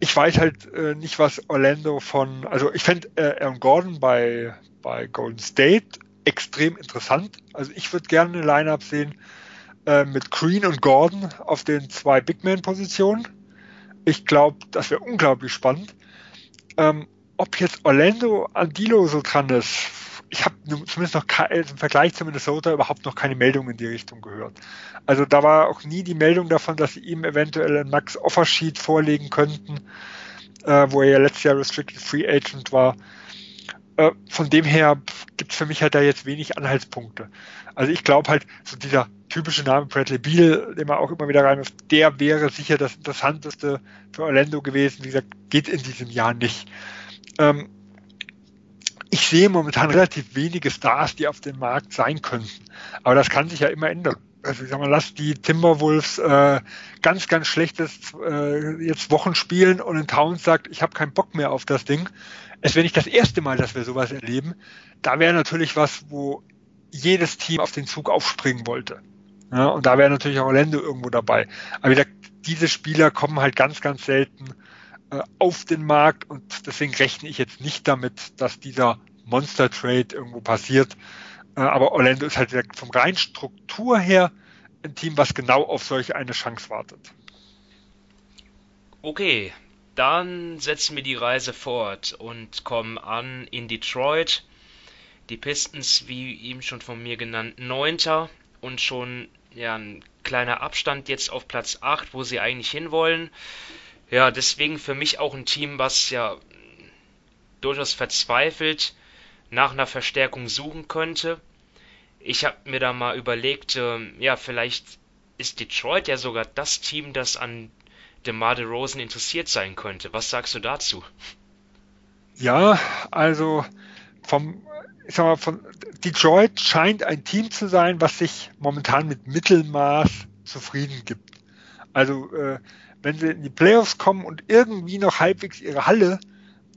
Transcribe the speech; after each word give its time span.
Ich 0.00 0.16
weiß 0.16 0.38
halt 0.38 0.66
äh, 0.74 0.96
nicht, 0.96 1.20
was 1.20 1.48
Orlando 1.48 2.00
von, 2.00 2.44
also 2.44 2.74
ich 2.74 2.82
fände 2.82 3.08
äh, 3.14 3.44
Aaron 3.44 3.60
Gordon 3.60 4.00
bei, 4.00 4.56
bei 4.84 5.08
Golden 5.08 5.40
State 5.40 5.98
extrem 6.24 6.76
interessant. 6.76 7.38
Also 7.52 7.72
ich 7.74 7.92
würde 7.92 8.06
gerne 8.06 8.38
eine 8.38 8.46
Lineup 8.46 8.84
sehen 8.84 9.16
äh, 9.84 10.04
mit 10.04 10.30
Green 10.30 10.64
und 10.64 10.80
Gordon 10.80 11.28
auf 11.44 11.64
den 11.64 11.90
zwei 11.90 12.20
Big 12.20 12.44
Man 12.44 12.62
Positionen 12.62 13.26
ich 14.04 14.26
glaube, 14.26 14.58
das 14.70 14.90
wäre 14.90 15.00
unglaublich 15.00 15.52
spannend. 15.52 15.94
Ähm, 16.76 17.08
ob 17.36 17.58
jetzt 17.60 17.84
Orlando 17.84 18.48
Andilo 18.52 19.06
so 19.06 19.20
dran 19.22 19.48
ist, 19.48 19.90
ich 20.30 20.44
habe 20.44 20.56
zumindest 20.66 21.14
noch 21.14 21.26
im 21.50 21.64
Vergleich 21.64 22.14
zu 22.14 22.24
Minnesota 22.24 22.72
überhaupt 22.72 23.04
noch 23.04 23.14
keine 23.14 23.34
Meldung 23.34 23.70
in 23.70 23.76
die 23.76 23.86
Richtung 23.86 24.20
gehört. 24.20 24.58
Also 25.06 25.24
da 25.24 25.42
war 25.42 25.68
auch 25.68 25.84
nie 25.84 26.02
die 26.02 26.14
Meldung 26.14 26.48
davon, 26.48 26.76
dass 26.76 26.94
sie 26.94 27.00
ihm 27.00 27.24
eventuell 27.24 27.78
ein 27.78 27.88
Max 27.88 28.16
Offersheet 28.16 28.78
vorlegen 28.78 29.30
könnten, 29.30 29.80
äh, 30.64 30.86
wo 30.90 31.02
er 31.02 31.10
ja 31.10 31.18
letztes 31.18 31.44
Jahr 31.44 31.56
Restricted 31.56 32.00
Free 32.00 32.26
Agent 32.26 32.72
war. 32.72 32.96
Äh, 33.96 34.10
von 34.28 34.50
dem 34.50 34.64
her 34.64 35.00
gibt 35.36 35.52
es 35.52 35.58
für 35.58 35.66
mich 35.66 35.82
halt 35.82 35.94
da 35.94 36.00
jetzt 36.00 36.26
wenig 36.26 36.58
Anhaltspunkte. 36.58 37.28
Also 37.74 37.92
ich 37.92 38.02
glaube 38.04 38.30
halt, 38.30 38.46
so 38.64 38.76
dieser 38.76 39.08
typische 39.28 39.62
Name 39.62 39.86
Bradley 39.86 40.18
Beal, 40.18 40.74
den 40.76 40.86
man 40.86 40.98
auch 40.98 41.10
immer 41.10 41.28
wieder 41.28 41.44
reinwirft, 41.44 41.90
der 41.90 42.18
wäre 42.18 42.50
sicher 42.50 42.76
das 42.76 42.96
Interessanteste 42.96 43.80
für 44.12 44.22
Orlando 44.22 44.62
gewesen. 44.62 45.02
Wie 45.02 45.08
gesagt, 45.08 45.28
geht 45.50 45.68
in 45.68 45.82
diesem 45.82 46.08
Jahr 46.10 46.34
nicht. 46.34 46.68
Ähm, 47.38 47.68
ich 49.10 49.28
sehe 49.28 49.48
momentan 49.48 49.90
relativ 49.90 50.34
wenige 50.34 50.72
Stars, 50.72 51.14
die 51.14 51.28
auf 51.28 51.40
dem 51.40 51.58
Markt 51.60 51.92
sein 51.92 52.20
könnten. 52.20 52.64
Aber 53.04 53.14
das 53.14 53.30
kann 53.30 53.48
sich 53.48 53.60
ja 53.60 53.68
immer 53.68 53.88
ändern. 53.88 54.16
Also 54.42 54.64
ich 54.64 54.70
sag 54.70 54.78
mal, 54.78 54.90
lass 54.90 55.14
die 55.14 55.34
Timberwolves 55.34 56.18
äh, 56.18 56.60
ganz, 57.00 57.28
ganz 57.28 57.46
schlechtes 57.46 58.12
äh, 58.28 58.84
jetzt 58.84 59.10
Wochen 59.10 59.34
spielen 59.34 59.80
und 59.80 59.96
in 59.96 60.06
Towns 60.06 60.42
sagt, 60.42 60.66
ich 60.68 60.82
habe 60.82 60.92
keinen 60.92 61.12
Bock 61.12 61.34
mehr 61.34 61.50
auf 61.50 61.64
das 61.64 61.84
Ding. 61.84 62.08
Es 62.64 62.74
wäre 62.74 62.82
nicht 62.82 62.96
das 62.96 63.06
erste 63.06 63.42
Mal, 63.42 63.58
dass 63.58 63.74
wir 63.74 63.84
sowas 63.84 64.10
erleben. 64.10 64.54
Da 65.02 65.18
wäre 65.18 65.34
natürlich 65.34 65.76
was, 65.76 66.06
wo 66.08 66.42
jedes 66.90 67.36
Team 67.36 67.60
auf 67.60 67.72
den 67.72 67.86
Zug 67.86 68.08
aufspringen 68.08 68.66
wollte. 68.66 69.02
Ja, 69.52 69.66
und 69.66 69.84
da 69.84 69.98
wäre 69.98 70.08
natürlich 70.08 70.40
auch 70.40 70.46
Orlando 70.46 70.80
irgendwo 70.80 71.10
dabei. 71.10 71.46
Aber 71.80 71.90
wie 71.90 71.94
gesagt, 71.96 72.12
diese 72.46 72.66
Spieler 72.68 73.10
kommen 73.10 73.38
halt 73.38 73.54
ganz, 73.54 73.82
ganz 73.82 74.06
selten 74.06 74.46
äh, 75.10 75.20
auf 75.38 75.66
den 75.66 75.84
Markt 75.84 76.30
und 76.30 76.66
deswegen 76.66 76.94
rechne 76.94 77.28
ich 77.28 77.36
jetzt 77.36 77.60
nicht 77.60 77.86
damit, 77.86 78.40
dass 78.40 78.60
dieser 78.60 78.98
Monster 79.26 79.68
Trade 79.68 80.08
irgendwo 80.12 80.40
passiert. 80.40 80.96
Äh, 81.56 81.60
aber 81.60 81.92
Orlando 81.92 82.24
ist 82.24 82.38
halt 82.38 82.50
vom 82.74 82.88
rein 82.88 83.16
Struktur 83.16 83.98
her 83.98 84.32
ein 84.82 84.94
Team, 84.94 85.18
was 85.18 85.34
genau 85.34 85.64
auf 85.64 85.84
solch 85.84 86.16
eine 86.16 86.32
Chance 86.32 86.70
wartet. 86.70 87.12
Okay, 89.02 89.52
dann 89.94 90.58
setzen 90.58 90.96
wir 90.96 91.02
die 91.02 91.14
Reise 91.14 91.52
fort 91.52 92.12
und 92.12 92.64
kommen 92.64 92.98
an 92.98 93.46
in 93.50 93.68
Detroit. 93.68 94.44
Die 95.28 95.36
Pistons, 95.36 96.06
wie 96.08 96.40
eben 96.42 96.62
schon 96.62 96.80
von 96.80 97.02
mir 97.02 97.16
genannt, 97.16 97.58
Neunter 97.58 98.28
und 98.60 98.80
schon 98.80 99.28
ja, 99.54 99.76
ein 99.76 100.04
kleiner 100.22 100.60
Abstand 100.60 101.08
jetzt 101.08 101.30
auf 101.30 101.48
Platz 101.48 101.78
8, 101.80 102.12
wo 102.12 102.22
sie 102.24 102.40
eigentlich 102.40 102.70
hinwollen. 102.70 103.30
Ja, 104.10 104.30
deswegen 104.30 104.78
für 104.78 104.94
mich 104.94 105.18
auch 105.18 105.34
ein 105.34 105.46
Team, 105.46 105.78
was 105.78 106.10
ja 106.10 106.36
durchaus 107.60 107.92
verzweifelt 107.92 108.94
nach 109.50 109.72
einer 109.72 109.86
Verstärkung 109.86 110.48
suchen 110.48 110.88
könnte. 110.88 111.40
Ich 112.20 112.44
habe 112.44 112.56
mir 112.68 112.80
da 112.80 112.92
mal 112.92 113.16
überlegt, 113.16 113.76
äh, 113.76 113.98
ja, 114.18 114.36
vielleicht 114.36 114.98
ist 115.38 115.60
Detroit 115.60 116.08
ja 116.08 116.16
sogar 116.16 116.44
das 116.44 116.80
Team, 116.80 117.12
das 117.12 117.36
an 117.36 117.70
DeMar 118.26 118.54
DeRozan 118.54 119.00
interessiert 119.00 119.48
sein 119.48 119.76
könnte. 119.76 120.12
Was 120.12 120.30
sagst 120.30 120.54
du 120.54 120.58
dazu? 120.60 121.02
Ja, 122.36 122.78
also 123.10 123.64
vom, 124.22 124.62
ich 125.06 125.14
sag 125.14 125.24
mal, 125.24 125.36
von 125.36 125.60
Detroit 126.04 126.60
scheint 126.60 127.02
ein 127.02 127.24
Team 127.24 127.50
zu 127.50 127.68
sein, 127.68 128.00
was 128.00 128.18
sich 128.18 128.50
momentan 128.58 129.08
mit 129.08 129.26
Mittelmaß 129.26 130.10
zufrieden 130.44 131.02
gibt. 131.04 131.30
Also 131.92 132.32
äh, 132.34 132.58
wenn 133.02 133.18
sie 133.18 133.28
in 133.28 133.42
die 133.42 133.50
Playoffs 133.50 133.98
kommen 133.98 134.24
und 134.24 134.44
irgendwie 134.48 134.98
noch 134.98 135.20
halbwegs 135.20 135.60
ihre 135.60 135.86
Halle 135.86 136.18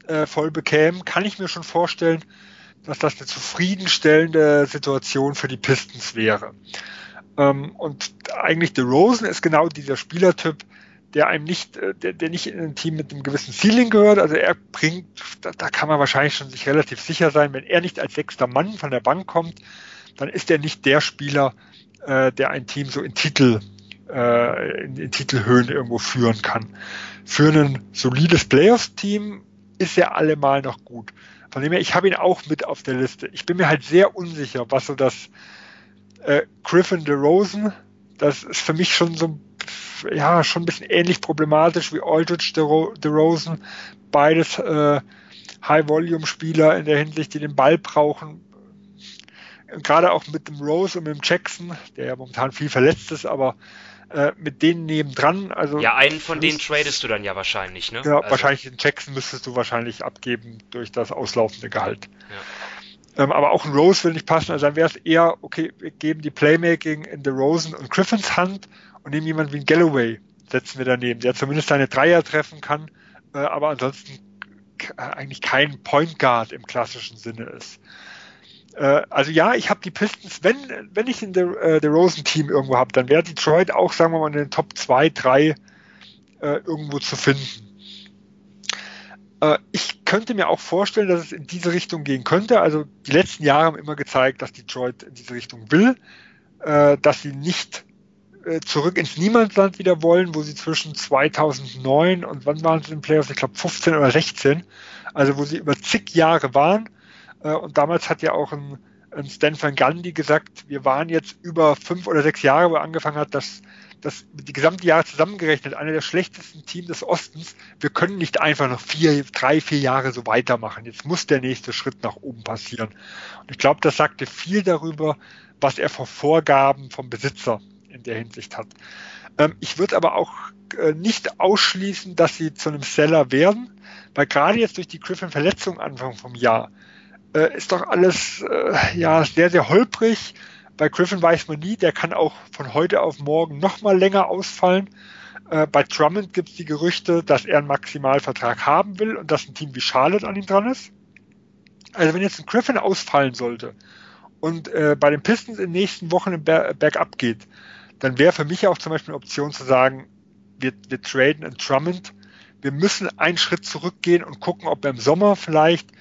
äh, 0.08 0.26
voll 0.26 0.52
bekämen, 0.52 1.06
kann 1.06 1.26
ich 1.26 1.40
mir 1.40 1.48
schon 1.48 1.64
vorstellen, 1.64 2.24
dass 2.84 3.00
das 3.00 3.18
eine 3.18 3.26
zufriedenstellende 3.26 4.66
Situation 4.66 5.36
für 5.36 5.48
die 5.48 5.58
Pistons 5.58 6.16
wäre. 6.16 6.54
Ähm, 7.38 7.76
und 7.76 8.14
eigentlich 8.36 8.74
DeRozan 8.74 9.28
ist 9.28 9.42
genau 9.42 9.68
dieser 9.68 9.98
Spielertyp, 9.98 10.64
der 11.14 11.28
einem 11.28 11.46
nicht, 11.46 11.78
äh, 11.78 11.94
der, 11.94 12.14
der 12.14 12.30
nicht 12.30 12.48
in 12.48 12.60
ein 12.60 12.76
Team 12.76 12.96
mit 12.96 13.12
einem 13.12 13.24
gewissen 13.24 13.54
Ceiling 13.54 13.90
gehört. 13.90 14.20
Also 14.20 14.36
er 14.36 14.56
bringt, 14.72 15.08
da, 15.42 15.52
da 15.52 15.70
kann 15.70 15.88
man 15.88 16.00
wahrscheinlich 16.00 16.36
schon 16.36 16.50
sich 16.50 16.68
relativ 16.68 17.00
sicher 17.00 17.32
sein, 17.32 17.54
wenn 17.54 17.64
er 17.64 17.82
nicht 17.82 18.00
als 18.00 18.14
sechster 18.14 18.48
Mann 18.48 18.74
von 18.74 18.92
der 18.92 19.00
Bank 19.00 19.28
kommt, 19.28 19.56
dann 20.18 20.30
ist 20.30 20.52
er 20.52 20.58
nicht 20.58 20.86
der 20.86 21.02
Spieler, 21.02 21.54
äh, 22.06 22.32
der 22.32 22.50
ein 22.50 22.68
Team 22.68 22.88
so 22.88 23.02
in 23.02 23.14
Titel 23.14 23.60
äh, 24.10 24.86
in, 24.86 24.98
in 24.98 25.12
Titelhöhen 25.12 25.70
irgendwo 25.70 25.98
führen 25.98 26.42
kann. 26.42 26.68
Für 27.26 27.52
ein 27.52 27.84
solides 27.92 28.46
Playoffs-Team 28.46 29.42
ist 29.78 29.98
er 29.98 30.16
allemal 30.16 30.62
noch 30.62 30.84
gut. 30.84 31.14
Von 31.52 31.62
dem 31.62 31.72
her, 31.72 31.82
ich 31.82 31.96
habe 31.96 32.08
ihn 32.08 32.16
auch 32.16 32.46
mit 32.48 32.66
auf 32.66 32.84
der 32.84 32.96
Liste. 32.96 33.28
Ich 33.28 33.46
bin 33.46 33.58
mir 33.58 33.68
halt 33.68 33.84
sehr 33.84 34.16
unsicher, 34.16 34.66
was 34.70 34.88
so 34.88 34.96
das 34.96 35.30
äh, 36.24 36.44
Griffin 36.64 37.04
DeRozan, 37.04 37.74
das 38.18 38.44
ist 38.44 38.62
für 38.62 38.74
mich 38.74 38.96
schon 38.96 39.16
so 39.16 39.40
ja, 40.12 40.44
schon 40.44 40.64
ein 40.64 40.66
bisschen 40.66 40.90
ähnlich 40.90 41.22
problematisch 41.22 41.94
wie 41.94 42.02
Aldridge 42.02 42.52
DeRozan. 42.54 43.64
Beides 44.12 44.60
äh, 44.60 45.02
High-Volume-Spieler 45.68 46.78
in 46.78 46.86
der 46.86 46.98
Hinsicht, 46.98 47.34
die 47.34 47.40
den 47.40 47.56
Ball 47.56 47.78
brauchen. 47.78 48.44
Gerade 49.84 50.12
auch 50.12 50.26
mit 50.28 50.48
dem 50.48 50.58
Rose 50.58 50.98
und 50.98 51.06
mit 51.06 51.16
dem 51.16 51.22
Jackson, 51.24 51.78
der 51.98 52.06
ja 52.06 52.16
momentan 52.16 52.52
viel 52.52 52.70
verletzt 52.70 53.12
ist, 53.12 53.26
aber 53.26 53.56
äh, 54.10 54.32
mit 54.38 54.62
denen 54.62 54.86
nebendran. 54.86 55.52
Also 55.52 55.80
ja, 55.80 55.96
einen 55.96 56.22
von 56.22 56.40
denen 56.40 56.60
tradest 56.60 57.04
du 57.04 57.10
dann 57.10 57.26
ja 57.26 57.36
wahrscheinlich, 57.36 57.92
ne? 57.92 58.02
Ja, 58.06 58.18
also. 58.20 58.32
wahrscheinlich 58.32 58.62
den 58.62 58.78
Jackson 58.80 59.14
müsstest 59.14 59.46
du 59.46 59.56
wahrscheinlich 59.56 60.06
abgeben 60.06 60.60
durch 60.72 60.92
das 60.92 61.12
auslaufende 61.12 61.70
Gehalt. 61.70 62.08
Ja. 63.18 63.24
Ähm, 63.24 63.32
aber 63.32 63.52
auch 63.52 63.66
ein 63.66 63.74
Rose 63.74 64.04
will 64.06 64.14
nicht 64.14 64.26
passen. 64.26 64.52
Also 64.52 64.68
dann 64.68 64.76
wäre 64.76 64.88
es 64.88 64.96
eher, 64.96 65.36
okay, 65.42 65.74
wir 65.80 65.92
geben 65.92 66.22
die 66.22 66.30
Playmaking 66.30 67.04
in 67.04 67.24
the 67.24 67.32
Rosen 67.32 67.74
und 67.74 67.90
Griffins 67.90 68.38
Hand 68.38 68.70
und 69.08 69.14
nehmen 69.14 69.26
jemanden 69.26 69.54
wie 69.54 69.60
ein 69.60 69.66
Galloway, 69.66 70.20
setzen 70.52 70.80
wir 70.80 70.86
daneben, 70.86 71.22
der 71.22 71.34
zumindest 71.34 71.70
seine 71.70 71.88
Dreier 71.88 72.24
treffen 72.24 72.60
kann, 72.60 72.92
äh, 73.34 73.38
aber 73.38 73.70
ansonsten 73.70 74.20
eigentlich 74.98 75.42
kein 75.42 75.82
Point 75.82 76.20
Guard 76.20 76.52
im 76.52 76.66
klassischen 76.68 77.16
Sinne 77.16 77.44
ist. 77.46 77.80
Äh, 78.76 79.04
also 79.10 79.32
ja, 79.32 79.56
ich 79.56 79.70
habe 79.70 79.80
die 79.80 79.92
Pistons, 79.92 80.44
wenn, 80.44 80.58
wenn 80.94 81.08
ich 81.08 81.24
in 81.24 81.32
der, 81.32 81.48
äh, 81.62 81.80
der 81.80 81.90
Rosen-Team 81.90 82.50
irgendwo 82.50 82.76
habe, 82.76 82.92
dann 82.92 83.08
wäre 83.08 83.24
Detroit 83.24 83.72
auch, 83.72 83.94
sagen 83.94 84.12
wir 84.12 84.20
mal, 84.20 84.28
in 84.28 84.34
den 84.34 84.52
Top 84.52 84.78
2, 84.78 85.10
3 85.10 85.42
äh, 85.46 85.56
irgendwo 86.42 87.00
zu 87.00 87.16
finden. 87.16 87.96
Äh, 89.40 89.58
ich 89.72 90.04
könnte 90.04 90.34
mir 90.34 90.50
auch 90.50 90.60
vorstellen, 90.60 91.08
dass 91.08 91.22
es 91.22 91.32
in 91.32 91.48
diese 91.48 91.72
Richtung 91.72 92.04
gehen 92.04 92.26
könnte. 92.26 92.60
Also 92.60 92.84
die 93.06 93.14
letzten 93.14 93.46
Jahre 93.46 93.64
haben 93.68 93.78
immer 93.78 93.96
gezeigt, 93.96 94.42
dass 94.42 94.52
Detroit 94.52 95.04
in 95.04 95.14
diese 95.14 95.34
Richtung 95.34 95.72
will, 95.72 95.96
äh, 96.60 96.98
dass 96.98 97.22
sie 97.22 97.32
nicht 97.32 97.86
äh, 97.86 97.87
zurück 98.66 98.98
ins 98.98 99.18
Niemandsland 99.18 99.80
wieder 99.80 100.02
wollen, 100.02 100.36
wo 100.36 100.42
sie 100.42 100.56
zwischen 100.56 100.96
2009 100.96 102.24
und 102.24 102.46
wann 102.46 102.64
waren 102.64 102.82
sie 102.82 102.92
den 102.92 103.02
Playoffs? 103.02 103.30
Ich 103.30 103.36
glaube 103.36 103.56
15 103.56 103.96
oder 103.96 104.12
16, 104.12 104.64
also 105.14 105.38
wo 105.38 105.46
sie 105.46 105.58
über 105.58 105.76
zig 105.76 106.16
Jahre 106.16 106.54
waren 106.54 106.90
äh, 107.44 107.54
und 107.54 107.78
damals 107.78 108.10
hat 108.10 108.22
ja 108.22 108.34
auch 108.34 108.52
ein, 108.52 108.78
ein 109.12 109.30
Stan 109.30 109.60
Van 109.62 109.76
Gundy 109.76 110.14
gesagt, 110.14 110.66
wir 110.68 110.86
waren 110.86 111.10
jetzt 111.10 111.38
über 111.42 111.76
fünf 111.76 112.08
oder 112.08 112.22
sechs 112.22 112.42
Jahre, 112.42 112.72
wo 112.72 112.76
er 112.76 112.82
angefangen 112.82 113.18
hat, 113.18 113.34
dass 113.34 113.62
das 114.02 114.26
die 114.32 114.54
gesamte 114.54 114.86
Jahre 114.86 115.06
zusammengerechnet 115.06 115.74
einer 115.74 115.92
der 115.92 116.02
schlechtesten 116.02 116.66
Teams 116.66 116.88
des 116.88 117.04
Ostens. 117.04 117.56
Wir 117.80 117.90
können 117.90 118.18
nicht 118.18 118.40
einfach 118.40 118.70
noch 118.70 118.80
vier, 118.80 119.24
drei, 119.24 119.60
vier 119.60 119.80
Jahre 119.80 120.12
so 120.12 120.26
weitermachen. 120.28 120.86
Jetzt 120.86 121.06
muss 121.06 121.26
der 121.26 121.42
nächste 121.42 121.74
Schritt 121.74 122.04
nach 122.04 122.16
oben 122.18 122.44
passieren. 122.44 122.90
Und 123.42 123.50
ich 123.50 123.58
glaube, 123.58 123.80
das 123.82 123.98
sagte 123.98 124.28
viel 124.28 124.62
darüber, 124.62 125.18
was 125.60 125.80
er 125.80 125.90
vor 125.90 126.06
Vorgaben 126.06 126.92
vom 126.92 127.10
Besitzer 127.10 127.60
in 127.98 128.04
der 128.04 128.18
Hinsicht 128.18 128.58
hat. 128.58 128.68
Ähm, 129.38 129.56
ich 129.60 129.78
würde 129.78 129.96
aber 129.96 130.16
auch 130.16 130.32
äh, 130.78 130.94
nicht 130.94 131.40
ausschließen, 131.40 132.16
dass 132.16 132.38
sie 132.38 132.54
zu 132.54 132.70
einem 132.70 132.84
Seller 132.84 133.32
werden, 133.32 133.70
weil 134.16 134.26
gerade 134.26 134.60
jetzt 134.60 134.78
durch 134.78 134.88
die 134.88 135.00
Griffin-Verletzung 135.00 135.80
Anfang 135.80 136.14
vom 136.14 136.36
Jahr 136.36 136.72
äh, 137.36 137.56
ist 137.56 137.72
doch 137.72 137.88
alles 137.88 138.42
äh, 138.42 138.98
ja 138.98 139.24
sehr, 139.24 139.50
sehr 139.50 139.70
holprig. 139.70 140.34
Bei 140.76 140.90
Griffin 140.90 141.22
weiß 141.22 141.48
man 141.48 141.60
nie, 141.60 141.76
der 141.76 141.92
kann 141.92 142.14
auch 142.14 142.34
von 142.52 142.74
heute 142.74 143.02
auf 143.02 143.20
morgen 143.20 143.60
noch 143.60 143.82
mal 143.82 143.98
länger 143.98 144.28
ausfallen. 144.28 144.90
Äh, 145.50 145.68
bei 145.68 145.84
Drummond 145.84 146.34
gibt 146.34 146.50
es 146.50 146.56
die 146.56 146.66
Gerüchte, 146.66 147.24
dass 147.24 147.46
er 147.46 147.60
einen 147.60 147.68
Maximalvertrag 147.68 148.66
haben 148.66 149.00
will 149.00 149.16
und 149.16 149.32
dass 149.32 149.48
ein 149.48 149.54
Team 149.54 149.74
wie 149.76 149.82
Charlotte 149.82 150.28
an 150.28 150.36
ihm 150.36 150.46
dran 150.46 150.70
ist. 150.70 150.92
Also 151.94 152.14
wenn 152.14 152.22
jetzt 152.22 152.40
ein 152.40 152.46
Griffin 152.46 152.78
ausfallen 152.78 153.34
sollte 153.34 153.74
und 154.40 154.68
äh, 154.68 154.96
bei 155.00 155.10
den 155.10 155.22
Pistons 155.22 155.58
in 155.58 155.66
den 155.66 155.72
nächsten 155.72 156.12
Wochen 156.12 156.44
Ber 156.44 156.74
Bergab 156.74 157.18
geht, 157.18 157.48
dann 158.00 158.18
wäre 158.18 158.32
für 158.32 158.46
mich 158.46 158.68
auch 158.68 158.78
zum 158.78 158.92
Beispiel 158.92 159.14
eine 159.14 159.18
Option 159.18 159.52
zu 159.52 159.64
sagen, 159.64 160.08
wir, 160.60 160.74
wir 160.90 161.02
traden 161.02 161.44
einen 161.44 161.58
Drummond. 161.58 162.14
Wir 162.62 162.72
müssen 162.72 163.08
einen 163.20 163.38
Schritt 163.38 163.66
zurückgehen 163.66 164.24
und 164.24 164.40
gucken, 164.40 164.68
ob 164.68 164.84
wir 164.84 164.90
im 164.90 164.98
Sommer 164.98 165.36
vielleicht 165.36 165.92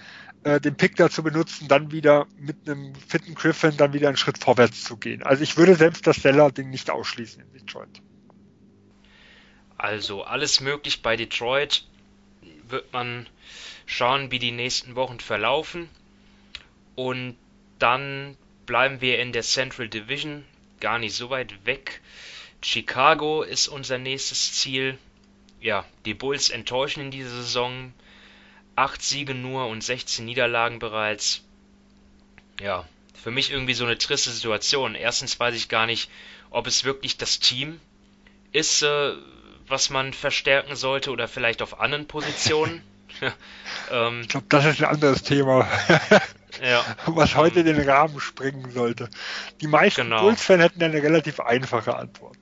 äh, 0.44 0.60
den 0.60 0.76
Pick 0.76 0.96
dazu 0.96 1.22
benutzen, 1.22 1.68
dann 1.68 1.92
wieder 1.92 2.26
mit 2.38 2.68
einem 2.68 2.94
fitten 2.94 3.34
Griffin 3.34 3.76
dann 3.76 3.92
wieder 3.92 4.08
einen 4.08 4.16
Schritt 4.16 4.38
vorwärts 4.38 4.84
zu 4.84 4.96
gehen. 4.96 5.22
Also 5.22 5.42
ich 5.42 5.56
würde 5.56 5.74
selbst 5.74 6.06
das 6.06 6.16
Seller-Ding 6.16 6.70
nicht 6.70 6.90
ausschließen 6.90 7.42
in 7.42 7.52
Detroit. 7.52 8.00
Also 9.76 10.22
alles 10.22 10.60
möglich 10.60 11.02
bei 11.02 11.16
Detroit. 11.16 11.86
Wird 12.68 12.92
man 12.92 13.28
schauen, 13.84 14.30
wie 14.30 14.38
die 14.38 14.52
nächsten 14.52 14.96
Wochen 14.96 15.20
verlaufen. 15.20 15.88
Und 16.94 17.36
dann 17.78 18.36
bleiben 18.64 19.00
wir 19.00 19.20
in 19.20 19.32
der 19.32 19.42
Central 19.42 19.88
Division, 19.88 20.44
gar 20.80 20.98
nicht 20.98 21.14
so 21.14 21.30
weit 21.30 21.66
weg. 21.66 22.00
Chicago 22.62 23.42
ist 23.42 23.68
unser 23.68 23.98
nächstes 23.98 24.54
Ziel. 24.54 24.98
Ja, 25.60 25.84
die 26.04 26.14
Bulls 26.14 26.50
enttäuschen 26.50 27.00
in 27.00 27.10
dieser 27.10 27.30
Saison. 27.30 27.92
Acht 28.74 29.02
Siege 29.02 29.34
nur 29.34 29.66
und 29.68 29.82
16 29.82 30.24
Niederlagen 30.24 30.78
bereits. 30.78 31.42
Ja, 32.60 32.86
für 33.14 33.30
mich 33.30 33.50
irgendwie 33.50 33.74
so 33.74 33.84
eine 33.84 33.98
triste 33.98 34.30
Situation. 34.30 34.94
Erstens 34.94 35.38
weiß 35.40 35.54
ich 35.54 35.68
gar 35.68 35.86
nicht, 35.86 36.10
ob 36.50 36.66
es 36.66 36.84
wirklich 36.84 37.16
das 37.16 37.40
Team 37.40 37.80
ist, 38.52 38.82
äh, 38.82 39.12
was 39.66 39.90
man 39.90 40.12
verstärken 40.12 40.76
sollte 40.76 41.10
oder 41.10 41.28
vielleicht 41.28 41.62
auf 41.62 41.80
anderen 41.80 42.06
Positionen. 42.06 42.82
ähm, 43.90 44.20
ich 44.22 44.28
glaube, 44.28 44.46
das 44.48 44.64
ist 44.66 44.80
ein 44.80 44.88
anderes 44.88 45.22
Thema, 45.22 45.68
ja. 46.62 46.84
was 47.06 47.34
heute 47.34 47.64
den 47.64 47.80
Rahmen 47.88 48.20
sprengen 48.20 48.70
sollte. 48.70 49.08
Die 49.60 49.66
meisten 49.66 50.02
genau. 50.02 50.22
Bulls-Fans 50.22 50.62
hätten 50.62 50.82
eine 50.82 51.02
relativ 51.02 51.40
einfache 51.40 51.96
Antwort. 51.96 52.38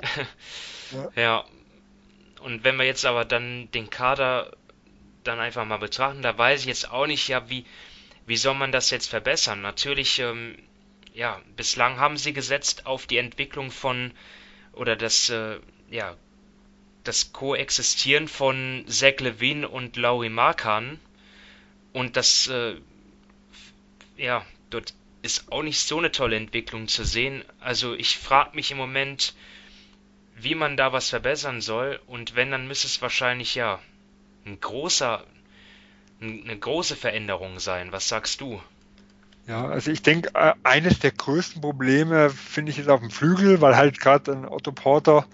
ja. 0.92 1.22
ja. 1.22 1.44
Und 2.42 2.64
wenn 2.64 2.76
wir 2.76 2.84
jetzt 2.84 3.04
aber 3.04 3.24
dann 3.24 3.70
den 3.72 3.90
Kader 3.90 4.52
dann 5.24 5.40
einfach 5.40 5.64
mal 5.64 5.78
betrachten, 5.78 6.22
da 6.22 6.36
weiß 6.36 6.60
ich 6.60 6.66
jetzt 6.66 6.90
auch 6.90 7.06
nicht, 7.06 7.28
ja, 7.28 7.48
wie, 7.50 7.66
wie 8.26 8.36
soll 8.36 8.54
man 8.54 8.72
das 8.72 8.90
jetzt 8.90 9.08
verbessern? 9.08 9.60
Natürlich, 9.60 10.18
ähm, 10.20 10.56
ja, 11.12 11.40
bislang 11.56 11.98
haben 11.98 12.16
sie 12.16 12.32
gesetzt 12.32 12.86
auf 12.86 13.06
die 13.06 13.18
Entwicklung 13.18 13.70
von 13.70 14.12
oder 14.72 14.96
das, 14.96 15.28
äh, 15.30 15.58
ja, 15.90 16.16
das 17.04 17.32
Koexistieren 17.32 18.28
von 18.28 18.84
Zach 18.86 19.18
Levine 19.18 19.68
und 19.68 19.96
Laurie 19.96 20.28
Markan 20.28 21.00
und 21.92 22.16
das, 22.16 22.46
äh, 22.48 22.76
ja, 24.20 24.44
dort 24.68 24.94
ist 25.22 25.50
auch 25.50 25.62
nicht 25.62 25.80
so 25.80 25.98
eine 25.98 26.12
tolle 26.12 26.36
Entwicklung 26.36 26.88
zu 26.88 27.04
sehen. 27.04 27.44
Also 27.60 27.94
ich 27.94 28.18
frage 28.18 28.54
mich 28.54 28.70
im 28.70 28.78
Moment, 28.78 29.34
wie 30.36 30.54
man 30.54 30.76
da 30.76 30.92
was 30.92 31.10
verbessern 31.10 31.60
soll 31.60 32.00
und 32.06 32.34
wenn, 32.34 32.50
dann 32.50 32.66
müsste 32.66 32.86
es 32.86 33.02
wahrscheinlich 33.02 33.54
ja 33.54 33.80
ein 34.46 34.60
großer, 34.60 35.24
eine 36.20 36.58
große 36.58 36.96
Veränderung 36.96 37.58
sein. 37.58 37.92
Was 37.92 38.08
sagst 38.08 38.40
du? 38.40 38.60
Ja, 39.46 39.66
also 39.66 39.90
ich 39.90 40.02
denke, 40.02 40.30
äh, 40.34 40.54
eines 40.62 40.98
der 40.98 41.10
größten 41.12 41.60
Probleme 41.60 42.30
finde 42.30 42.72
ich 42.72 42.78
ist 42.78 42.88
auf 42.88 43.00
dem 43.00 43.10
Flügel, 43.10 43.60
weil 43.60 43.76
halt 43.76 44.00
gerade 44.00 44.32
ein 44.32 44.46
Otto 44.46 44.72
Porter 44.72 45.26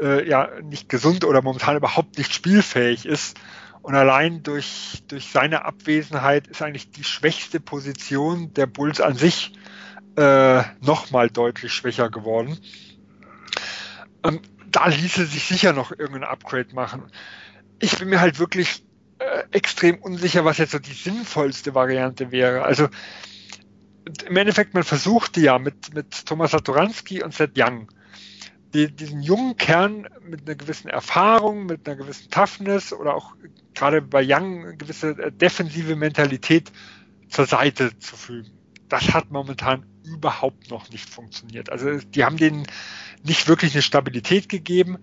äh, 0.00 0.26
ja 0.28 0.48
nicht 0.62 0.88
gesund 0.88 1.24
oder 1.24 1.42
momentan 1.42 1.76
überhaupt 1.76 2.18
nicht 2.18 2.32
spielfähig 2.32 3.04
ist. 3.04 3.36
Und 3.82 3.96
allein 3.96 4.42
durch, 4.42 5.02
durch 5.08 5.26
seine 5.26 5.64
Abwesenheit 5.64 6.46
ist 6.46 6.62
eigentlich 6.62 6.90
die 6.92 7.04
schwächste 7.04 7.58
Position 7.58 8.54
der 8.54 8.66
Bulls 8.66 9.00
an 9.00 9.16
sich 9.16 9.52
äh, 10.16 10.62
nochmal 10.80 11.30
deutlich 11.30 11.72
schwächer 11.72 12.08
geworden. 12.08 12.58
Ähm, 14.22 14.40
da 14.70 14.86
ließe 14.86 15.26
sich 15.26 15.44
sicher 15.44 15.72
noch 15.72 15.90
irgendein 15.90 16.24
Upgrade 16.24 16.74
machen. 16.74 17.10
Ich 17.80 17.98
bin 17.98 18.08
mir 18.08 18.20
halt 18.20 18.38
wirklich 18.38 18.84
äh, 19.18 19.42
extrem 19.50 19.96
unsicher, 19.96 20.44
was 20.44 20.58
jetzt 20.58 20.72
so 20.72 20.78
die 20.78 20.92
sinnvollste 20.92 21.74
Variante 21.74 22.30
wäre. 22.30 22.62
Also 22.62 22.88
im 24.26 24.36
Endeffekt, 24.36 24.74
man 24.74 24.84
versuchte 24.84 25.40
ja 25.40 25.58
mit, 25.58 25.92
mit 25.92 26.26
Thomas 26.26 26.52
Satoranski 26.52 27.22
und 27.22 27.34
Seth 27.34 27.58
Young 27.58 27.88
die, 28.74 28.90
diesen 28.90 29.22
jungen 29.22 29.56
Kern 29.56 30.08
mit 30.22 30.42
einer 30.42 30.54
gewissen 30.54 30.88
Erfahrung, 30.88 31.66
mit 31.66 31.86
einer 31.86 31.96
gewissen 31.96 32.30
Toughness 32.30 32.92
oder 32.92 33.14
auch 33.14 33.34
gerade 33.74 34.02
bei 34.02 34.24
Young 34.26 34.64
eine 34.64 34.76
gewisse 34.76 35.10
äh, 35.10 35.32
defensive 35.32 35.96
Mentalität 35.96 36.70
zur 37.28 37.46
Seite 37.46 37.98
zu 37.98 38.16
fügen. 38.16 38.50
Das 38.88 39.14
hat 39.14 39.30
momentan 39.30 39.86
überhaupt 40.04 40.70
noch 40.70 40.90
nicht 40.90 41.08
funktioniert. 41.08 41.70
Also 41.70 41.98
die 41.98 42.24
haben 42.24 42.36
denen 42.36 42.66
nicht 43.24 43.48
wirklich 43.48 43.74
eine 43.74 43.82
Stabilität 43.82 44.48
gegeben. 44.48 44.98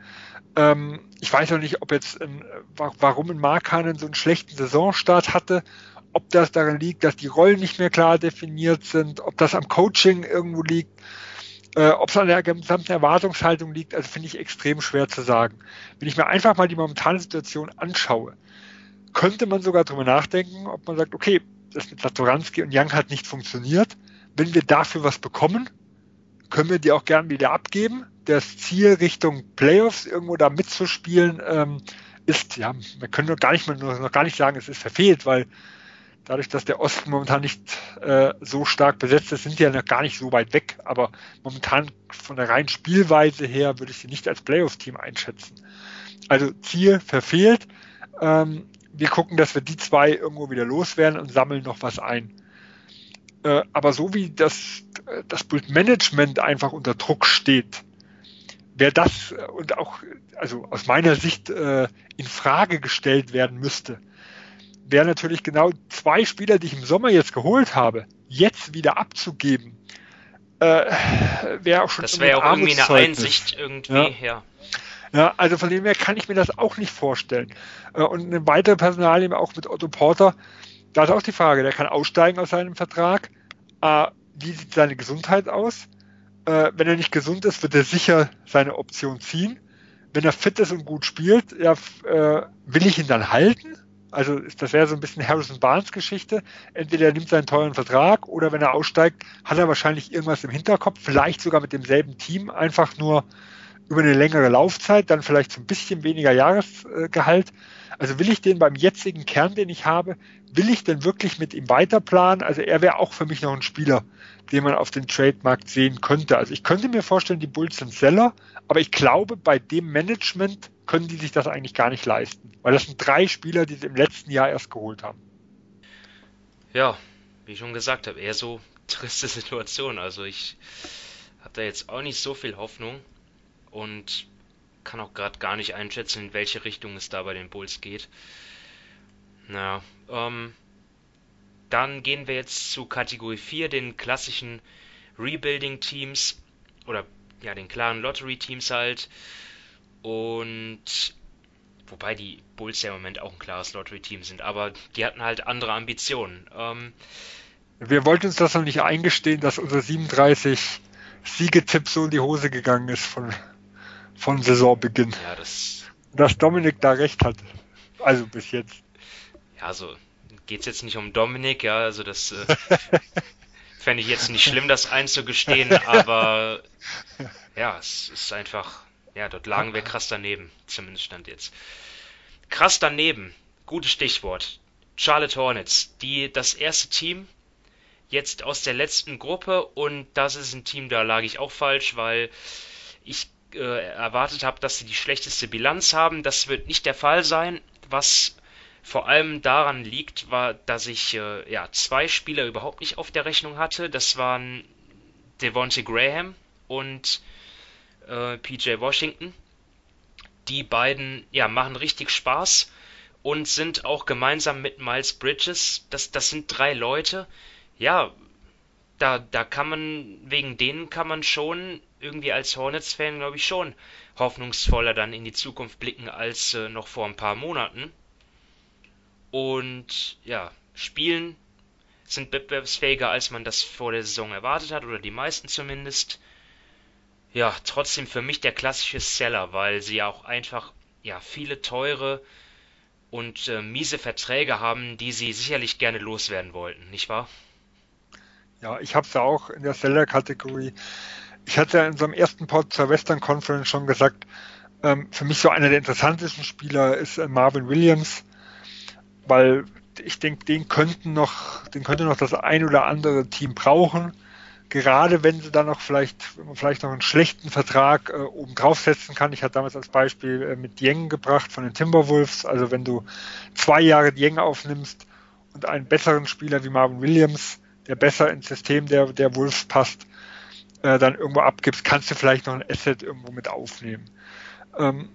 Ähm, 0.56 1.00
ich 1.22 1.32
weiß 1.32 1.52
auch 1.54 1.58
nicht, 1.58 1.82
ob 1.82 1.92
jetzt 1.92 2.22
ein, 2.22 2.44
warum 2.76 3.32
ein 3.32 3.40
Markanen 3.40 3.98
so 3.98 4.06
einen 4.06 4.16
schlechten 4.16 4.56
Saisonstart 4.56 5.34
hatte, 5.34 5.64
ob 6.14 6.30
das 6.30 6.52
daran 6.52 6.80
liegt, 6.80 7.04
dass 7.04 7.16
die 7.16 7.28
Rollen 7.28 7.60
nicht 7.60 7.80
mehr 7.80 7.90
klar 7.90 8.18
definiert 8.18 8.84
sind, 8.84 9.22
ob 9.22 9.38
das 9.38 9.56
am 9.56 9.68
Coaching 9.68 10.24
irgendwo 10.24 10.64
liegt. 10.64 11.02
Äh, 11.76 11.90
Ob 11.90 12.10
es 12.10 12.18
an 12.18 12.28
der 12.28 12.42
gesamten 12.42 12.92
Erwartungshaltung 12.92 13.74
liegt, 13.74 13.94
also 13.94 14.10
finde 14.10 14.28
ich 14.28 14.40
extrem 14.40 14.82
schwer 14.82 15.08
zu 15.08 15.22
sagen. 15.22 15.60
Wenn 16.00 16.08
ich 16.08 16.18
mir 16.18 16.26
einfach 16.26 16.58
mal 16.58 16.68
die 16.68 16.76
momentane 16.76 17.20
Situation 17.20 17.70
anschaue, 17.78 18.36
könnte 19.14 19.46
man 19.46 19.62
sogar 19.62 19.84
darüber 19.84 20.04
nachdenken, 20.04 20.68
ob 20.68 20.88
man 20.88 20.98
sagt, 20.98 21.14
okay, 21.16 21.42
das 21.74 21.90
mit 21.92 22.02
Satoranski 22.02 22.64
und 22.64 22.74
Young 22.74 22.92
hat 22.94 23.10
nicht 23.10 23.28
funktioniert. 23.28 23.98
Wenn 24.36 24.54
wir 24.54 24.62
dafür 24.62 25.04
was 25.04 25.20
bekommen, 25.20 25.70
können 26.50 26.70
wir 26.70 26.80
die 26.80 26.92
auch 26.92 27.06
gern 27.06 27.30
wieder 27.30 27.52
abgeben. 27.52 28.06
Das 28.26 28.58
Ziel 28.58 28.94
Richtung 28.94 29.44
Playoffs 29.56 30.06
irgendwo 30.06 30.38
da 30.38 30.50
mitzuspielen 30.50 31.42
ähm, 31.46 31.82
ist, 32.26 32.58
ja, 32.58 32.74
wir 33.00 33.08
können 33.08 33.28
noch 33.28 33.38
gar 33.38 33.52
nicht 33.52 33.68
mal 33.68 33.76
noch 33.76 34.12
gar 34.12 34.24
nicht 34.24 34.36
sagen, 34.36 34.58
es 34.58 34.70
ist 34.70 34.80
verfehlt, 34.80 35.26
weil 35.26 35.48
dadurch, 36.26 36.48
dass 36.48 36.64
der 36.64 36.80
Osten 36.80 37.10
momentan 37.10 37.42
nicht 37.42 37.60
äh, 38.02 38.34
so 38.40 38.64
stark 38.64 39.00
besetzt 39.00 39.32
ist, 39.32 39.44
sind 39.44 39.58
die 39.58 39.64
ja 39.64 39.72
noch 39.72 39.86
gar 39.86 40.04
nicht 40.04 40.18
so 40.18 40.32
weit 40.32 40.54
weg. 40.54 40.78
Aber 40.86 41.12
momentan 41.44 41.90
von 42.12 42.36
der 42.36 42.50
reinen 42.50 42.70
Spielweise 42.70 43.48
her 43.48 43.80
würde 43.80 43.92
ich 43.92 43.98
sie 43.98 44.08
nicht 44.08 44.28
als 44.28 44.42
Playoff-Team 44.42 44.96
einschätzen. 44.96 45.56
Also 46.28 46.52
Ziel 46.62 47.00
verfehlt. 47.00 47.68
Ähm, 48.22 48.68
wir 48.94 49.10
gucken, 49.10 49.38
dass 49.38 49.56
wir 49.56 49.62
die 49.62 49.78
zwei 49.78 50.12
irgendwo 50.12 50.50
wieder 50.50 50.66
loswerden 50.66 51.20
und 51.20 51.32
sammeln 51.32 51.64
noch 51.64 51.82
was 51.82 52.00
ein. 52.00 52.34
Äh, 53.44 53.64
aber 53.72 53.94
so 53.94 54.14
wie 54.14 54.30
das, 54.32 54.84
das 55.28 55.44
Build-Management 55.44 56.40
einfach 56.40 56.72
unter 56.72 56.96
Druck 56.96 57.26
steht, 57.26 57.84
wäre 58.76 58.92
das 58.92 59.34
und 59.58 59.78
auch 59.78 60.00
also 60.36 60.66
aus 60.70 60.88
meiner 60.88 61.16
Sicht 61.16 61.50
äh, 61.50 61.88
in 62.18 62.26
Frage 62.26 62.80
gestellt 62.80 63.34
werden 63.34 63.60
müsste, 63.60 64.00
wäre 64.86 65.06
natürlich 65.06 65.44
genau 65.44 65.72
zwei 65.90 66.26
Spieler, 66.26 66.60
die 66.60 66.68
ich 66.68 66.74
im 66.74 66.86
Sommer 66.86 67.10
jetzt 67.10 67.34
geholt 67.34 67.76
habe, 67.76 68.06
jetzt 68.28 68.74
wieder 68.74 68.98
abzugeben, 68.98 69.78
äh, 70.60 70.86
wäre 71.62 71.84
auch 71.84 71.90
schon 71.90 72.04
Das 72.04 72.20
wäre 72.20 72.44
auch 72.44 72.52
irgendwie 72.52 72.80
eine 72.80 72.90
Einsicht 72.90 73.58
irgendwie, 73.58 73.94
ja. 73.94 74.10
ja. 74.22 74.44
Ja, 75.14 75.34
also 75.38 75.58
von 75.58 75.70
dem 75.70 75.86
her 75.86 75.96
kann 75.96 76.18
ich 76.18 76.28
mir 76.28 76.36
das 76.36 76.58
auch 76.58 76.78
nicht 76.78 76.92
vorstellen. 76.92 77.54
Äh, 77.94 78.04
und 78.04 78.22
eine 78.22 78.46
weitere 78.48 78.76
Personalie 78.76 79.36
auch 79.36 79.56
mit 79.56 79.68
Otto 79.68 79.88
Porter, 79.88 80.36
da 80.94 81.04
ist 81.04 81.12
auch 81.12 81.22
die 81.22 81.32
Frage, 81.32 81.64
der 81.64 81.72
kann 81.72 81.88
aussteigen 81.88 82.40
aus 82.40 82.52
seinem 82.52 82.76
Vertrag. 82.76 83.30
Äh, 83.82 84.08
wie 84.36 84.52
sieht 84.52 84.74
seine 84.74 84.96
Gesundheit 84.96 85.50
aus? 85.50 85.88
Äh, 86.46 86.72
wenn 86.76 86.88
er 86.88 86.96
nicht 86.96 87.12
gesund 87.12 87.46
ist, 87.46 87.62
wird 87.64 87.76
er 87.76 87.84
sicher 87.84 88.30
seine 88.46 88.78
Option 88.78 89.20
ziehen. 89.20 89.60
Wenn 90.14 90.24
er 90.24 90.32
fit 90.32 90.60
ist 90.60 90.72
und 90.72 90.86
gut 90.86 91.06
spielt, 91.06 91.52
ja, 91.52 91.76
will 92.04 92.88
ich 92.88 92.98
ihn 92.98 93.06
dann 93.06 93.32
halten? 93.32 93.78
Also 94.12 94.40
das 94.40 94.74
wäre 94.74 94.88
so 94.88 94.96
ein 94.96 95.02
bisschen 95.02 95.28
Harrison 95.28 95.60
Barnes 95.60 95.92
Geschichte. 95.92 96.42
Entweder 96.74 97.08
er 97.08 97.14
nimmt 97.14 97.30
seinen 97.30 97.46
teuren 97.46 97.76
Vertrag 97.76 98.28
oder 98.28 98.52
wenn 98.52 98.62
er 98.62 98.74
aussteigt, 98.74 99.24
hat 99.44 99.60
er 99.60 99.68
wahrscheinlich 99.68 100.12
irgendwas 100.12 100.44
im 100.44 100.50
Hinterkopf, 100.50 101.00
vielleicht 101.00 101.42
sogar 101.42 101.62
mit 101.62 101.74
demselben 101.74 102.18
Team, 102.18 102.50
einfach 102.50 102.98
nur 102.98 103.24
über 103.90 104.02
eine 104.02 104.14
längere 104.14 104.50
Laufzeit, 104.50 105.10
dann 105.10 105.24
vielleicht 105.24 105.52
so 105.52 105.62
ein 105.62 105.66
bisschen 105.66 106.04
weniger 106.04 106.32
Jahresgehalt. 106.32 107.52
Also 107.98 108.20
will 108.20 108.30
ich 108.30 108.40
den 108.40 108.60
beim 108.60 108.76
jetzigen 108.76 109.26
Kern, 109.26 109.56
den 109.56 109.68
ich 109.68 109.86
habe, 109.86 110.16
will 110.54 110.70
ich 110.70 110.84
denn 110.84 111.04
wirklich 111.04 111.40
mit 111.40 111.54
ihm 111.54 111.70
weiterplanen? 111.70 112.44
Also 112.44 112.62
er 112.62 112.82
wäre 112.82 112.98
auch 112.98 113.14
für 113.14 113.26
mich 113.26 113.42
noch 113.42 113.54
ein 113.54 113.62
Spieler, 113.62 114.06
den 114.52 114.64
man 114.64 114.76
auf 114.76 114.92
den 114.92 115.08
Trademarkt 115.08 115.70
sehen 115.70 116.02
könnte. 116.02 116.38
Also 116.38 116.54
ich 116.54 116.64
könnte 116.64 116.88
mir 116.88 117.04
vorstellen, 117.04 117.40
die 117.40 117.48
Bulls 117.48 117.78
sind 117.78 117.94
Seller, 117.94 118.34
aber 118.68 118.80
ich 118.80 118.92
glaube, 118.92 119.36
bei 119.36 119.60
dem 119.60 119.92
Management 119.92 120.70
können 120.86 121.08
die 121.08 121.18
sich 121.18 121.32
das 121.32 121.48
eigentlich 121.48 121.74
gar 121.74 121.90
nicht 121.90 122.06
leisten. 122.06 122.52
Weil 122.62 122.74
das 122.74 122.84
sind 122.84 122.98
drei 122.98 123.28
Spieler, 123.28 123.66
die 123.66 123.76
sie 123.76 123.88
im 123.88 123.96
letzten 123.96 124.32
Jahr 124.32 124.50
erst 124.50 124.70
geholt 124.70 125.04
haben. 125.04 125.20
Ja, 126.74 126.98
wie 127.46 127.54
ich 127.54 127.60
schon 127.60 127.74
gesagt 127.74 128.08
habe, 128.08 128.20
eher 128.20 128.34
so 128.36 128.62
triste 128.88 129.28
Situation. 129.28 129.98
Also 129.98 130.24
ich 130.24 130.58
habe 131.42 131.52
da 131.54 131.62
jetzt 131.64 131.90
auch 131.90 132.02
nicht 132.02 132.20
so 132.20 132.34
viel 132.34 132.56
Hoffnung 132.56 133.00
und 133.72 134.28
kann 134.84 135.00
auch 135.00 135.14
gerade 135.14 135.40
gar 135.40 135.56
nicht 135.56 135.76
einschätzen, 135.76 136.26
in 136.26 136.34
welche 136.34 136.66
Richtung 136.66 136.96
es 136.96 137.10
da 137.10 137.24
bei 137.24 137.34
den 137.34 137.50
Bulls 137.50 137.82
geht. 137.82 138.10
Naja, 139.48 139.84
ähm, 140.10 140.54
dann 141.70 142.04
gehen 142.04 142.28
wir 142.28 142.36
jetzt 142.36 142.72
zu 142.72 142.86
Kategorie 142.86 143.38
4, 143.38 143.70
den 143.70 143.98
klassischen 143.98 144.62
Rebuilding-Teams 145.18 146.42
oder 146.88 147.06
ja, 147.42 147.54
den 147.54 147.68
klaren 147.68 148.02
Lottery-Teams 148.02 148.72
halt. 148.72 149.10
Und 150.02 151.14
wobei 151.88 152.16
die 152.16 152.42
Bulls 152.56 152.82
ja 152.82 152.92
im 152.92 152.98
Moment 152.98 153.22
auch 153.22 153.34
ein 153.34 153.40
klares 153.40 153.74
Lottery-Team 153.74 154.24
sind, 154.24 154.42
aber 154.42 154.72
die 154.96 155.06
hatten 155.06 155.22
halt 155.22 155.48
andere 155.48 155.74
Ambitionen. 155.74 156.50
Ähm, 156.56 156.94
wir 157.80 158.06
wollten 158.06 158.28
uns 158.28 158.36
das 158.36 158.54
noch 158.56 158.64
nicht 158.64 158.82
eingestehen, 158.82 159.40
dass 159.40 159.58
unser 159.58 159.82
37 159.82 160.82
Siegetipp 161.24 161.88
so 161.88 162.06
in 162.06 162.12
die 162.12 162.20
Hose 162.20 162.50
gegangen 162.50 162.90
ist 162.90 163.06
von, 163.06 163.34
von 164.20 164.42
Saisonbeginn. 164.42 165.16
Ja, 165.24 165.36
das. 165.36 165.86
Dass 166.14 166.38
Dominik 166.38 166.82
da 166.82 166.92
recht 166.92 167.24
hat. 167.24 167.38
Also 168.00 168.28
bis 168.28 168.52
jetzt. 168.52 168.84
Ja, 169.58 169.68
also 169.68 169.96
geht's 170.46 170.66
jetzt 170.66 170.84
nicht 170.84 170.98
um 170.98 171.14
Dominik, 171.14 171.64
ja, 171.64 171.78
also 171.78 172.04
das. 172.04 172.32
Äh, 172.32 172.46
Fände 173.80 174.04
ich 174.04 174.10
jetzt 174.10 174.30
nicht 174.30 174.44
schlimm, 174.44 174.68
das 174.68 174.92
einzugestehen, 174.92 175.72
aber 175.72 176.62
ja, 177.56 177.78
es 177.78 178.10
ist 178.10 178.34
einfach, 178.34 178.82
ja, 179.16 179.30
dort 179.30 179.48
lagen 179.48 179.74
wir 179.74 179.82
krass 179.82 180.10
daneben, 180.10 180.52
zumindest 180.68 181.06
stand 181.06 181.28
jetzt. 181.28 181.54
Krass 182.50 182.80
daneben, 182.80 183.34
gutes 183.66 183.92
Stichwort. 183.92 184.60
Charlotte 184.98 185.40
Hornets, 185.40 185.96
die 186.02 186.30
das 186.30 186.56
erste 186.56 186.90
Team 186.90 187.26
jetzt 188.10 188.44
aus 188.44 188.64
der 188.64 188.74
letzten 188.74 189.18
Gruppe 189.18 189.66
und 189.66 190.08
das 190.14 190.36
ist 190.36 190.54
ein 190.54 190.66
Team, 190.66 190.90
da 190.90 191.04
lag 191.04 191.22
ich 191.22 191.40
auch 191.40 191.52
falsch, 191.52 191.96
weil 191.96 192.30
ich 193.06 193.30
äh, 193.54 193.86
erwartet 193.94 194.44
habe, 194.44 194.60
dass 194.60 194.78
sie 194.78 194.86
die 194.86 194.94
schlechteste 194.94 195.48
Bilanz 195.48 195.94
haben. 195.94 196.24
Das 196.24 196.48
wird 196.48 196.68
nicht 196.68 196.86
der 196.86 196.94
Fall 196.94 197.24
sein. 197.24 197.62
Was 197.90 198.36
vor 198.84 199.08
allem 199.08 199.42
daran 199.42 199.84
liegt, 199.84 200.32
war, 200.32 200.54
dass 200.54 200.88
ich 200.88 201.16
äh, 201.16 201.52
ja 201.52 201.68
zwei 201.72 202.08
Spieler 202.08 202.46
überhaupt 202.46 202.80
nicht 202.80 202.98
auf 202.98 203.12
der 203.12 203.26
Rechnung 203.26 203.58
hatte. 203.58 203.90
Das 203.90 204.18
waren 204.18 204.64
Devontae 205.42 205.84
Graham 205.84 206.36
und 206.68 207.22
äh, 208.08 208.38
PJ 208.38 208.80
Washington. 208.80 209.34
Die 210.48 210.64
beiden 210.64 211.26
ja 211.32 211.48
machen 211.48 211.76
richtig 211.76 212.10
Spaß 212.10 212.72
und 213.22 213.48
sind 213.48 213.86
auch 213.86 214.06
gemeinsam 214.06 214.62
mit 214.62 214.80
Miles 214.80 215.14
Bridges. 215.14 215.86
Das, 215.90 216.12
das 216.12 216.30
sind 216.30 216.48
drei 216.48 216.74
Leute. 216.74 217.28
Ja, 217.78 218.14
da, 219.00 219.18
da 219.18 219.44
kann 219.44 219.70
man, 219.70 220.20
wegen 220.26 220.58
denen 220.58 220.90
kann 220.90 221.08
man 221.08 221.24
schon 221.24 221.82
irgendwie 222.00 222.32
als 222.32 222.56
Hornets-Fan, 222.56 223.18
glaube 223.18 223.38
ich, 223.38 223.46
schon 223.46 223.74
hoffnungsvoller 224.18 224.94
dann 224.94 225.14
in 225.14 225.24
die 225.24 225.32
Zukunft 225.32 225.80
blicken 225.80 226.10
als 226.10 226.54
äh, 226.54 226.70
noch 226.70 226.88
vor 226.88 227.06
ein 227.06 227.16
paar 227.16 227.36
Monaten. 227.36 227.92
Und 229.32 230.18
ja, 230.24 230.52
spielen 230.74 231.36
sind 232.04 232.32
wettbewerbsfähiger, 232.34 233.10
als 233.10 233.32
man 233.32 233.44
das 233.44 233.64
vor 233.64 233.92
der 233.92 234.04
Saison 234.04 234.32
erwartet 234.32 234.72
hat, 234.72 234.84
oder 234.84 235.00
die 235.00 235.12
meisten 235.12 235.48
zumindest. 235.48 236.20
Ja, 237.34 237.56
trotzdem 237.64 238.08
für 238.08 238.24
mich 238.24 238.42
der 238.42 238.52
klassische 238.52 239.00
Seller, 239.00 239.54
weil 239.54 239.82
sie 239.82 239.98
ja 239.98 240.08
auch 240.08 240.26
einfach 240.26 240.74
ja, 241.04 241.20
viele 241.20 241.62
teure 241.62 242.22
und 243.12 243.48
äh, 243.48 243.62
miese 243.62 243.98
Verträge 243.98 244.60
haben, 244.60 244.98
die 244.98 245.12
sie 245.12 245.32
sicherlich 245.32 245.78
gerne 245.78 246.00
loswerden 246.00 246.54
wollten, 246.54 246.90
nicht 246.90 247.08
wahr? 247.08 247.30
Ja, 248.62 248.80
ich 248.80 248.96
habe 248.96 249.08
es 249.08 249.14
ja 249.14 249.22
auch 249.22 249.50
in 249.50 249.64
der 249.64 249.74
Seller-Kategorie. 249.74 250.74
Ich 251.46 251.58
hatte 251.58 251.78
ja 251.78 251.86
in 251.86 251.94
unserem 251.94 252.14
ersten 252.14 252.46
Pod 252.46 252.74
zur 252.74 252.90
Western 252.90 253.22
Conference 253.22 253.68
schon 253.70 253.88
gesagt, 253.88 254.26
ähm, 254.84 255.08
für 255.12 255.26
mich 255.26 255.40
so 255.40 255.50
einer 255.50 255.70
der 255.70 255.78
interessantesten 255.78 256.44
Spieler 256.44 256.98
ist 256.98 257.18
äh, 257.18 257.28
Marvin 257.28 257.68
Williams, 257.70 258.24
weil 259.28 259.66
ich 260.04 260.20
denke, 260.20 260.46
den 260.46 260.68
könnten 260.68 261.14
noch, 261.14 261.68
den 261.68 261.84
könnte 261.84 262.04
noch 262.06 262.18
das 262.18 262.34
ein 262.34 262.66
oder 262.66 262.86
andere 262.86 263.28
Team 263.30 263.56
brauchen. 263.56 264.14
Gerade 264.70 265.24
wenn 265.24 265.42
sie 265.42 265.52
dann 265.52 265.66
noch 265.66 265.80
vielleicht, 265.80 266.38
wenn 266.38 266.46
man 266.46 266.56
vielleicht 266.56 266.84
noch 266.84 266.92
einen 266.92 267.02
schlechten 267.02 267.50
Vertrag 267.50 268.10
äh, 268.10 268.18
oben 268.18 268.56
draufsetzen 268.56 269.16
kann. 269.16 269.34
Ich 269.34 269.42
hatte 269.42 269.54
damals 269.54 269.76
als 269.76 269.88
Beispiel 269.88 270.44
äh, 270.44 270.56
mit 270.56 270.80
Dieng 270.80 271.10
gebracht 271.10 271.52
von 271.52 271.64
den 271.64 271.74
Timberwolves. 271.74 272.46
Also 272.46 272.72
wenn 272.72 272.84
du 272.84 273.04
zwei 273.56 273.82
Jahre 273.82 274.12
Dieng 274.12 274.38
aufnimmst 274.38 275.08
und 275.54 275.66
einen 275.66 275.86
besseren 275.86 276.28
Spieler 276.28 276.64
wie 276.64 276.70
Marvin 276.70 277.02
Williams, 277.02 277.60
der 277.90 277.96
besser 277.96 278.32
ins 278.32 278.48
System 278.48 278.86
der, 278.86 279.12
der 279.12 279.36
Wolves 279.36 279.66
passt, 279.66 280.06
äh, 280.84 280.98
dann 280.98 281.16
irgendwo 281.16 281.42
abgibst, 281.42 281.84
kannst 281.84 282.10
du 282.10 282.16
vielleicht 282.16 282.46
noch 282.46 282.54
ein 282.54 282.64
Asset 282.70 283.04
irgendwo 283.04 283.32
mit 283.32 283.50
aufnehmen. 283.50 284.10
Ähm, 284.78 285.10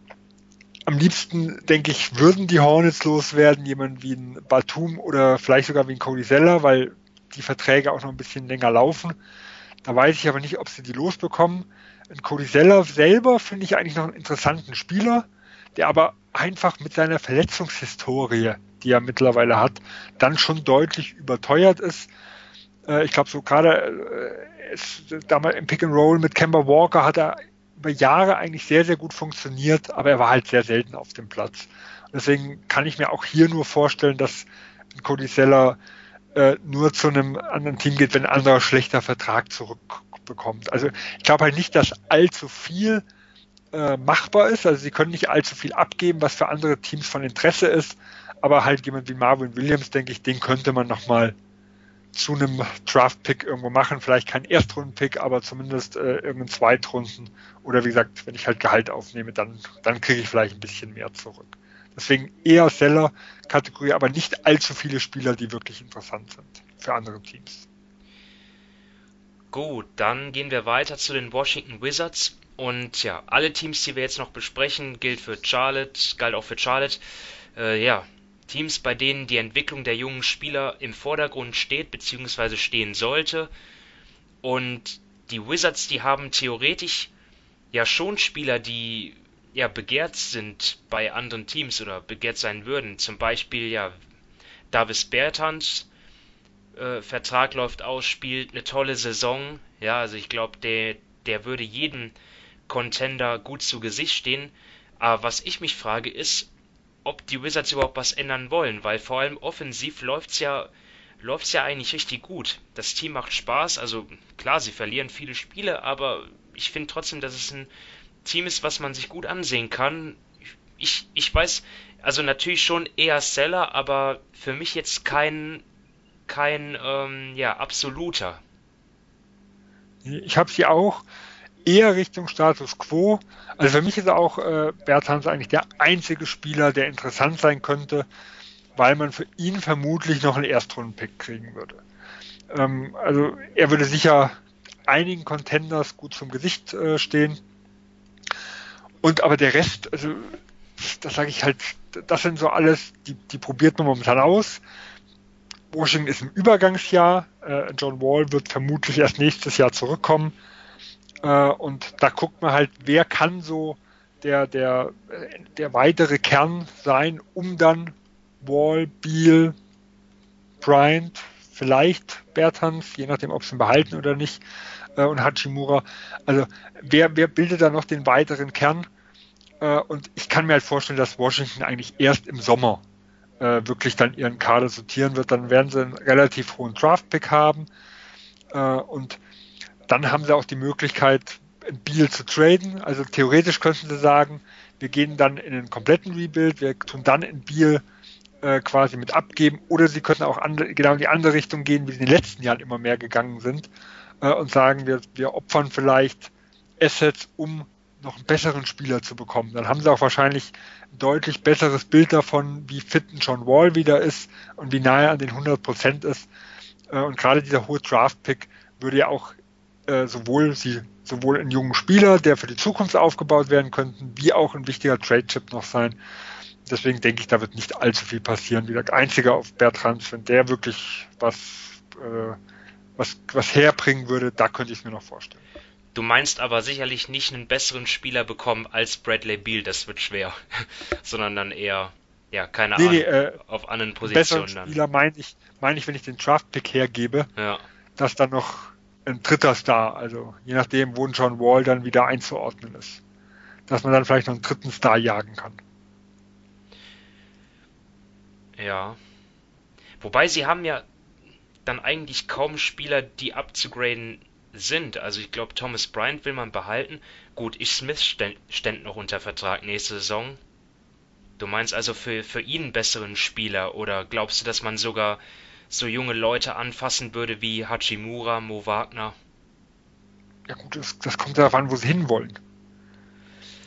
am 0.85 0.99
liebsten, 0.99 1.65
denke 1.67 1.93
ich, 1.93 2.19
würden 2.19 2.47
die 2.47 2.61
Hornets 2.61 3.05
loswerden, 3.05 3.65
jemand 3.65 4.03
wie 4.03 4.15
ein 4.15 4.39
Batum 4.49 4.99
oder 4.99 5.39
vielleicht 5.39 5.69
sogar 5.69 5.89
wie 5.89 5.93
ein 5.93 5.99
Cody 5.99 6.25
Zeller, 6.25 6.63
weil 6.63 6.95
die 7.37 7.43
Verträge 7.43 7.93
auch 7.93 8.03
noch 8.03 8.11
ein 8.11 8.19
bisschen 8.19 8.49
länger 8.49 8.71
laufen. 8.71 9.15
Da 9.83 9.95
weiß 9.95 10.17
ich 10.17 10.29
aber 10.29 10.41
nicht, 10.41 10.59
ob 10.59 10.69
sie 10.69 10.83
die 10.83 10.93
losbekommen. 10.93 11.65
Ein 12.11 12.23
Cody 12.23 12.47
Zeller 12.47 12.85
selber 12.85 13.39
finde 13.39 13.65
ich 13.65 13.77
eigentlich 13.77 13.97
noch 13.97 14.05
einen 14.05 14.15
interessanten 14.15 14.75
Spieler, 14.75 15.27
der 15.77 15.89
aber 15.89 16.15
einfach 16.33 16.81
mit 16.81 16.93
seiner 16.93 17.19
Verletzungshistorie, 17.19 18.55
die 18.83 18.91
er 18.91 19.01
mittlerweile 19.01 19.59
hat, 19.59 19.81
dann 20.19 20.37
schon 20.37 20.65
deutlich 20.65 21.15
überteuert 21.15 21.81
ist. 21.81 22.11
Äh, 22.87 23.05
ich 23.05 23.13
glaube, 23.13 23.31
so 23.31 23.43
gerade 23.43 24.47
äh, 24.71 25.19
damals 25.29 25.57
im 25.57 25.67
Pick 25.67 25.83
and 25.83 25.95
Roll 25.95 26.19
mit 26.19 26.35
Kemba 26.35 26.67
Walker 26.67 27.05
hat 27.05 27.17
er 27.17 27.37
über 27.77 27.91
Jahre 27.91 28.37
eigentlich 28.37 28.65
sehr, 28.65 28.85
sehr 28.85 28.97
gut 28.97 29.13
funktioniert, 29.13 29.93
aber 29.93 30.11
er 30.11 30.19
war 30.19 30.31
halt 30.31 30.47
sehr 30.47 30.63
selten 30.63 30.95
auf 30.95 31.13
dem 31.13 31.29
Platz. 31.29 31.69
Deswegen 32.13 32.67
kann 32.69 32.87
ich 32.87 32.99
mir 32.99 33.13
auch 33.13 33.25
hier 33.25 33.49
nur 33.49 33.65
vorstellen, 33.65 34.17
dass 34.17 34.47
Cody 35.03 35.27
Seller 35.27 35.79
äh, 36.35 36.57
nur 36.65 36.93
zu 36.93 37.09
einem 37.09 37.37
anderen 37.37 37.79
Team 37.79 37.97
geht, 37.97 38.15
wenn 38.15 38.25
ein 38.25 38.33
anderer 38.33 38.61
schlechter 38.61 39.03
Vertrag 39.03 39.53
zurückbekommt. 39.53 40.73
Also 40.73 40.89
ich 41.19 41.25
glaube 41.25 41.45
halt 41.45 41.57
nicht, 41.57 41.75
dass 41.75 41.93
allzu 42.09 42.49
viel 42.49 43.03
äh, 43.73 43.97
machbar 43.97 44.51
ist. 44.51 44.67
Also 44.67 44.81
sie 44.81 44.91
können 44.91 45.11
nicht 45.11 45.29
allzu 45.29 45.55
viel 45.55 45.73
abgeben, 45.73 46.23
was 46.23 46.35
für 46.35 46.49
andere 46.49 46.79
Teams 46.79 47.07
von 47.07 47.25
Interesse 47.25 47.67
ist. 47.67 47.99
Aber 48.41 48.65
halt 48.65 48.87
jemand 48.87 49.09
wie 49.09 49.15
Marvin 49.15 49.57
Williams, 49.57 49.91
denke 49.91 50.13
ich, 50.13 50.23
den 50.23 50.39
könnte 50.39 50.73
man 50.73 50.87
nochmal 50.87 51.35
zu 52.15 52.35
einem 52.35 52.63
Draft-Pick 52.87 53.45
irgendwo 53.45 53.71
machen. 53.71 54.01
Vielleicht 54.01 54.29
kein 54.29 54.45
Erstrunden-Pick, 54.45 55.21
aber 55.21 55.43
zumindest 55.43 55.97
äh, 55.97 56.17
irgendeinen 56.17 56.49
Zweitrunden. 56.49 57.31
Oder 57.63 57.85
wie 57.85 57.89
gesagt, 57.89 58.27
wenn 58.27 58.35
ich 58.35 58.47
halt 58.47 58.61
Gehalt 58.61 58.91
aufnehme, 58.91 59.33
dann, 59.33 59.59
dann 59.83 60.01
kriege 60.01 60.21
ich 60.21 60.29
vielleicht 60.29 60.55
ein 60.55 60.61
bisschen 60.61 60.95
mehr 60.95 61.13
zurück. 61.13 61.57
Deswegen 61.97 62.33
eher 62.45 62.69
Seller-Kategorie, 62.71 63.93
aber 63.93 64.09
nicht 64.09 64.47
allzu 64.47 64.75
viele 64.75 65.01
Spieler, 65.01 65.37
die 65.37 65.53
wirklich 65.53 65.81
interessant 65.81 66.33
sind 66.33 66.63
für 66.79 66.95
andere 66.95 67.23
Teams. 67.23 67.69
Gut, 69.51 69.87
dann 69.97 70.33
gehen 70.33 70.51
wir 70.51 70.67
weiter 70.67 70.97
zu 70.99 71.13
den 71.13 71.33
Washington 71.33 71.81
Wizards. 71.81 72.37
Und 72.57 73.03
ja, 73.03 73.23
alle 73.27 73.53
Teams, 73.53 73.83
die 73.85 73.97
wir 73.97 74.03
jetzt 74.03 74.19
noch 74.19 74.31
besprechen, 74.31 75.01
gilt 75.01 75.21
für 75.21 75.39
Charlotte, 75.41 76.17
galt 76.17 76.35
auch 76.35 76.45
für 76.45 76.59
Charlotte. 76.59 76.99
Äh, 77.57 77.85
ja, 77.85 78.05
Teams, 78.47 78.79
bei 78.79 78.95
denen 78.95 79.27
die 79.27 79.39
Entwicklung 79.39 79.85
der 79.85 79.97
jungen 79.97 80.23
Spieler 80.23 80.77
im 80.81 80.93
Vordergrund 80.93 81.57
steht 81.57 81.91
bzw. 81.91 82.57
stehen 82.57 82.95
sollte. 82.95 83.49
Und 84.43 85.01
die 85.31 85.47
Wizards, 85.47 85.89
die 85.89 86.03
haben 86.03 86.31
theoretisch 86.31 87.11
ja 87.73 87.87
schon 87.87 88.19
Spieler, 88.19 88.59
die 88.59 89.15
ja 89.55 89.69
begehrt 89.69 90.17
sind 90.17 90.79
bei 90.91 91.13
anderen 91.13 91.47
Teams 91.47 91.81
oder 91.81 92.01
begehrt 92.01 92.37
sein 92.37 92.67
würden. 92.67 92.99
Zum 92.99 93.19
Beispiel 93.19 93.69
ja 93.69 93.93
Davis 94.71 95.05
Bertans 95.05 95.89
äh, 96.77 97.03
Vertrag 97.03 97.55
läuft 97.55 97.83
aus, 97.83 98.05
spielt 98.05 98.53
eine 98.53 98.65
tolle 98.65 98.97
Saison. 98.97 99.61
Ja, 99.81 100.01
also 100.01 100.17
ich 100.17 100.29
glaube, 100.29 100.59
der, 100.59 100.97
der 101.27 101.45
würde 101.45 101.63
jedem 101.63 102.11
Contender 102.69 103.39
gut 103.39 103.63
zu 103.63 103.81
Gesicht 103.81 104.15
stehen. 104.15 104.51
Aber 104.99 105.23
was 105.23 105.41
ich 105.41 105.61
mich 105.61 105.75
frage 105.75 106.11
ist, 106.11 106.51
ob 107.05 107.27
die 107.27 107.43
Wizards 107.43 107.73
überhaupt 107.73 107.97
was 107.97 108.13
ändern 108.13 108.51
wollen, 108.51 108.83
weil 108.83 108.99
vor 108.99 109.21
allem 109.21 109.37
offensiv 109.37 110.03
läuft's 110.03 110.41
ja 110.41 110.69
läuft's 111.21 111.53
ja 111.53 111.65
eigentlich 111.65 111.93
richtig 111.95 112.23
gut. 112.23 112.61
Das 112.75 112.95
Team 112.95 113.13
macht 113.13 113.33
Spaß, 113.33 113.79
also 113.79 114.07
klar, 114.37 114.61
sie 114.61 114.73
verlieren 114.73 115.09
viele 115.09 115.35
Spiele, 115.35 115.83
aber 115.83 116.27
ich 116.55 116.71
finde 116.71 116.89
trotzdem, 116.89 117.21
dass 117.21 117.35
es 117.35 117.51
ein 117.51 117.67
Team 118.25 118.47
ist, 118.47 118.63
was 118.63 118.81
man 118.81 118.95
sich 118.95 119.09
gut 119.09 119.25
ansehen 119.27 119.71
kann. 119.71 120.17
Ich, 120.77 121.09
ich 121.15 121.35
weiß, 121.35 121.65
also 122.03 122.23
natürlich 122.23 122.63
schon 122.63 122.89
eher 122.97 123.21
Seller, 123.21 123.75
aber 123.75 124.21
für 124.33 124.53
mich 124.53 124.75
jetzt 124.75 125.05
kein, 125.05 125.63
kein 126.27 126.77
ähm, 126.83 127.35
ja, 127.37 127.57
absoluter. 127.57 128.43
Ich 130.05 130.37
habe 130.37 130.51
sie 130.51 130.67
auch 130.67 131.03
eher 131.65 131.97
Richtung 131.97 132.29
Status 132.29 132.79
Quo. 132.79 133.21
Also 133.57 133.79
für 133.79 133.83
mich 133.83 133.99
ist 133.99 134.09
auch 134.09 134.39
äh, 134.39 134.73
Bertans 134.85 135.27
eigentlich 135.27 135.49
der 135.49 135.63
einzige 135.79 136.27
Spieler, 136.27 136.73
der 136.73 136.89
interessant 136.89 137.41
sein 137.41 137.63
könnte, 137.63 138.07
weil 138.77 138.97
man 138.97 139.13
für 139.13 139.27
ihn 139.37 139.61
vermutlich 139.61 140.23
noch 140.23 140.37
einen 140.37 140.45
Erstrunden-Pick 140.45 141.19
kriegen 141.19 141.55
würde. 141.55 141.77
Ähm, 142.57 142.95
also 143.03 143.37
er 143.55 143.71
würde 143.71 143.85
sicher 143.85 144.31
einigen 144.87 145.25
Contenders 145.25 145.97
gut 145.97 146.15
zum 146.15 146.31
Gesicht 146.31 146.75
äh, 146.75 146.99
stehen. 146.99 147.39
Und 149.01 149.23
aber 149.23 149.37
der 149.37 149.55
Rest, 149.55 149.93
also 149.93 150.15
das 151.01 151.15
sage 151.15 151.29
ich 151.29 151.45
halt, 151.45 151.57
das 152.07 152.23
sind 152.23 152.39
so 152.39 152.49
alles, 152.49 152.93
die, 153.07 153.15
die 153.15 153.39
probiert 153.39 153.79
man 153.79 153.87
momentan 153.87 154.19
aus. 154.19 154.61
Washington 155.73 156.09
ist 156.09 156.23
im 156.23 156.31
Übergangsjahr. 156.35 157.27
Äh, 157.47 157.73
John 157.77 158.01
Wall 158.01 158.31
wird 158.33 158.49
vermutlich 158.49 158.99
erst 158.99 159.19
nächstes 159.19 159.57
Jahr 159.57 159.73
zurückkommen. 159.73 160.33
Äh, 161.25 161.49
und 161.53 161.95
da 162.01 162.11
guckt 162.11 162.43
man 162.43 162.53
halt, 162.53 162.71
wer 162.85 163.05
kann 163.05 163.41
so 163.41 163.77
der, 164.23 164.47
der, 164.47 164.93
der 165.57 165.73
weitere 165.73 166.19
Kern 166.19 166.67
sein, 166.83 167.21
um 167.35 167.57
dann 167.57 167.93
Wall, 168.43 168.87
Beal, 168.87 169.55
Bryant, 170.61 171.19
vielleicht 171.53 172.23
Bertans, 172.35 172.97
je 172.97 173.07
nachdem, 173.07 173.31
ob 173.31 173.43
sie 173.45 173.55
ihn 173.55 173.59
behalten 173.59 173.97
oder 173.97 174.17
nicht, 174.17 174.43
äh, 174.97 175.05
und 175.05 175.23
Hachimura. 175.23 175.83
Also 176.27 176.47
wer, 176.83 177.17
wer 177.17 177.27
bildet 177.27 177.63
da 177.63 177.71
noch 177.71 177.85
den 177.85 178.07
weiteren 178.07 178.53
Kern? 178.53 178.87
Äh, 179.61 179.79
und 179.79 180.11
ich 180.15 180.29
kann 180.29 180.47
mir 180.47 180.55
halt 180.55 180.63
vorstellen, 180.63 180.99
dass 180.99 181.19
Washington 181.19 181.63
eigentlich 181.63 181.95
erst 181.99 182.27
im 182.27 182.37
Sommer 182.41 182.83
äh, 183.41 183.63
wirklich 183.65 183.97
dann 183.97 184.15
ihren 184.15 184.39
Kader 184.39 184.69
sortieren 184.69 185.17
wird. 185.17 185.31
Dann 185.31 185.49
werden 185.51 185.71
sie 185.71 185.83
einen 185.83 185.95
relativ 185.95 186.59
hohen 186.59 186.75
Draft-Pick 186.75 187.31
haben 187.31 187.67
Äh, 188.53 188.59
und 188.59 189.19
dann 189.89 190.11
haben 190.11 190.25
sie 190.25 190.35
auch 190.35 190.45
die 190.45 190.57
Möglichkeit, 190.57 191.39
Beal 191.85 192.11
zu 192.11 192.25
traden. 192.25 192.83
Also 192.83 193.05
theoretisch 193.05 193.61
könnten 193.61 193.89
sie 193.89 193.99
sagen, 193.99 194.41
wir 194.79 194.89
gehen 194.89 195.17
dann 195.17 195.37
in 195.39 195.55
einen 195.55 195.71
kompletten 195.71 196.15
Rebuild, 196.15 196.61
wir 196.61 196.79
tun 196.79 197.03
dann 197.05 197.23
in 197.23 197.41
Beal 197.41 197.83
äh, 198.43 198.61
quasi 198.61 198.97
mit 198.97 199.15
abgeben 199.15 199.61
oder 199.69 199.89
sie 199.89 200.01
könnten 200.01 200.25
auch 200.25 200.39
andere, 200.39 200.75
genau 200.75 200.93
in 200.93 200.99
die 200.99 201.09
andere 201.09 201.33
Richtung 201.33 201.65
gehen, 201.65 201.89
wie 201.89 201.93
sie 201.93 202.01
in 202.01 202.07
den 202.07 202.15
letzten 202.15 202.43
Jahren 202.43 202.61
immer 202.61 202.79
mehr 202.79 202.99
gegangen 202.99 203.41
sind 203.41 203.71
äh, 204.21 204.33
und 204.33 204.51
sagen, 204.51 204.87
wir, 204.87 205.01
wir 205.15 205.35
opfern 205.35 205.71
vielleicht 205.71 206.31
Assets, 206.81 207.29
um 207.37 207.65
noch 208.03 208.17
einen 208.17 208.27
besseren 208.27 208.67
Spieler 208.67 209.01
zu 209.01 209.17
bekommen. 209.17 209.53
Dann 209.55 209.67
haben 209.67 209.81
sie 209.81 209.91
auch 209.91 210.03
wahrscheinlich 210.03 210.53
ein 210.93 210.99
deutlich 210.99 211.43
besseres 211.43 211.87
Bild 211.87 212.13
davon, 212.13 212.65
wie 212.69 212.81
fit 212.81 213.11
ein 213.13 213.19
John 213.19 213.47
Wall 213.47 213.75
wieder 213.75 214.01
ist 214.01 214.31
und 214.57 214.73
wie 214.73 214.81
nahe 214.81 215.09
an 215.09 215.19
den 215.19 215.31
100 215.31 215.63
Prozent 215.63 216.05
ist. 216.05 216.29
Äh, 216.91 216.99
und 216.99 217.17
gerade 217.17 217.43
dieser 217.43 217.67
hohe 217.67 217.81
Draft-Pick 217.81 218.49
würde 218.81 218.99
ja 218.99 219.09
auch 219.09 219.33
äh, 219.87 220.07
sowohl 220.07 220.55
sie 220.55 220.83
sowohl 221.05 221.39
einen 221.39 221.51
jungen 221.51 221.75
Spieler, 221.75 222.19
der 222.19 222.37
für 222.37 222.47
die 222.47 222.57
Zukunft 222.57 222.97
aufgebaut 222.97 223.51
werden 223.51 223.71
könnte, 223.71 224.03
wie 224.17 224.33
auch 224.33 224.55
ein 224.55 224.67
wichtiger 224.67 224.99
Trade-Chip 224.99 225.53
noch 225.53 225.63
sein. 225.63 225.95
Deswegen 226.71 227.01
denke 227.01 227.21
ich, 227.21 227.27
da 227.27 227.41
wird 227.41 227.55
nicht 227.55 227.77
allzu 227.77 228.05
viel 228.05 228.21
passieren. 228.21 228.69
Wie 228.69 228.73
der 228.73 228.93
einzige 228.93 229.35
auf 229.35 229.53
Bertrands, 229.53 230.11
wenn 230.13 230.25
der 230.25 230.49
wirklich 230.49 231.07
was, 231.21 231.37
äh, 231.97 232.35
was, 232.97 233.21
was 233.33 233.55
herbringen 233.55 234.09
würde, 234.09 234.33
da 234.33 234.49
könnte 234.49 234.73
ich 234.73 234.79
es 234.79 234.85
mir 234.85 234.91
noch 234.91 235.03
vorstellen. 235.03 235.43
Du 235.93 236.03
meinst 236.03 236.41
aber 236.41 236.63
sicherlich 236.63 237.09
nicht 237.09 237.33
einen 237.35 237.47
besseren 237.47 237.87
Spieler 237.87 238.25
bekommen 238.25 238.67
als 238.67 238.97
Bradley 238.97 239.37
Beal, 239.37 239.63
das 239.63 239.87
wird 239.87 240.01
schwer. 240.01 240.33
Sondern 241.03 241.37
dann 241.37 241.51
eher, 241.51 241.93
ja, 242.33 242.47
keine 242.47 242.77
nee, 242.77 242.83
Ahnung, 242.83 242.93
nee, 242.93 243.03
äh, 243.03 243.33
auf 243.47 243.69
anderen 243.69 243.93
Positionen 243.93 244.47
besseren 244.47 244.55
dann. 244.55 244.69
Spieler 244.69 244.87
meine 244.87 245.13
ich, 245.17 245.37
meine 245.61 245.79
ich, 245.79 245.87
wenn 245.87 245.95
ich 245.95 246.03
den 246.03 246.17
Draft-Pick 246.17 246.73
hergebe, 246.73 247.27
ja. 247.37 247.59
dass 247.97 248.15
dann 248.15 248.31
noch 248.31 248.74
ein 249.07 249.23
dritter 249.23 249.55
Star, 249.55 249.97
also 249.97 250.35
je 250.45 250.55
nachdem, 250.55 250.97
wo 250.97 251.07
John 251.09 251.39
Wall 251.39 251.65
dann 251.65 251.85
wieder 251.85 252.07
einzuordnen 252.07 252.75
ist. 252.75 253.03
Dass 253.67 253.83
man 253.83 253.93
dann 253.93 254.05
vielleicht 254.05 254.27
noch 254.27 254.35
einen 254.35 254.43
dritten 254.43 254.71
Star 254.71 254.97
jagen 254.99 255.37
kann. 255.37 255.53
Ja. 258.59 258.97
Wobei 260.01 260.29
sie 260.29 260.47
haben 260.47 260.65
ja 260.65 260.83
dann 261.65 261.81
eigentlich 261.81 262.29
kaum 262.29 262.59
Spieler, 262.59 263.03
die 263.03 263.35
abzugraden 263.35 264.21
sind. 264.53 264.99
Also 264.99 265.21
ich 265.21 265.33
glaube, 265.33 265.55
Thomas 265.55 265.87
Bryant 265.87 266.25
will 266.25 266.35
man 266.35 266.53
behalten. 266.53 267.01
Gut, 267.35 267.57
ich 267.59 267.73
Smith 267.73 268.03
ständ 268.03 268.85
noch 268.85 268.97
unter 268.97 269.19
Vertrag 269.19 269.65
nächste 269.65 269.95
Saison. 269.95 270.37
Du 271.39 271.47
meinst 271.47 271.75
also 271.75 271.95
für, 271.95 272.23
für 272.23 272.41
ihn 272.41 272.65
einen 272.65 272.73
besseren 272.73 273.17
Spieler 273.17 273.75
oder 273.75 274.05
glaubst 274.05 274.41
du, 274.41 274.45
dass 274.45 274.63
man 274.63 274.77
sogar 274.77 275.19
so 275.69 275.87
junge 275.87 276.13
Leute 276.13 276.57
anfassen 276.57 277.15
würde 277.15 277.41
wie 277.41 277.67
Hachimura, 277.67 278.41
Mo 278.41 278.67
Wagner? 278.67 279.15
Ja 280.49 280.55
gut, 280.55 280.77
das, 280.77 280.99
das 280.99 281.19
kommt 281.19 281.39
darauf 281.39 281.55
an, 281.55 281.71
wo 281.71 281.77
sie 281.77 281.89
hinwollen. 281.89 282.39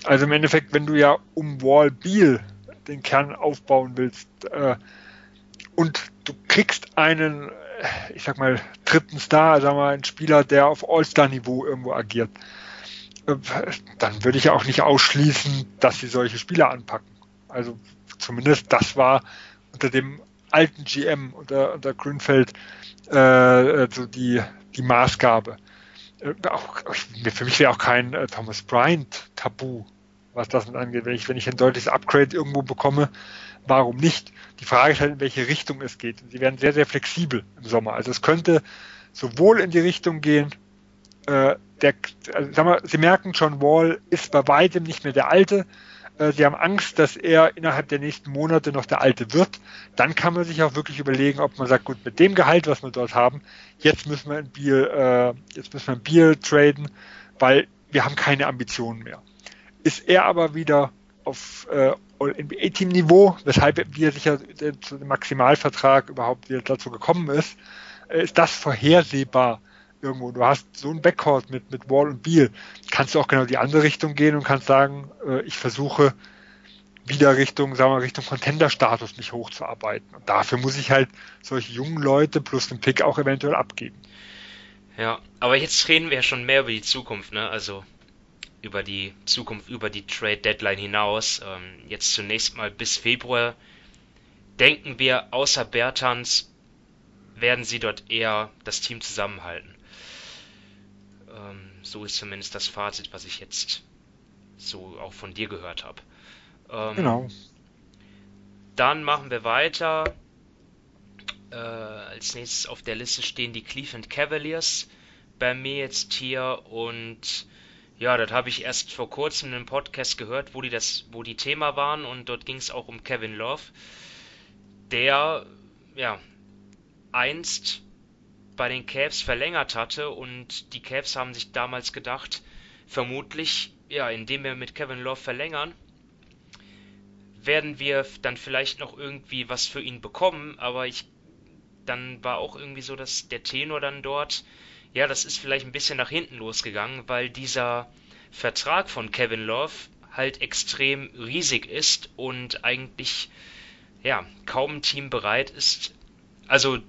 Also 0.04 0.26
im 0.26 0.32
Endeffekt, 0.32 0.74
wenn 0.74 0.86
du 0.86 0.96
ja 0.96 1.18
um 1.34 1.62
Wall 1.62 1.92
Beal 1.92 2.44
den 2.88 3.02
Kern 3.02 3.36
aufbauen 3.36 3.94
willst 3.96 4.30
äh, 4.46 4.76
und 5.76 6.12
du 6.24 6.34
kriegst 6.48 6.98
einen 6.98 7.52
ich 8.14 8.24
sag 8.24 8.38
mal, 8.38 8.60
dritten 8.86 9.20
Star, 9.20 9.62
wir 9.62 9.74
mal, 9.74 9.94
ein 9.94 10.04
Spieler, 10.04 10.44
der 10.44 10.68
auf 10.68 10.88
All-Star-Niveau 10.88 11.66
irgendwo 11.66 11.94
agiert, 11.94 12.30
äh, 13.28 13.36
dann 14.00 14.24
würde 14.24 14.38
ich 14.38 14.46
ja 14.46 14.54
auch 14.54 14.66
nicht 14.66 14.82
ausschließen, 14.82 15.66
dass 15.80 16.00
sie 16.00 16.08
solche 16.08 16.38
Spieler 16.38 16.70
anpacken. 16.70 17.08
Also 17.48 17.78
zumindest 18.18 18.72
das 18.74 18.96
war 18.96 19.24
unter 19.74 19.90
dem 19.90 20.22
alten 20.52 20.84
GM, 20.84 21.34
unter, 21.34 21.74
unter 21.74 21.94
Grünfeld, 21.94 22.54
äh, 23.08 23.88
so 23.92 24.06
die, 24.06 24.42
die 24.76 24.82
Maßgabe. 24.82 25.58
Äh, 26.20 26.34
auch, 26.50 26.80
für 27.32 27.46
mich 27.46 27.60
wäre 27.60 27.72
auch 27.72 27.78
kein 27.78 28.14
äh, 28.14 28.28
Thomas 28.28 28.62
Bryant 28.62 29.30
Tabu, 29.36 29.86
was 30.34 30.48
das 30.50 30.74
angeht. 30.74 31.06
Wenn 31.06 31.16
ich, 31.16 31.28
wenn 31.30 31.38
ich 31.38 31.48
ein 31.50 31.58
deutliches 31.58 31.88
Upgrade 31.88 32.36
irgendwo 32.36 32.62
bekomme, 32.62 33.10
warum 33.66 33.98
nicht? 33.98 34.32
Die 34.60 34.66
Frage 34.66 34.94
ist 34.94 35.02
halt, 35.02 35.14
in 35.14 35.20
welche 35.20 35.48
Richtung 35.48 35.82
es 35.82 35.98
geht. 35.98 36.24
Sie 36.30 36.40
werden 36.40 36.58
sehr, 36.58 36.74
sehr 36.74 36.86
flexibel 36.86 37.44
im 37.58 37.64
Sommer. 37.64 37.94
Also 37.94 38.12
es 38.12 38.22
könnte 38.22 38.62
sowohl 39.14 39.60
in 39.60 39.72
die 39.72 39.80
Richtung 39.80 40.22
gehen, 40.22 40.54
äh, 41.28 41.56
der, 41.82 41.94
also, 42.34 42.52
sag 42.54 42.66
mal, 42.66 42.82
Sie 42.84 42.98
merken, 42.98 43.34
John 43.34 43.62
Wall 43.62 44.00
ist 44.10 44.32
bei 44.32 44.48
weitem 44.48 44.84
nicht 44.84 45.04
mehr 45.04 45.14
der 45.14 45.30
Alte. 45.30 45.66
Äh, 46.18 46.32
Sie 46.32 46.46
haben 46.46 46.56
Angst, 46.56 47.00
dass 47.00 47.16
er 47.16 47.56
innerhalb 47.58 47.88
der 47.90 48.00
nächsten 48.00 48.32
Monate 48.32 48.72
noch 48.72 48.86
der 48.86 49.02
Alte 49.02 49.34
wird. 49.34 49.60
Dann 49.96 50.16
kann 50.16 50.34
man 50.34 50.44
sich 50.44 50.64
auch 50.64 50.76
wirklich 50.76 51.00
überlegen, 51.00 51.40
ob 51.40 51.58
man 51.58 51.68
sagt, 51.68 51.86
gut, 51.86 51.98
mit 52.06 52.20
dem 52.20 52.36
Gehalt, 52.36 52.68
was 52.68 52.84
wir 52.84 52.92
dort 52.92 53.16
haben, 53.16 53.42
jetzt 53.80 54.08
müssen 54.08 54.30
wir 54.30 54.38
ein 54.38 54.50
Bier, 54.50 54.92
äh, 54.92 55.56
jetzt 55.56 55.74
müssen 55.74 55.88
wir 55.88 55.96
ein 55.96 56.04
Bier 56.04 56.40
traden, 56.40 56.90
weil 57.40 57.68
wir 57.92 58.06
haben 58.06 58.16
keine 58.16 58.48
Ambitionen 58.48 59.04
mehr. 59.04 59.22
Ist 59.84 60.08
er 60.08 60.26
aber 60.26 60.54
wieder 60.54 60.92
auf 61.24 61.68
äh, 61.72 61.92
NBA-Team-Niveau, 62.20 63.38
weshalb 63.44 63.86
wir 63.96 64.12
sicher 64.12 64.40
zu 64.82 64.98
dem 64.98 65.08
Maximalvertrag 65.08 66.10
überhaupt 66.10 66.50
wieder 66.50 66.62
dazu 66.62 66.90
gekommen 66.90 67.30
ist, 67.30 67.58
äh, 68.10 68.24
ist 68.24 68.38
das 68.38 68.52
vorhersehbar 68.52 69.62
irgendwo. 70.02 70.32
Du 70.32 70.44
hast 70.44 70.66
so 70.76 70.90
ein 70.90 71.02
Backcourt 71.02 71.50
mit, 71.50 71.72
mit 71.72 71.90
Wall 71.90 72.10
und 72.10 72.24
Beal, 72.24 72.50
kannst 72.92 73.16
du 73.16 73.20
auch 73.20 73.28
genau 73.28 73.46
die 73.46 73.58
andere 73.58 73.84
Richtung 73.84 74.16
gehen 74.16 74.36
und 74.36 74.44
kannst 74.44 74.68
sagen, 74.68 75.10
äh, 75.28 75.42
ich 75.42 75.58
versuche 75.58 76.14
wieder 77.06 77.38
Richtung, 77.38 77.76
sagen 77.76 77.94
wir, 77.94 78.02
Richtung 78.02 78.26
Contender-Status 78.26 79.18
mich 79.18 79.32
hochzuarbeiten. 79.32 80.14
Und 80.14 80.28
dafür 80.28 80.58
muss 80.58 80.78
ich 80.78 80.92
halt 80.92 81.10
solche 81.42 81.72
jungen 81.72 82.02
Leute 82.02 82.42
plus 82.42 82.68
den 82.68 82.80
Pick 82.80 83.02
auch 83.02 83.18
eventuell 83.18 83.56
abgeben. 83.56 83.96
Ja, 84.98 85.20
aber 85.40 85.56
jetzt 85.56 85.88
reden 85.88 86.10
wir 86.10 86.18
ja 86.18 86.24
schon 86.24 86.46
mehr 86.46 86.62
über 86.62 86.72
die 86.72 86.82
Zukunft, 86.82 87.32
ne? 87.32 87.50
Also 87.50 87.86
über 88.62 88.84
die 88.84 89.14
Zukunft, 89.26 89.70
über 89.70 89.90
die 89.90 90.06
Trade 90.06 90.38
Deadline 90.38 90.80
hinaus. 90.80 91.42
Ähm, 91.46 91.88
jetzt 91.88 92.14
zunächst 92.14 92.58
mal 92.58 92.72
bis 92.72 92.98
Februar 92.98 93.56
denken 94.60 95.00
wir, 95.00 95.28
außer 95.32 95.66
Bertans 95.66 96.52
werden 97.36 97.64
sie 97.64 97.80
dort 97.80 98.10
eher 98.10 98.50
das 98.64 98.82
Team 98.82 99.02
zusammenhalten. 99.02 99.77
So 101.92 102.06
ist 102.06 102.16
zumindest 102.18 102.54
das 102.56 102.68
Fazit, 102.68 103.14
was 103.14 103.26
ich 103.26 103.40
jetzt 103.40 103.84
so 104.58 105.00
auch 105.00 105.14
von 105.14 105.34
dir 105.34 105.48
gehört 105.48 105.84
habe. 105.86 106.02
Ähm, 106.70 106.96
genau. 106.96 107.28
Dann 108.76 109.04
machen 109.04 109.30
wir 109.30 109.44
weiter. 109.44 110.14
Äh, 111.52 111.56
als 111.56 112.36
nächstes 112.36 112.68
auf 112.68 112.82
der 112.82 112.96
Liste 112.96 113.22
stehen 113.22 113.54
die 113.54 113.64
Cleveland 113.64 114.10
Cavaliers 114.10 114.90
bei 115.40 115.54
mir 115.54 115.78
jetzt 115.78 116.14
hier 116.14 116.64
und 116.70 117.48
ja, 118.00 118.18
das 118.18 118.32
habe 118.32 118.50
ich 118.50 118.64
erst 118.64 118.92
vor 118.92 119.10
kurzem 119.10 119.50
in 119.50 119.56
einem 119.56 119.66
Podcast 119.66 120.18
gehört, 120.18 120.54
wo 120.54 120.62
die 120.62 120.70
das, 120.70 121.06
wo 121.12 121.24
die 121.24 121.38
Thema 121.38 121.76
waren 121.76 122.06
und 122.06 122.30
dort 122.30 122.46
ging 122.46 122.58
es 122.58 122.70
auch 122.70 122.88
um 122.88 123.04
Kevin 123.04 123.36
Love, 123.36 123.64
der 124.92 125.46
ja 125.96 126.20
einst 127.12 127.82
bei 128.58 128.68
den 128.68 128.86
Cavs 128.86 129.22
verlängert 129.22 129.76
hatte 129.76 130.10
und 130.10 130.74
die 130.74 130.82
Cavs 130.82 131.16
haben 131.16 131.34
sich 131.34 131.54
damals 131.54 131.94
gedacht, 131.94 132.44
vermutlich, 132.86 133.72
ja, 133.88 134.10
indem 134.10 134.44
wir 134.44 134.56
mit 134.56 134.76
Kevin 134.76 135.00
Love 135.00 135.22
verlängern, 135.22 135.74
werden 137.42 137.80
wir 137.80 138.06
dann 138.22 138.36
vielleicht 138.36 138.80
noch 138.80 138.98
irgendwie 138.98 139.48
was 139.48 139.66
für 139.66 139.82
ihn 139.82 140.02
bekommen, 140.02 140.60
aber 140.60 140.88
ich 140.88 141.06
dann 141.86 142.22
war 142.22 142.40
auch 142.40 142.58
irgendwie 142.58 142.82
so, 142.82 142.98
dass 142.98 143.30
der 143.30 143.44
Tenor 143.44 143.80
dann 143.80 144.02
dort 144.02 144.44
ja, 144.94 145.08
das 145.08 145.26
ist 145.26 145.38
vielleicht 145.38 145.66
ein 145.66 145.72
bisschen 145.72 145.98
nach 145.98 146.10
hinten 146.10 146.38
losgegangen, 146.38 147.08
weil 147.08 147.30
dieser 147.30 147.88
Vertrag 148.32 148.90
von 148.90 149.12
Kevin 149.12 149.46
Love 149.46 149.74
halt 150.12 150.42
extrem 150.42 151.12
riesig 151.16 151.68
ist 151.68 152.10
und 152.16 152.64
eigentlich 152.64 153.30
ja 154.04 154.26
kaum 154.46 154.78
ein 154.78 154.82
Team 154.82 155.10
bereit 155.10 155.52
ist, 155.52 155.94
also 156.48 156.80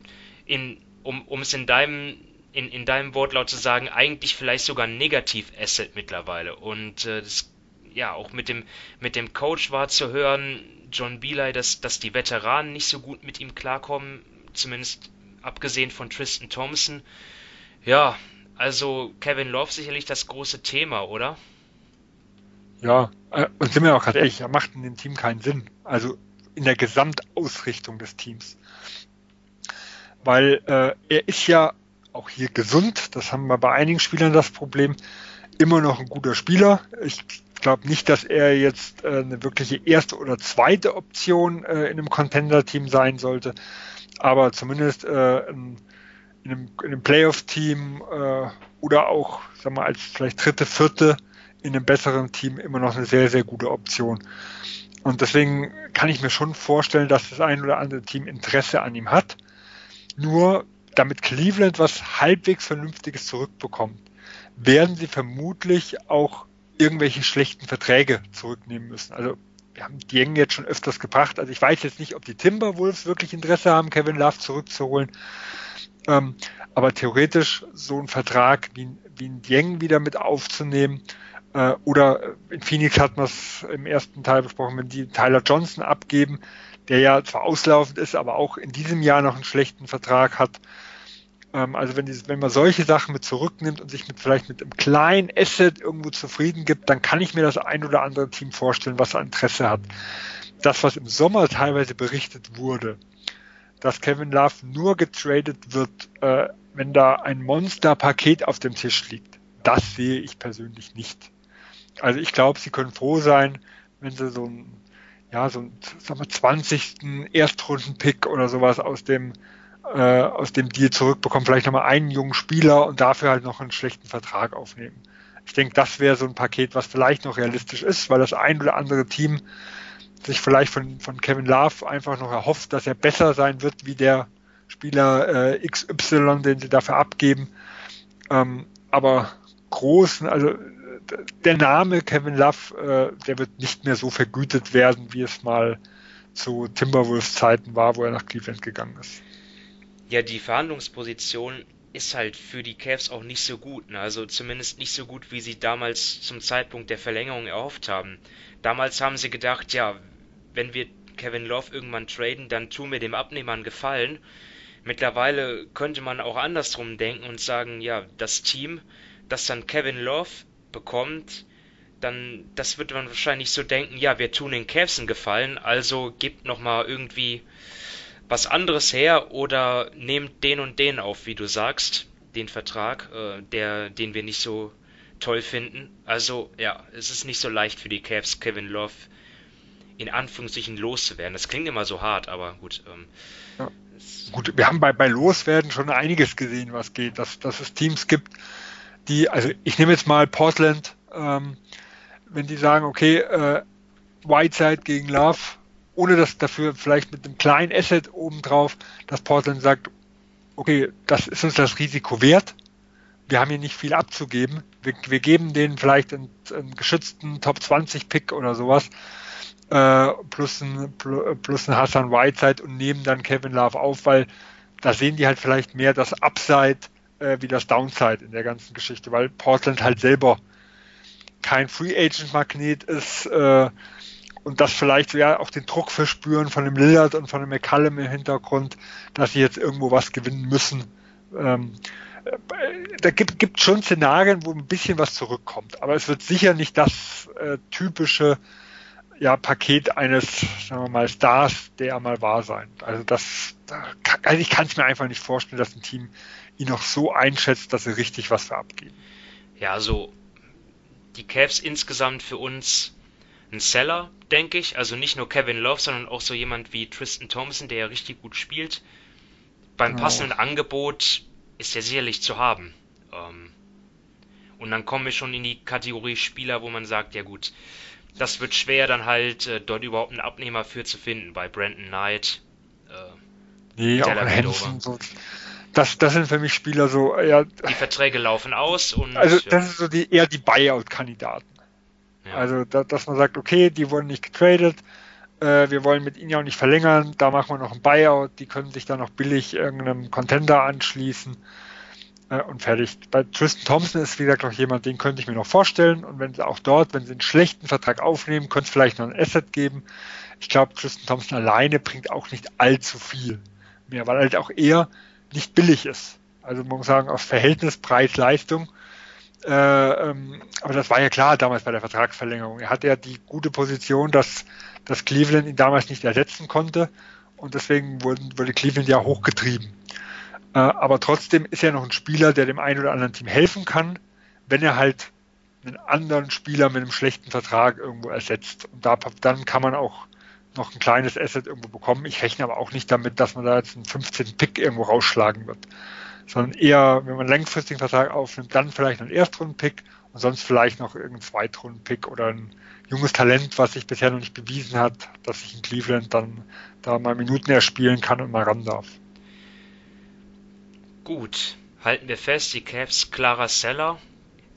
in, 0.47 0.81
um 1.27 1.41
es 1.41 1.55
in 1.55 1.67
deinem 1.67 2.19
in, 2.53 2.69
in 2.71 2.85
deinem 2.87 3.15
Wortlaut 3.15 3.51
zu 3.51 3.57
sagen, 3.57 3.89
eigentlich 3.89 4.35
vielleicht 4.35 4.65
sogar 4.65 4.87
ein 4.87 4.99
Negativ-Asset 4.99 5.95
mittlerweile. 5.95 6.57
Und 6.57 7.05
äh, 7.05 7.21
das, 7.21 7.53
ja, 7.93 8.13
auch 8.13 8.33
mit 8.33 8.49
dem, 8.49 8.65
mit 9.01 9.17
dem 9.17 9.33
Coach 9.33 9.71
war 9.71 9.89
zu 9.89 10.11
hören, 10.11 10.61
John 10.91 11.21
Beeley, 11.21 11.53
dass, 11.53 11.81
dass 11.81 12.01
die 12.01 12.15
Veteranen 12.15 12.73
nicht 12.73 12.87
so 12.87 13.01
gut 13.01 13.23
mit 13.23 13.39
ihm 13.41 13.55
klarkommen, 13.55 14.25
zumindest 14.55 15.11
abgesehen 15.43 15.91
von 15.91 16.11
Tristan 16.11 16.49
Thompson. 16.49 17.03
Ja, 17.85 18.17
also 18.57 19.15
Kevin 19.21 19.49
Love 19.49 19.71
sicherlich 19.71 20.05
das 20.05 20.27
große 20.27 20.63
Thema, 20.63 21.03
oder? 21.03 21.37
Ja, 22.81 23.11
äh, 23.31 23.47
und 23.59 23.73
sind 23.73 23.85
wir 23.85 23.95
auch 23.95 24.05
gerade 24.05 24.19
ehrlich, 24.19 24.41
er 24.41 24.49
macht 24.49 24.75
in 24.75 24.83
dem 24.83 24.97
Team 24.97 25.15
keinen 25.15 25.41
Sinn. 25.41 25.69
Also 25.85 26.17
in 26.55 26.65
der 26.65 26.77
Gesamtausrichtung 26.77 27.99
des 27.99 28.17
Teams. 28.17 28.57
Weil 30.29 30.61
äh, 30.67 30.93
er 31.09 31.27
ist 31.27 31.47
ja 31.47 31.73
auch 32.13 32.29
hier 32.29 32.51
gesund, 32.51 33.17
das 33.17 33.33
haben 33.33 33.47
wir 33.47 33.57
bei 33.57 33.73
einigen 33.73 33.99
Spielern 33.99 34.35
das 34.35 34.51
Problem, 34.51 34.95
immer 35.57 35.81
noch 35.81 36.01
ein 36.01 36.05
guter 36.05 36.35
Spieler. 36.35 36.83
Ich 37.03 37.25
glaube 37.63 37.89
nicht, 37.89 38.11
dass 38.11 38.25
er 38.25 38.55
jetzt 38.55 39.05
äh, 39.05 39.21
eine 39.21 39.43
wirkliche 39.43 39.81
erste 39.83 40.19
oder 40.19 40.37
zweite 40.37 40.97
Option 40.97 41.65
äh, 41.65 41.87
in 41.87 41.93
einem 41.93 42.11
Contender-Team 42.11 42.89
sein 42.89 43.17
sollte, 43.17 43.55
aber 44.19 44.53
zumindest 44.53 45.07
äh, 45.07 45.49
ein 45.49 45.79
in 46.45 46.51
einem, 46.51 46.69
in 46.83 46.87
einem 46.89 47.03
Playoff-Team 47.03 48.03
äh, 48.13 48.49
oder 48.83 49.09
auch, 49.09 49.41
sag 49.63 49.73
mal, 49.73 49.87
als 49.87 49.99
vielleicht 49.99 50.45
dritte, 50.45 50.67
vierte 50.67 51.17
in 51.63 51.75
einem 51.75 51.87
besseren 51.87 52.33
Team 52.33 52.59
immer 52.59 52.81
noch 52.81 52.95
eine 52.95 53.07
sehr, 53.07 53.31
sehr 53.31 53.45
gute 53.45 53.71
Option. 53.71 54.23
Und 55.05 55.23
deswegen 55.23 55.73
kann 55.95 56.11
ich 56.11 56.21
mir 56.21 56.29
schon 56.29 56.53
vorstellen, 56.53 57.09
dass 57.09 57.31
das 57.31 57.41
ein 57.41 57.63
oder 57.63 57.79
andere 57.79 58.03
Team 58.03 58.27
Interesse 58.27 58.83
an 58.83 58.95
ihm 58.95 59.11
hat. 59.11 59.39
Nur 60.19 60.67
damit 60.95 61.23
Cleveland 61.23 61.79
was 61.79 62.21
halbwegs 62.21 62.67
Vernünftiges 62.67 63.27
zurückbekommt, 63.27 64.01
werden 64.57 64.97
sie 64.97 65.07
vermutlich 65.07 66.11
auch 66.11 66.47
irgendwelche 66.77 67.23
schlechten 67.23 67.67
Verträge 67.67 68.21
zurücknehmen 68.33 68.89
müssen. 68.89 69.13
Also 69.13 69.37
wir 69.75 69.85
haben 69.85 69.99
Dieng 70.01 70.35
jetzt 70.35 70.55
schon 70.55 70.65
öfters 70.65 70.99
gebracht. 70.99 71.39
Also 71.39 71.53
ich 71.53 71.63
weiß 71.63 71.85
jetzt 71.85 72.01
nicht, 72.01 72.17
ob 72.17 72.25
die 72.25 72.35
Timberwolves 72.35 73.07
wirklich 73.07 73.33
Interesse 73.33 73.71
haben, 73.71 73.91
Kevin 73.91 74.17
Love 74.17 74.39
zurückzuholen. 74.39 75.13
Ähm, 76.09 76.35
aber 76.75 76.93
theoretisch 76.93 77.65
so 77.73 78.01
ein 78.01 78.09
Vertrag 78.09 78.71
wie, 78.75 78.89
wie 79.17 79.29
ein 79.29 79.41
Dieng 79.43 79.81
wieder 79.81 80.01
mit 80.01 80.17
aufzunehmen, 80.17 81.03
äh, 81.55 81.75
oder 81.85 82.35
in 82.51 82.61
Phoenix 82.61 82.99
hat 82.99 83.17
man 83.17 83.27
es 83.27 83.65
im 83.73 83.87
ersten 83.87 84.23
Teil 84.23 84.43
besprochen, 84.43 84.77
wenn 84.79 84.89
die 84.89 85.09
Tyler 85.09 85.43
Johnson 85.45 85.83
abgeben, 85.83 86.41
der 86.89 87.01
ja 87.01 87.23
zwar 87.23 87.43
auslaufend 87.43 87.99
ist, 87.99 88.15
aber 88.15 88.37
auch 88.37 88.57
in 88.57 88.73
diesem 88.73 89.03
Jahr 89.03 89.23
noch 89.23 89.35
einen 89.35 89.45
schlechten 89.45 89.87
Vertrag 89.87 90.39
hat. 90.39 90.61
Ähm, 91.53 91.75
also 91.77 91.97
wenn, 91.97 92.07
die, 92.07 92.29
wenn 92.29 92.39
man 92.39 92.51
solche 92.51 92.85
Sachen 92.85 93.13
mit 93.13 93.25
zurücknimmt 93.25 93.81
und 93.81 93.91
sich 93.91 94.09
mit 94.09 94.21
vielleicht 94.21 94.49
mit 94.49 94.63
einem 94.63 94.77
kleinen 94.77 95.31
Asset 95.37 95.81
irgendwo 95.81 96.11
zufrieden 96.11 96.65
gibt, 96.65 96.89
dann 96.91 97.03
kann 97.03 97.21
ich 97.21 97.35
mir 97.35 97.43
das 97.43 97.59
ein 97.59 97.85
oder 97.85 98.03
andere 98.03 98.31
Team 98.31 98.53
vorstellen, 98.53 98.99
was 98.99 99.15
Interesse 99.15 99.69
hat. 99.69 99.81
Das, 100.63 100.83
was 100.83 100.97
im 100.97 101.07
Sommer 101.07 101.49
teilweise 101.49 101.95
berichtet 101.95 102.57
wurde, 102.57 102.99
dass 103.81 104.01
Kevin 104.01 104.33
Love 104.33 104.55
nur 104.67 104.97
getradet 104.97 105.73
wird, 105.73 106.09
äh, 106.21 106.49
wenn 106.75 106.93
da 106.93 107.15
ein 107.17 107.43
Monsterpaket 107.43 108.47
auf 108.47 108.59
dem 108.59 108.75
Tisch 108.75 109.11
liegt. 109.11 109.39
Das 109.63 109.97
sehe 109.97 110.21
ich 110.21 110.39
persönlich 110.39 110.95
nicht. 110.95 111.31
Also 112.01 112.21
ich 112.21 112.33
glaube, 112.33 112.59
sie 112.59 112.71
können 112.71 112.93
froh 112.93 113.21
sein, 113.21 113.59
wenn 114.01 114.13
sie 114.13 114.31
so 114.31 114.45
ein, 114.45 114.73
ja, 115.33 115.49
so 115.49 115.61
ein, 115.61 115.73
sagen 115.99 116.21
wir, 116.21 116.29
20. 116.29 117.31
Erstrunden-Pick 117.33 118.27
oder 118.27 118.49
sowas 118.49 118.81
aus 118.81 119.05
dem, 119.05 119.33
äh, 119.95 120.23
aus 120.23 120.53
dem 120.53 120.69
Deal 120.71 120.91
zurückbekommen, 120.91 121.45
vielleicht 121.45 121.67
nochmal 121.67 121.87
einen 121.87 122.11
jungen 122.11 122.35
Spieler 122.35 122.87
und 122.87 123.01
dafür 123.01 123.31
halt 123.31 123.45
noch 123.45 123.61
einen 123.61 123.71
schlechten 123.71 124.07
Vertrag 124.07 124.55
aufnehmen. 124.55 124.97
Ich 125.47 125.53
denke, 125.55 125.75
das 125.75 125.99
wäre 125.99 126.17
so 126.17 126.27
ein 126.27 126.35
Paket, 126.35 126.75
was 126.75 126.87
vielleicht 126.87 127.25
noch 127.25 127.39
realistisch 127.39 127.83
ist, 127.83 128.11
weil 128.11 128.21
das 128.21 128.33
ein 128.33 128.61
oder 128.61 128.77
andere 128.77 129.07
Team 129.07 129.41
sich 130.25 130.41
vielleicht 130.41 130.73
von, 130.73 131.01
von 131.01 131.21
Kevin 131.21 131.47
Love 131.47 131.89
einfach 131.89 132.19
noch 132.21 132.33
erhofft, 132.33 132.73
dass 132.73 132.87
er 132.87 132.95
besser 132.95 133.35
sein 133.35 133.63
wird 133.63 133.87
wie 133.87 133.95
der 133.95 134.29
Spieler 134.67 135.55
äh, 135.55 135.67
XY, 135.67 136.43
den 136.43 136.59
sie 136.59 136.69
dafür 136.69 136.97
abgeben. 136.97 137.49
Ähm, 138.31 138.67
aber 138.91 139.31
großen, 139.71 140.29
also 140.29 140.55
der 141.45 141.57
Name 141.57 142.03
Kevin 142.03 142.37
Love, 142.37 143.13
äh, 143.15 143.25
der 143.27 143.39
wird 143.39 143.59
nicht 143.59 143.85
mehr 143.85 143.97
so 143.97 144.11
vergütet 144.11 144.75
werden, 144.75 145.13
wie 145.13 145.23
es 145.23 145.43
mal 145.43 145.79
zu 146.35 146.69
Timberwolves 146.69 147.35
Zeiten 147.35 147.75
war, 147.75 147.97
wo 147.97 148.05
er 148.05 148.11
nach 148.11 148.27
Cleveland 148.27 148.63
gegangen 148.63 148.97
ist. 149.01 149.23
Ja, 150.09 150.23
die 150.23 150.39
Verhandlungsposition 150.39 151.65
ist 151.93 152.15
halt 152.15 152.37
für 152.37 152.63
die 152.63 152.75
Cavs 152.75 153.11
auch 153.11 153.23
nicht 153.23 153.43
so 153.43 153.59
gut. 153.59 153.91
Ne? 153.91 153.99
Also 153.99 154.27
zumindest 154.27 154.79
nicht 154.79 154.93
so 154.93 155.07
gut, 155.07 155.33
wie 155.33 155.41
sie 155.41 155.59
damals 155.59 156.21
zum 156.21 156.41
Zeitpunkt 156.41 156.91
der 156.91 156.99
Verlängerung 156.99 157.47
erhofft 157.47 157.89
haben. 157.89 158.19
Damals 158.63 159.01
haben 159.01 159.17
sie 159.17 159.31
gedacht, 159.31 159.73
ja, 159.73 159.99
wenn 160.55 160.75
wir 160.75 160.87
Kevin 161.17 161.47
Love 161.47 161.75
irgendwann 161.75 162.07
traden, 162.07 162.49
dann 162.49 162.71
tun 162.71 162.93
wir 162.93 163.01
dem 163.01 163.15
Abnehmer 163.15 163.53
einen 163.53 163.65
Gefallen. 163.65 164.19
Mittlerweile 164.85 165.67
könnte 165.75 166.01
man 166.01 166.21
auch 166.21 166.37
andersrum 166.37 166.99
denken 166.99 167.25
und 167.25 167.41
sagen, 167.41 167.81
ja, 167.81 168.07
das 168.17 168.43
Team, 168.43 168.81
das 169.29 169.47
dann 169.47 169.67
Kevin 169.67 169.99
Love 169.99 170.31
bekommt, 170.73 171.45
dann 172.01 172.45
das 172.55 172.79
wird 172.79 172.93
man 172.93 173.09
wahrscheinlich 173.09 173.51
so 173.51 173.63
denken, 173.63 173.97
ja, 173.97 174.19
wir 174.19 174.31
tun 174.31 174.53
den 174.53 174.67
Cavs 174.67 174.99
einen 174.99 175.09
Gefallen, 175.09 175.59
also 175.59 176.15
gibt 176.19 176.45
nochmal 176.45 176.85
irgendwie 176.87 177.43
was 178.29 178.47
anderes 178.47 178.93
her 178.93 179.33
oder 179.33 179.91
nehmt 179.95 180.45
den 180.45 180.61
und 180.61 180.79
den 180.79 180.99
auf, 180.99 181.27
wie 181.27 181.35
du 181.35 181.47
sagst, 181.47 182.07
den 182.35 182.49
Vertrag, 182.49 183.09
äh, 183.15 183.43
der, 183.43 183.91
den 183.91 184.15
wir 184.15 184.23
nicht 184.23 184.41
so 184.41 184.73
toll 185.19 185.43
finden. 185.43 185.91
Also 186.05 186.51
ja, 186.59 186.85
es 186.93 187.11
ist 187.11 187.25
nicht 187.25 187.41
so 187.41 187.49
leicht 187.49 187.81
für 187.81 187.89
die 187.89 188.03
Cavs, 188.03 188.41
Kevin 188.41 188.69
Love 188.69 188.93
in 189.97 190.09
Anführungszeichen 190.09 190.77
loszuwerden. 190.77 191.33
Das 191.33 191.49
klingt 191.49 191.67
immer 191.67 191.85
so 191.85 192.01
hart, 192.01 192.29
aber 192.29 192.55
gut. 192.55 192.83
Ähm, 192.87 193.07
ja. 193.59 193.71
Gut, 194.31 194.57
wir 194.57 194.67
haben 194.67 194.79
bei, 194.79 194.93
bei 194.93 195.09
Loswerden 195.09 195.73
schon 195.73 195.91
einiges 195.91 196.37
gesehen, 196.37 196.73
was 196.73 196.93
geht, 196.93 197.19
dass, 197.19 197.41
dass 197.41 197.59
es 197.61 197.75
Teams 197.75 198.07
gibt, 198.07 198.33
die, 199.09 199.29
also 199.29 199.51
ich 199.65 199.79
nehme 199.79 199.93
jetzt 199.93 200.07
mal 200.07 200.27
Portland, 200.27 200.95
ähm, 201.13 201.57
wenn 202.27 202.47
die 202.47 202.57
sagen, 202.57 202.85
okay, 202.85 203.19
äh, 203.19 203.63
Whiteside 204.25 204.83
gegen 204.83 205.09
Love, 205.09 205.39
ohne 205.95 206.17
dass 206.17 206.39
dafür 206.39 206.75
vielleicht 206.75 207.11
mit 207.13 207.25
einem 207.25 207.39
kleinen 207.39 207.73
Asset 207.73 208.13
obendrauf, 208.13 208.77
dass 209.07 209.21
Portland 209.21 209.63
sagt, 209.63 209.91
okay, 210.57 210.89
das 211.07 211.27
ist 211.27 211.45
uns 211.45 211.55
das 211.55 211.79
Risiko 211.79 212.21
wert. 212.21 212.55
Wir 213.29 213.41
haben 213.41 213.49
hier 213.49 213.59
nicht 213.59 213.75
viel 213.75 213.95
abzugeben. 213.95 214.63
Wir, 214.83 214.95
wir 215.07 215.21
geben 215.21 215.53
denen 215.53 215.79
vielleicht 215.79 216.13
einen, 216.15 216.31
einen 216.53 216.75
geschützten 216.75 217.41
Top 217.41 217.63
20 217.63 218.09
Pick 218.09 218.33
oder 218.33 218.55
sowas, 218.55 218.89
äh, 219.71 220.09
plus 220.31 220.61
ein, 220.61 220.93
plus 221.43 221.69
ein 221.69 221.77
Hassan 221.77 222.11
Whiteside 222.11 222.63
und 222.63 222.77
nehmen 222.77 223.03
dann 223.05 223.23
Kevin 223.23 223.53
Love 223.53 223.79
auf, 223.79 224.07
weil 224.07 224.27
da 224.81 224.93
sehen 224.93 225.17
die 225.17 225.27
halt 225.27 225.39
vielleicht 225.39 225.75
mehr 225.75 225.95
das 225.95 226.13
Upside 226.23 226.79
äh, 227.19 227.39
wie 227.41 227.49
das 227.49 227.67
Downside 227.67 228.25
in 228.25 228.33
der 228.33 228.43
ganzen 228.43 228.75
Geschichte, 228.75 229.13
weil 229.13 229.29
Portland 229.29 229.83
halt 229.83 230.01
selber 230.01 230.39
kein 231.43 231.69
Free 231.69 231.97
Agent 231.97 232.33
Magnet 232.33 232.85
ist 232.85 233.27
äh, 233.27 233.71
und 234.45 234.61
das 234.61 234.73
vielleicht 234.73 235.15
ja 235.15 235.39
auch 235.39 235.51
den 235.51 235.67
Druck 235.67 235.91
verspüren 235.91 236.49
von 236.49 236.65
dem 236.65 236.75
Lillard 236.75 237.15
und 237.15 237.29
von 237.29 237.41
dem 237.41 237.51
McCallum 237.51 237.99
im 237.99 238.11
Hintergrund, 238.11 238.77
dass 239.15 239.33
sie 239.33 239.41
jetzt 239.41 239.59
irgendwo 239.59 239.91
was 239.91 240.13
gewinnen 240.13 240.49
müssen. 240.49 240.85
Ähm, 241.37 241.75
äh, 242.25 242.97
da 243.01 243.11
gibt, 243.11 243.39
gibt 243.39 243.61
schon 243.61 243.83
Szenarien, 243.83 244.45
wo 244.45 244.53
ein 244.53 244.67
bisschen 244.67 244.99
was 244.99 245.15
zurückkommt, 245.15 245.83
aber 245.83 245.95
es 245.95 246.09
wird 246.09 246.23
sicher 246.23 246.55
nicht 246.55 246.77
das 246.77 247.29
äh, 247.41 247.59
typische 247.71 248.39
ja, 249.21 249.37
Paket 249.37 249.97
eines, 249.97 250.47
sagen 250.69 250.83
wir 250.85 250.89
mal, 250.89 251.09
Stars, 251.09 251.71
der 251.79 251.99
mal 252.01 252.23
war 252.23 252.43
sein. 252.43 252.69
Also 252.83 253.03
das, 253.03 253.57
also 254.23 254.39
ich 254.39 254.49
kann 254.49 254.67
es 254.67 254.77
mir 254.77 254.85
einfach 254.85 255.09
nicht 255.09 255.21
vorstellen, 255.21 255.59
dass 255.59 255.75
ein 255.75 255.83
Team 255.83 256.09
ihn 256.59 256.69
noch 256.69 256.83
so 256.83 257.13
einschätzt, 257.13 257.73
dass 257.73 257.85
sie 257.85 257.97
richtig 257.97 258.31
was 258.31 258.49
für 258.49 258.57
abgeben. 258.57 258.95
Ja, 259.59 259.73
also 259.73 260.13
die 261.17 261.27
Cavs 261.27 261.59
insgesamt 261.59 262.23
für 262.23 262.37
uns 262.37 262.95
ein 263.51 263.61
Seller, 263.61 264.11
denke 264.31 264.59
ich. 264.59 264.77
Also 264.77 264.97
nicht 264.97 265.17
nur 265.17 265.29
Kevin 265.29 265.59
Love, 265.59 265.81
sondern 265.81 266.07
auch 266.07 266.21
so 266.21 266.35
jemand 266.35 266.73
wie 266.73 266.89
Tristan 266.89 267.29
Thompson, 267.29 267.69
der 267.69 267.79
ja 267.79 267.87
richtig 267.87 268.21
gut 268.21 268.37
spielt. 268.37 268.83
Beim 269.77 269.97
passenden 269.97 270.33
oh. 270.33 270.41
Angebot 270.41 271.23
ist 271.57 271.77
er 271.77 271.83
sicherlich 271.83 272.23
zu 272.23 272.37
haben. 272.37 272.75
Ähm, 273.13 273.51
und 274.59 274.71
dann 274.71 274.85
kommen 274.85 275.05
wir 275.05 275.13
schon 275.13 275.33
in 275.35 275.45
die 275.45 275.65
Kategorie 275.65 276.17
Spieler, 276.17 276.63
wo 276.63 276.69
man 276.69 276.85
sagt, 276.85 277.15
ja 277.15 277.23
gut, 277.23 277.53
das 278.17 278.41
wird 278.41 278.55
schwer, 278.55 278.87
dann 278.87 279.07
halt 279.07 279.47
äh, 279.47 279.61
dort 279.61 279.85
überhaupt 279.85 280.11
einen 280.11 280.21
Abnehmer 280.21 280.65
für 280.65 280.85
zu 280.85 280.99
finden. 280.99 281.33
Bei 281.33 281.49
Brandon 281.49 281.87
Knight. 281.87 282.43
Äh, 282.89 282.93
nee, 283.77 284.03
auch 284.03 284.09
Hansen, 284.09 284.81
so, 284.81 284.99
das, 285.73 285.99
das 285.99 286.13
sind 286.15 286.27
für 286.27 286.39
mich 286.39 286.55
Spieler 286.55 286.89
so, 286.89 287.19
ja. 287.19 287.45
Die 287.45 287.75
Verträge 287.75 288.19
laufen 288.19 288.53
aus 288.53 288.93
und. 288.93 289.17
Also, 289.17 289.39
das 289.49 289.71
ist 289.71 289.77
so 289.79 289.89
die, 289.89 290.13
eher 290.13 290.27
die 290.27 290.39
Buyout-Kandidaten. 290.39 291.47
Ja. 292.25 292.35
Also, 292.35 292.65
da, 292.65 292.85
dass 292.85 293.07
man 293.07 293.17
sagt, 293.17 293.37
okay, 293.37 293.71
die 293.71 293.91
wurden 293.91 294.07
nicht 294.07 294.23
getradet, 294.23 294.77
äh, 295.41 295.71
wir 295.71 295.85
wollen 295.85 296.03
mit 296.03 296.17
ihnen 296.17 296.31
ja 296.31 296.39
auch 296.39 296.45
nicht 296.45 296.57
verlängern, 296.57 297.15
da 297.17 297.31
machen 297.31 297.51
wir 297.51 297.59
noch 297.59 297.73
ein 297.73 297.81
Buyout, 297.81 298.31
die 298.39 298.47
können 298.47 298.71
sich 298.71 298.87
dann 298.87 298.99
noch 298.99 299.11
billig 299.11 299.55
irgendeinem 299.55 300.11
Contender 300.11 300.63
anschließen 300.63 301.37
äh, 302.31 302.43
und 302.43 302.63
fertig. 302.63 302.99
Bei 303.11 303.23
Tristan 303.23 303.65
Thompson 303.65 304.03
ist, 304.03 304.19
wie 304.19 304.25
gesagt, 304.25 304.43
noch 304.43 304.53
jemand, 304.53 304.87
den 304.87 304.99
könnte 304.99 305.23
ich 305.23 305.29
mir 305.29 305.35
noch 305.35 305.47
vorstellen 305.47 306.05
und 306.05 306.19
wenn 306.19 306.35
sie 306.35 306.45
auch 306.45 306.59
dort, 306.59 306.95
wenn 306.95 307.05
sie 307.05 307.13
einen 307.13 307.21
schlechten 307.21 307.69
Vertrag 307.69 308.01
aufnehmen, 308.01 308.49
könnte 308.49 308.67
es 308.67 308.71
vielleicht 308.71 308.99
noch 308.99 309.09
ein 309.09 309.19
Asset 309.19 309.53
geben. 309.53 309.85
Ich 310.41 310.49
glaube, 310.49 310.75
Tristan 310.75 311.07
Thompson 311.07 311.39
alleine 311.39 311.79
bringt 311.79 312.11
auch 312.11 312.31
nicht 312.31 312.49
allzu 312.59 312.99
viel 312.99 313.39
mehr, 313.89 314.07
weil 314.07 314.19
halt 314.19 314.37
auch 314.37 314.51
eher 314.51 314.89
nicht 315.33 315.55
billig 315.55 315.87
ist. 315.87 316.19
Also 316.43 316.65
man 316.65 316.79
muss 316.79 316.87
sagen, 316.87 317.09
auf 317.09 317.21
Verhältnis 317.21 317.77
Preis-Leistung. 317.77 318.69
Äh, 319.45 319.53
ähm, 319.53 320.43
aber 320.63 320.75
das 320.75 320.91
war 320.91 321.01
ja 321.01 321.11
klar 321.11 321.37
damals 321.37 321.63
bei 321.63 321.71
der 321.71 321.81
Vertragsverlängerung. 321.81 322.61
Er 322.61 322.71
hatte 322.71 322.89
ja 322.89 322.97
die 322.97 323.21
gute 323.27 323.51
Position, 323.51 324.11
dass, 324.11 324.45
dass 324.85 325.05
Cleveland 325.05 325.47
ihn 325.47 325.57
damals 325.57 325.91
nicht 325.91 326.05
ersetzen 326.05 326.49
konnte 326.49 326.89
und 327.37 327.55
deswegen 327.55 328.03
wurden, 328.03 328.37
wurde 328.37 328.53
Cleveland 328.53 328.89
ja 328.89 329.03
hochgetrieben. 329.03 329.73
Äh, 330.55 330.59
aber 330.59 331.01
trotzdem 331.01 331.47
ist 331.51 331.63
er 331.63 331.73
noch 331.73 331.85
ein 331.85 331.93
Spieler, 331.93 332.33
der 332.33 332.47
dem 332.47 332.59
einen 332.59 332.81
oder 332.81 332.93
anderen 332.93 333.13
Team 333.13 333.27
helfen 333.27 333.65
kann, 333.65 333.99
wenn 334.47 334.63
er 334.63 334.77
halt 334.77 335.13
einen 335.65 335.77
anderen 335.77 336.31
Spieler 336.31 336.69
mit 336.69 336.83
einem 336.83 336.93
schlechten 336.93 337.31
Vertrag 337.31 337.79
irgendwo 337.79 338.09
ersetzt. 338.09 338.69
Und 338.73 338.85
da, 338.85 338.99
dann 339.21 339.45
kann 339.45 339.63
man 339.63 339.75
auch 339.75 340.07
noch 340.59 340.75
ein 340.75 340.79
kleines 340.79 341.17
Asset 341.17 341.47
irgendwo 341.47 341.69
bekommen. 341.69 342.05
Ich 342.05 342.23
rechne 342.23 342.45
aber 342.45 342.59
auch 342.59 342.73
nicht 342.73 342.91
damit, 342.93 343.21
dass 343.21 343.35
man 343.35 343.47
da 343.47 343.57
jetzt 343.57 343.77
einen 343.77 343.87
15. 343.87 344.37
Pick 344.37 344.59
irgendwo 344.59 344.83
rausschlagen 344.83 345.47
wird. 345.47 345.67
sondern 346.29 346.53
eher, 346.53 347.03
wenn 347.05 347.17
man 347.17 347.21
einen 347.21 347.41
langfristigen 347.41 347.79
Vertrag 347.79 348.11
aufnimmt, 348.11 348.55
dann 348.55 348.71
vielleicht 348.71 349.01
einen 349.01 349.11
Erstrunden-Pick 349.11 349.83
und 350.13 350.21
sonst 350.21 350.43
vielleicht 350.43 350.79
noch 350.79 350.95
irgendeinen 350.95 351.23
Zweitrunden-Pick 351.23 352.07
oder 352.07 352.29
ein 352.29 352.55
junges 352.89 353.13
Talent, 353.13 353.59
was 353.59 353.73
sich 353.73 353.87
bisher 353.87 354.11
noch 354.11 354.19
nicht 354.19 354.35
bewiesen 354.35 354.79
hat, 354.79 355.09
dass 355.23 355.41
sich 355.41 355.55
in 355.55 355.63
Cleveland 355.63 356.13
dann 356.15 356.45
da 356.83 356.99
mal 356.99 357.15
Minuten 357.15 357.51
erspielen 357.51 358.01
kann 358.01 358.21
und 358.21 358.31
mal 358.31 358.43
ran 358.43 358.65
darf. 358.65 358.87
Gut, 361.05 361.57
halten 361.83 362.09
wir 362.09 362.19
fest, 362.19 362.53
die 362.53 362.61
Cavs 362.61 363.11
klarer 363.11 363.49
Seller, 363.49 363.99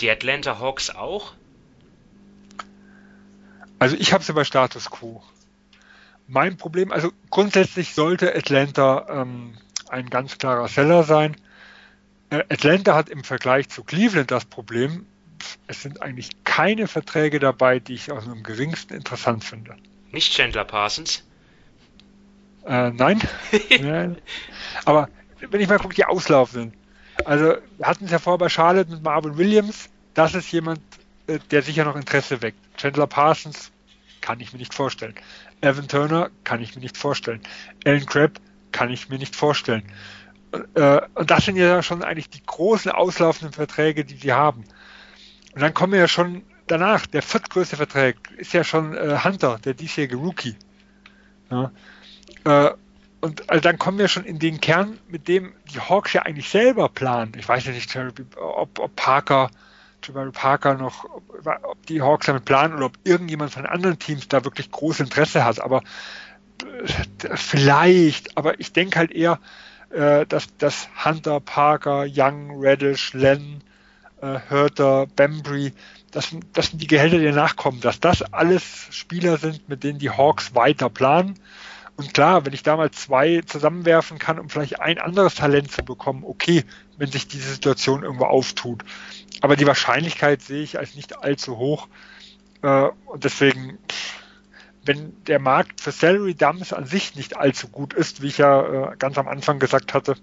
die 0.02 0.10
Atlanta 0.10 0.60
Hawks 0.60 0.89
auch? 0.89 1.34
Also 3.80 3.95
ich 3.97 4.14
habe 4.14 4.24
sie 4.24 4.34
bei 4.34 4.43
Status 4.43 4.89
Quo. 4.89 5.24
Mein 6.34 6.55
Problem, 6.55 6.93
also 6.93 7.11
grundsätzlich 7.29 7.93
sollte 7.93 8.34
Atlanta 8.34 9.05
ähm, 9.09 9.57
ein 9.89 10.09
ganz 10.09 10.38
klarer 10.38 10.69
Seller 10.69 11.03
sein. 11.03 11.36
Äh, 12.29 12.43
Atlanta 12.49 12.95
hat 12.95 13.09
im 13.09 13.25
Vergleich 13.25 13.67
zu 13.67 13.84
Cleveland 13.84 14.32
das 14.32 14.45
Problem, 14.45 15.05
es 15.67 15.82
sind 15.82 16.01
eigentlich 16.01 16.29
keine 16.45 16.88
Verträge 16.88 17.39
dabei, 17.39 17.79
die 17.79 17.95
ich 17.95 18.13
aus 18.13 18.23
dem 18.23 18.43
geringsten 18.43 18.93
interessant 18.93 19.43
finde. 19.43 19.75
Nicht 20.11 20.34
Chandler 20.34 20.63
Parsons? 20.63 21.21
Äh, 22.65 22.91
nein. 22.91 23.21
nein. 23.82 24.17
Aber 24.86 25.09
wenn 25.49 25.59
ich 25.59 25.67
mal 25.67 25.79
gucke, 25.79 25.95
die 25.95 26.05
auslaufen 26.05 26.71
Also, 27.25 27.57
wir 27.77 27.86
hatten 27.86 28.05
es 28.05 28.11
ja 28.11 28.19
vorher 28.19 28.38
bei 28.38 28.47
Charlotte 28.47 28.89
mit 28.89 29.03
Marvin 29.03 29.38
Williams. 29.38 29.89
Das 30.13 30.34
ist 30.34 30.49
jemand, 30.53 30.79
äh, 31.27 31.39
der 31.51 31.61
sicher 31.61 31.84
noch 31.84 31.97
Interesse 31.97 32.41
weckt. 32.41 32.57
Chandler 32.77 33.07
Parsons 33.07 33.69
kann 34.32 34.39
ich 34.39 34.53
mir 34.53 34.59
nicht 34.59 34.73
vorstellen. 34.73 35.13
Evan 35.59 35.89
Turner 35.89 36.29
kann 36.45 36.61
ich 36.61 36.73
mir 36.73 36.82
nicht 36.82 36.95
vorstellen. 36.95 37.41
Alan 37.86 38.05
Crabb 38.05 38.39
kann 38.71 38.89
ich 38.89 39.09
mir 39.09 39.17
nicht 39.17 39.36
vorstellen. 39.36 39.84
Äh, 40.73 41.01
und 41.15 41.29
das 41.29 41.43
sind 41.43 41.57
ja 41.57 41.84
schon 41.84 42.01
eigentlich 42.01 42.29
die 42.29 42.41
großen 42.45 42.91
auslaufenden 42.91 43.51
Verträge, 43.51 44.05
die 44.05 44.15
sie 44.15 44.32
haben. 44.32 44.63
Und 45.53 45.61
dann 45.61 45.73
kommen 45.73 45.91
wir 45.91 45.99
ja 45.99 46.07
schon 46.07 46.43
danach, 46.67 47.07
der 47.07 47.21
viertgrößte 47.21 47.75
Vertrag 47.75 48.15
ist 48.38 48.53
ja 48.53 48.63
schon 48.63 48.95
äh, 48.95 49.17
Hunter, 49.21 49.59
der 49.65 49.73
diesjährige 49.73 50.15
Rookie. 50.15 50.55
Ja. 51.49 51.71
Äh, 52.45 52.71
und 53.19 53.49
also 53.49 53.61
dann 53.61 53.77
kommen 53.77 53.97
wir 53.97 54.07
schon 54.07 54.23
in 54.23 54.39
den 54.39 54.61
Kern, 54.61 54.97
mit 55.09 55.27
dem 55.27 55.51
die 55.73 55.82
Hawks 55.82 56.13
ja 56.13 56.21
eigentlich 56.21 56.47
selber 56.47 56.88
planen. 56.88 57.34
Ich 57.38 57.49
weiß 57.49 57.65
ja 57.65 57.73
nicht, 57.73 57.93
ob, 58.38 58.79
ob 58.79 58.95
Parker, 58.95 59.51
Jabari 60.04 60.32
Parker 60.32 60.76
noch, 60.76 61.06
ob 61.06 61.86
die 61.88 62.02
Hawks 62.02 62.28
damit 62.28 62.45
planen 62.45 62.74
oder 62.76 62.88
ob 62.88 62.97
irgendjemand 63.04 63.52
von 63.52 63.66
anderen 63.66 63.99
Teams 63.99 64.28
da 64.28 64.43
wirklich 64.43 64.72
großes 64.72 65.02
Interesse 65.02 65.43
hat. 65.45 65.60
Aber 65.60 65.82
äh, 66.62 67.36
vielleicht, 67.36 68.38
aber 68.38 68.60
ich 68.60 68.74
denke 68.74 68.99
halt 68.99 69.12
eher, 69.12 69.39
äh, 69.89 70.26
dass, 70.26 70.47
dass 70.58 70.88
Hunter, 71.04 71.39
Parker, 71.39 72.06
Young, 72.08 72.60
Reddish, 72.60 73.14
Len, 73.14 73.64
äh, 74.22 74.39
Hörter, 74.49 75.08
Bembry, 75.08 75.74
das, 76.12 76.36
das 76.54 76.68
sind 76.68 76.82
die 76.82 76.88
Gehälter, 76.88 77.18
die 77.18 77.32
nachkommen, 77.32 77.82
dass 77.82 77.99
das 77.99 78.22
alles 78.22 78.88
Spieler 78.91 79.38
sind, 79.38 79.68
mit 79.70 79.84
denen 79.84 79.99
die 79.99 80.10
Hawks 80.10 80.56
weiter 80.56 80.89
planen. 80.89 81.39
Und 81.97 82.14
klar, 82.14 82.45
wenn 82.45 82.54
ich 82.54 82.64
da 82.64 82.78
mal 82.78 82.91
zwei 82.91 83.41
zusammenwerfen 83.45 84.18
kann, 84.18 84.39
um 84.39 84.49
vielleicht 84.49 84.80
ein 84.80 84.97
anderes 84.97 85.36
Talent 85.36 85.72
zu 85.72 85.84
bekommen, 85.84 86.24
okay, 86.26 86.64
wenn 86.97 87.12
sich 87.12 87.28
diese 87.28 87.52
Situation 87.52 88.04
irgendwo 88.04 88.26
auftut. 88.26 88.84
Aber 89.42 89.56
die 89.56 89.68
Wahrscheinlichkeit 89.68 90.42
sehe 90.42 90.64
ich 90.64 90.80
als 90.80 90.96
nicht 90.96 91.18
allzu 91.18 91.58
hoch. 91.58 91.88
Äh, 92.62 92.89
und 93.08 93.24
deswegen, 93.24 93.80
wenn 94.86 95.24
der 95.26 95.39
Markt 95.39 95.82
für 95.82 95.92
Salary 95.92 96.36
Dumps 96.36 96.74
an 96.74 96.86
sich 96.86 97.16
nicht 97.16 97.36
allzu 97.36 97.68
gut 97.68 97.94
ist, 97.94 98.22
wie 98.22 98.28
ich 98.28 98.38
ja 98.38 98.92
äh, 98.92 98.98
ganz 98.98 99.18
am 99.18 99.28
Anfang 99.28 99.60
gesagt 99.60 99.94
hatte, 99.94 100.16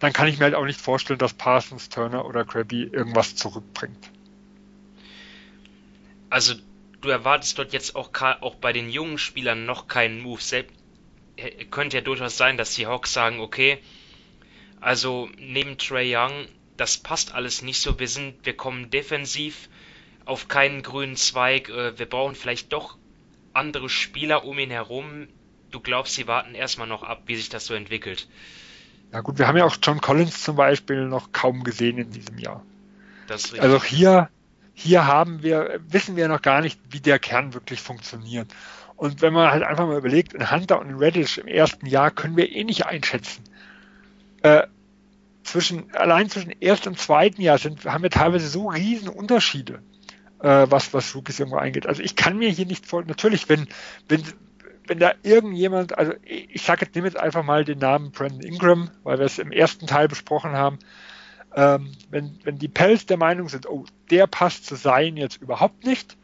dann 0.00 0.12
kann 0.12 0.26
ich 0.26 0.38
mir 0.38 0.46
halt 0.46 0.56
auch 0.56 0.64
nicht 0.64 0.80
vorstellen, 0.80 1.20
dass 1.20 1.32
Parsons, 1.32 1.88
Turner 1.88 2.26
oder 2.26 2.44
Krabby 2.44 2.82
irgendwas 2.82 3.36
zurückbringt. 3.36 4.10
Also 6.28 6.54
du 7.02 7.08
erwartest 7.08 7.58
dort 7.58 7.72
jetzt 7.72 7.94
auch, 7.94 8.10
auch 8.40 8.56
bei 8.56 8.72
den 8.72 8.90
jungen 8.90 9.18
Spielern 9.18 9.64
noch 9.64 9.86
keinen 9.86 10.20
Move. 10.20 10.40
Selbst, 10.40 10.74
könnte 11.70 11.98
ja 11.98 12.00
durchaus 12.02 12.36
sein, 12.36 12.56
dass 12.56 12.74
die 12.74 12.86
Hawks 12.86 13.12
sagen, 13.12 13.40
okay, 13.40 13.78
also 14.80 15.28
neben 15.38 15.78
Trey 15.78 16.16
Young, 16.16 16.46
das 16.82 16.98
passt 16.98 17.32
alles 17.32 17.62
nicht 17.62 17.80
so. 17.80 18.00
Wir 18.00 18.08
sind, 18.08 18.44
wir 18.44 18.56
kommen 18.56 18.90
defensiv 18.90 19.68
auf 20.24 20.48
keinen 20.48 20.82
grünen 20.82 21.14
Zweig. 21.14 21.68
Äh, 21.68 21.96
wir 21.96 22.06
brauchen 22.06 22.34
vielleicht 22.34 22.72
doch 22.72 22.96
andere 23.52 23.88
Spieler 23.88 24.44
um 24.44 24.58
ihn 24.58 24.72
herum. 24.72 25.28
Du 25.70 25.78
glaubst, 25.78 26.14
sie 26.14 26.26
warten 26.26 26.56
erstmal 26.56 26.88
noch 26.88 27.04
ab, 27.04 27.22
wie 27.26 27.36
sich 27.36 27.48
das 27.48 27.66
so 27.66 27.74
entwickelt. 27.74 28.28
Ja 29.12 29.20
gut, 29.20 29.38
wir 29.38 29.46
haben 29.46 29.56
ja 29.56 29.64
auch 29.64 29.76
John 29.80 30.00
Collins 30.00 30.42
zum 30.42 30.56
Beispiel 30.56 31.04
noch 31.04 31.30
kaum 31.30 31.62
gesehen 31.62 31.98
in 31.98 32.10
diesem 32.10 32.38
Jahr. 32.38 32.64
also 33.60 33.80
hier, 33.84 34.28
hier 34.74 35.06
haben 35.06 35.44
wir, 35.44 35.78
wissen 35.86 36.16
wir 36.16 36.26
noch 36.26 36.42
gar 36.42 36.62
nicht, 36.62 36.80
wie 36.90 36.98
der 36.98 37.20
Kern 37.20 37.54
wirklich 37.54 37.80
funktioniert. 37.80 38.52
Und 38.96 39.22
wenn 39.22 39.32
man 39.32 39.52
halt 39.52 39.62
einfach 39.62 39.86
mal 39.86 39.98
überlegt, 39.98 40.34
ein 40.34 40.50
Hunter 40.50 40.80
und 40.80 40.88
ein 40.88 40.96
Reddish 40.96 41.38
im 41.38 41.46
ersten 41.46 41.86
Jahr 41.86 42.10
können 42.10 42.36
wir 42.36 42.50
eh 42.50 42.64
nicht 42.64 42.86
einschätzen. 42.86 43.44
Äh, 44.42 44.66
zwischen, 45.44 45.94
allein 45.94 46.28
zwischen 46.28 46.60
ersten 46.60 46.90
und 46.90 46.98
zweiten 46.98 47.40
Jahr 47.42 47.58
sind, 47.58 47.84
haben 47.84 48.02
wir 48.02 48.10
teilweise 48.10 48.48
so 48.48 48.68
riesen 48.68 49.08
Unterschiede, 49.08 49.82
äh, 50.40 50.66
was, 50.68 50.92
was 50.94 51.14
Rookies 51.14 51.40
irgendwo 51.40 51.58
eingeht. 51.58 51.86
Also 51.86 52.02
ich 52.02 52.16
kann 52.16 52.38
mir 52.38 52.50
hier 52.50 52.66
nicht 52.66 52.86
vor, 52.86 53.04
natürlich, 53.04 53.48
wenn, 53.48 53.68
wenn, 54.08 54.22
wenn 54.86 54.98
da 54.98 55.12
irgendjemand, 55.22 55.96
also 55.98 56.12
ich 56.24 56.62
sage 56.62 56.84
jetzt, 56.84 56.94
nehme 56.94 57.06
jetzt 57.06 57.18
einfach 57.18 57.44
mal 57.44 57.64
den 57.64 57.78
Namen 57.78 58.12
Brandon 58.12 58.42
Ingram, 58.42 58.90
weil 59.02 59.18
wir 59.18 59.26
es 59.26 59.38
im 59.38 59.52
ersten 59.52 59.86
Teil 59.86 60.08
besprochen 60.08 60.52
haben. 60.52 60.78
Ähm, 61.54 61.92
wenn, 62.10 62.38
wenn 62.44 62.58
die 62.58 62.68
Pelz 62.68 63.04
der 63.06 63.18
Meinung 63.18 63.48
sind, 63.48 63.68
oh, 63.68 63.84
der 64.10 64.26
passt 64.26 64.64
zu 64.64 64.74
sein 64.74 65.16
jetzt 65.16 65.40
überhaupt 65.42 65.84
nicht, 65.84 66.16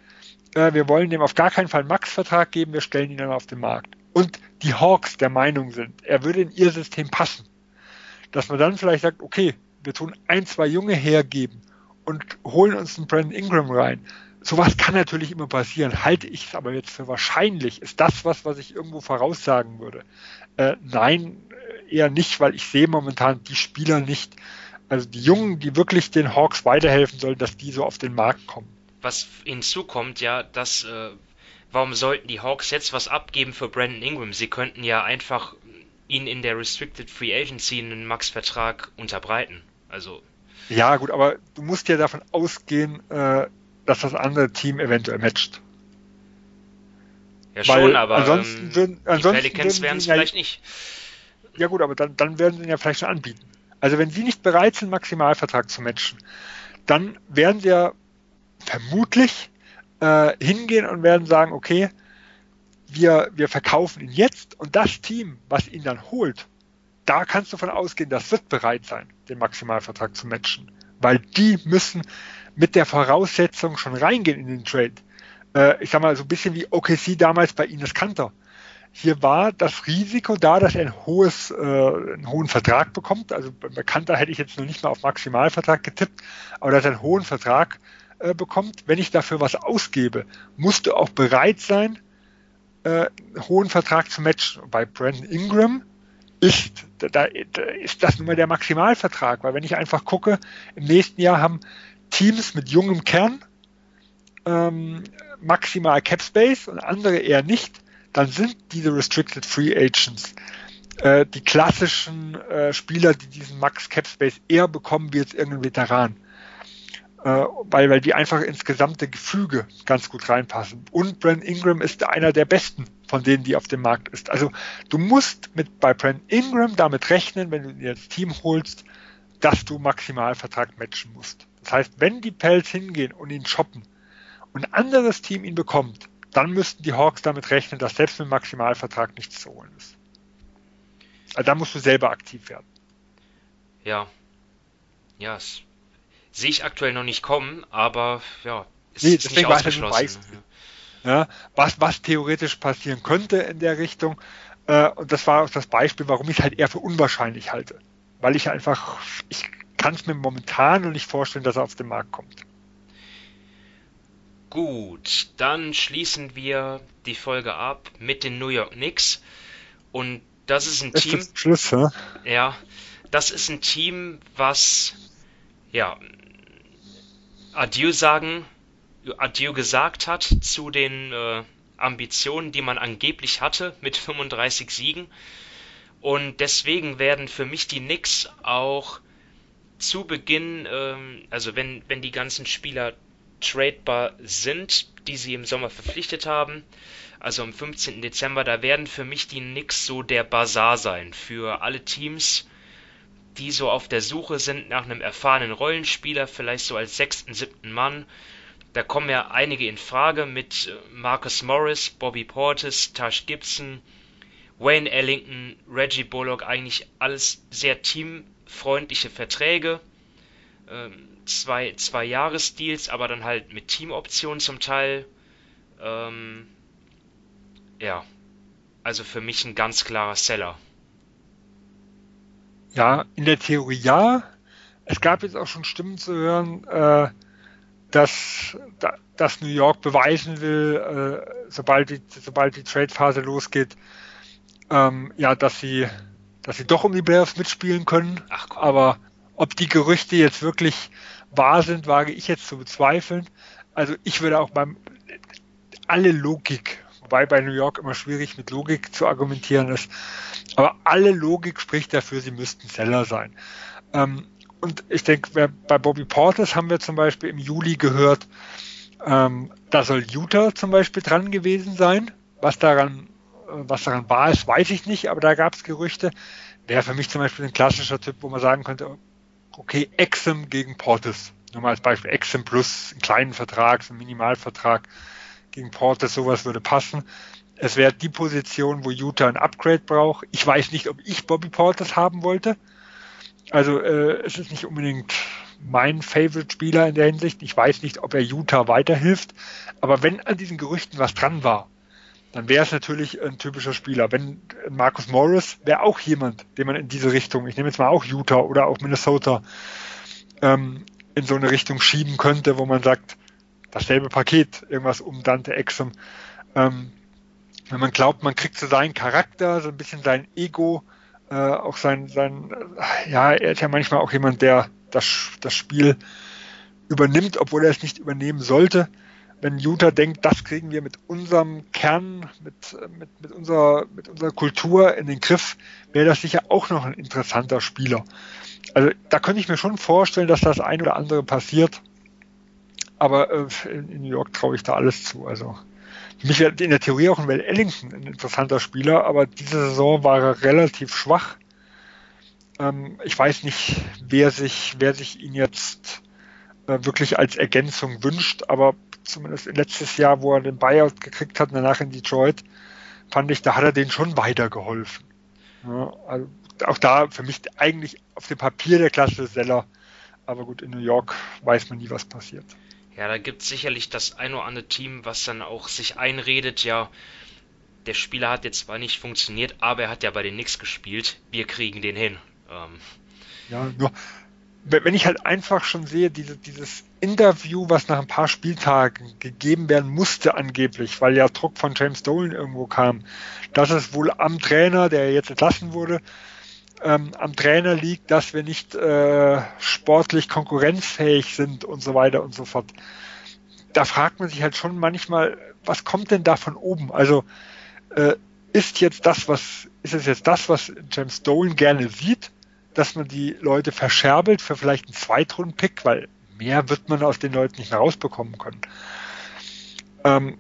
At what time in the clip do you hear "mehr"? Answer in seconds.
416.39-416.69, 417.71-417.81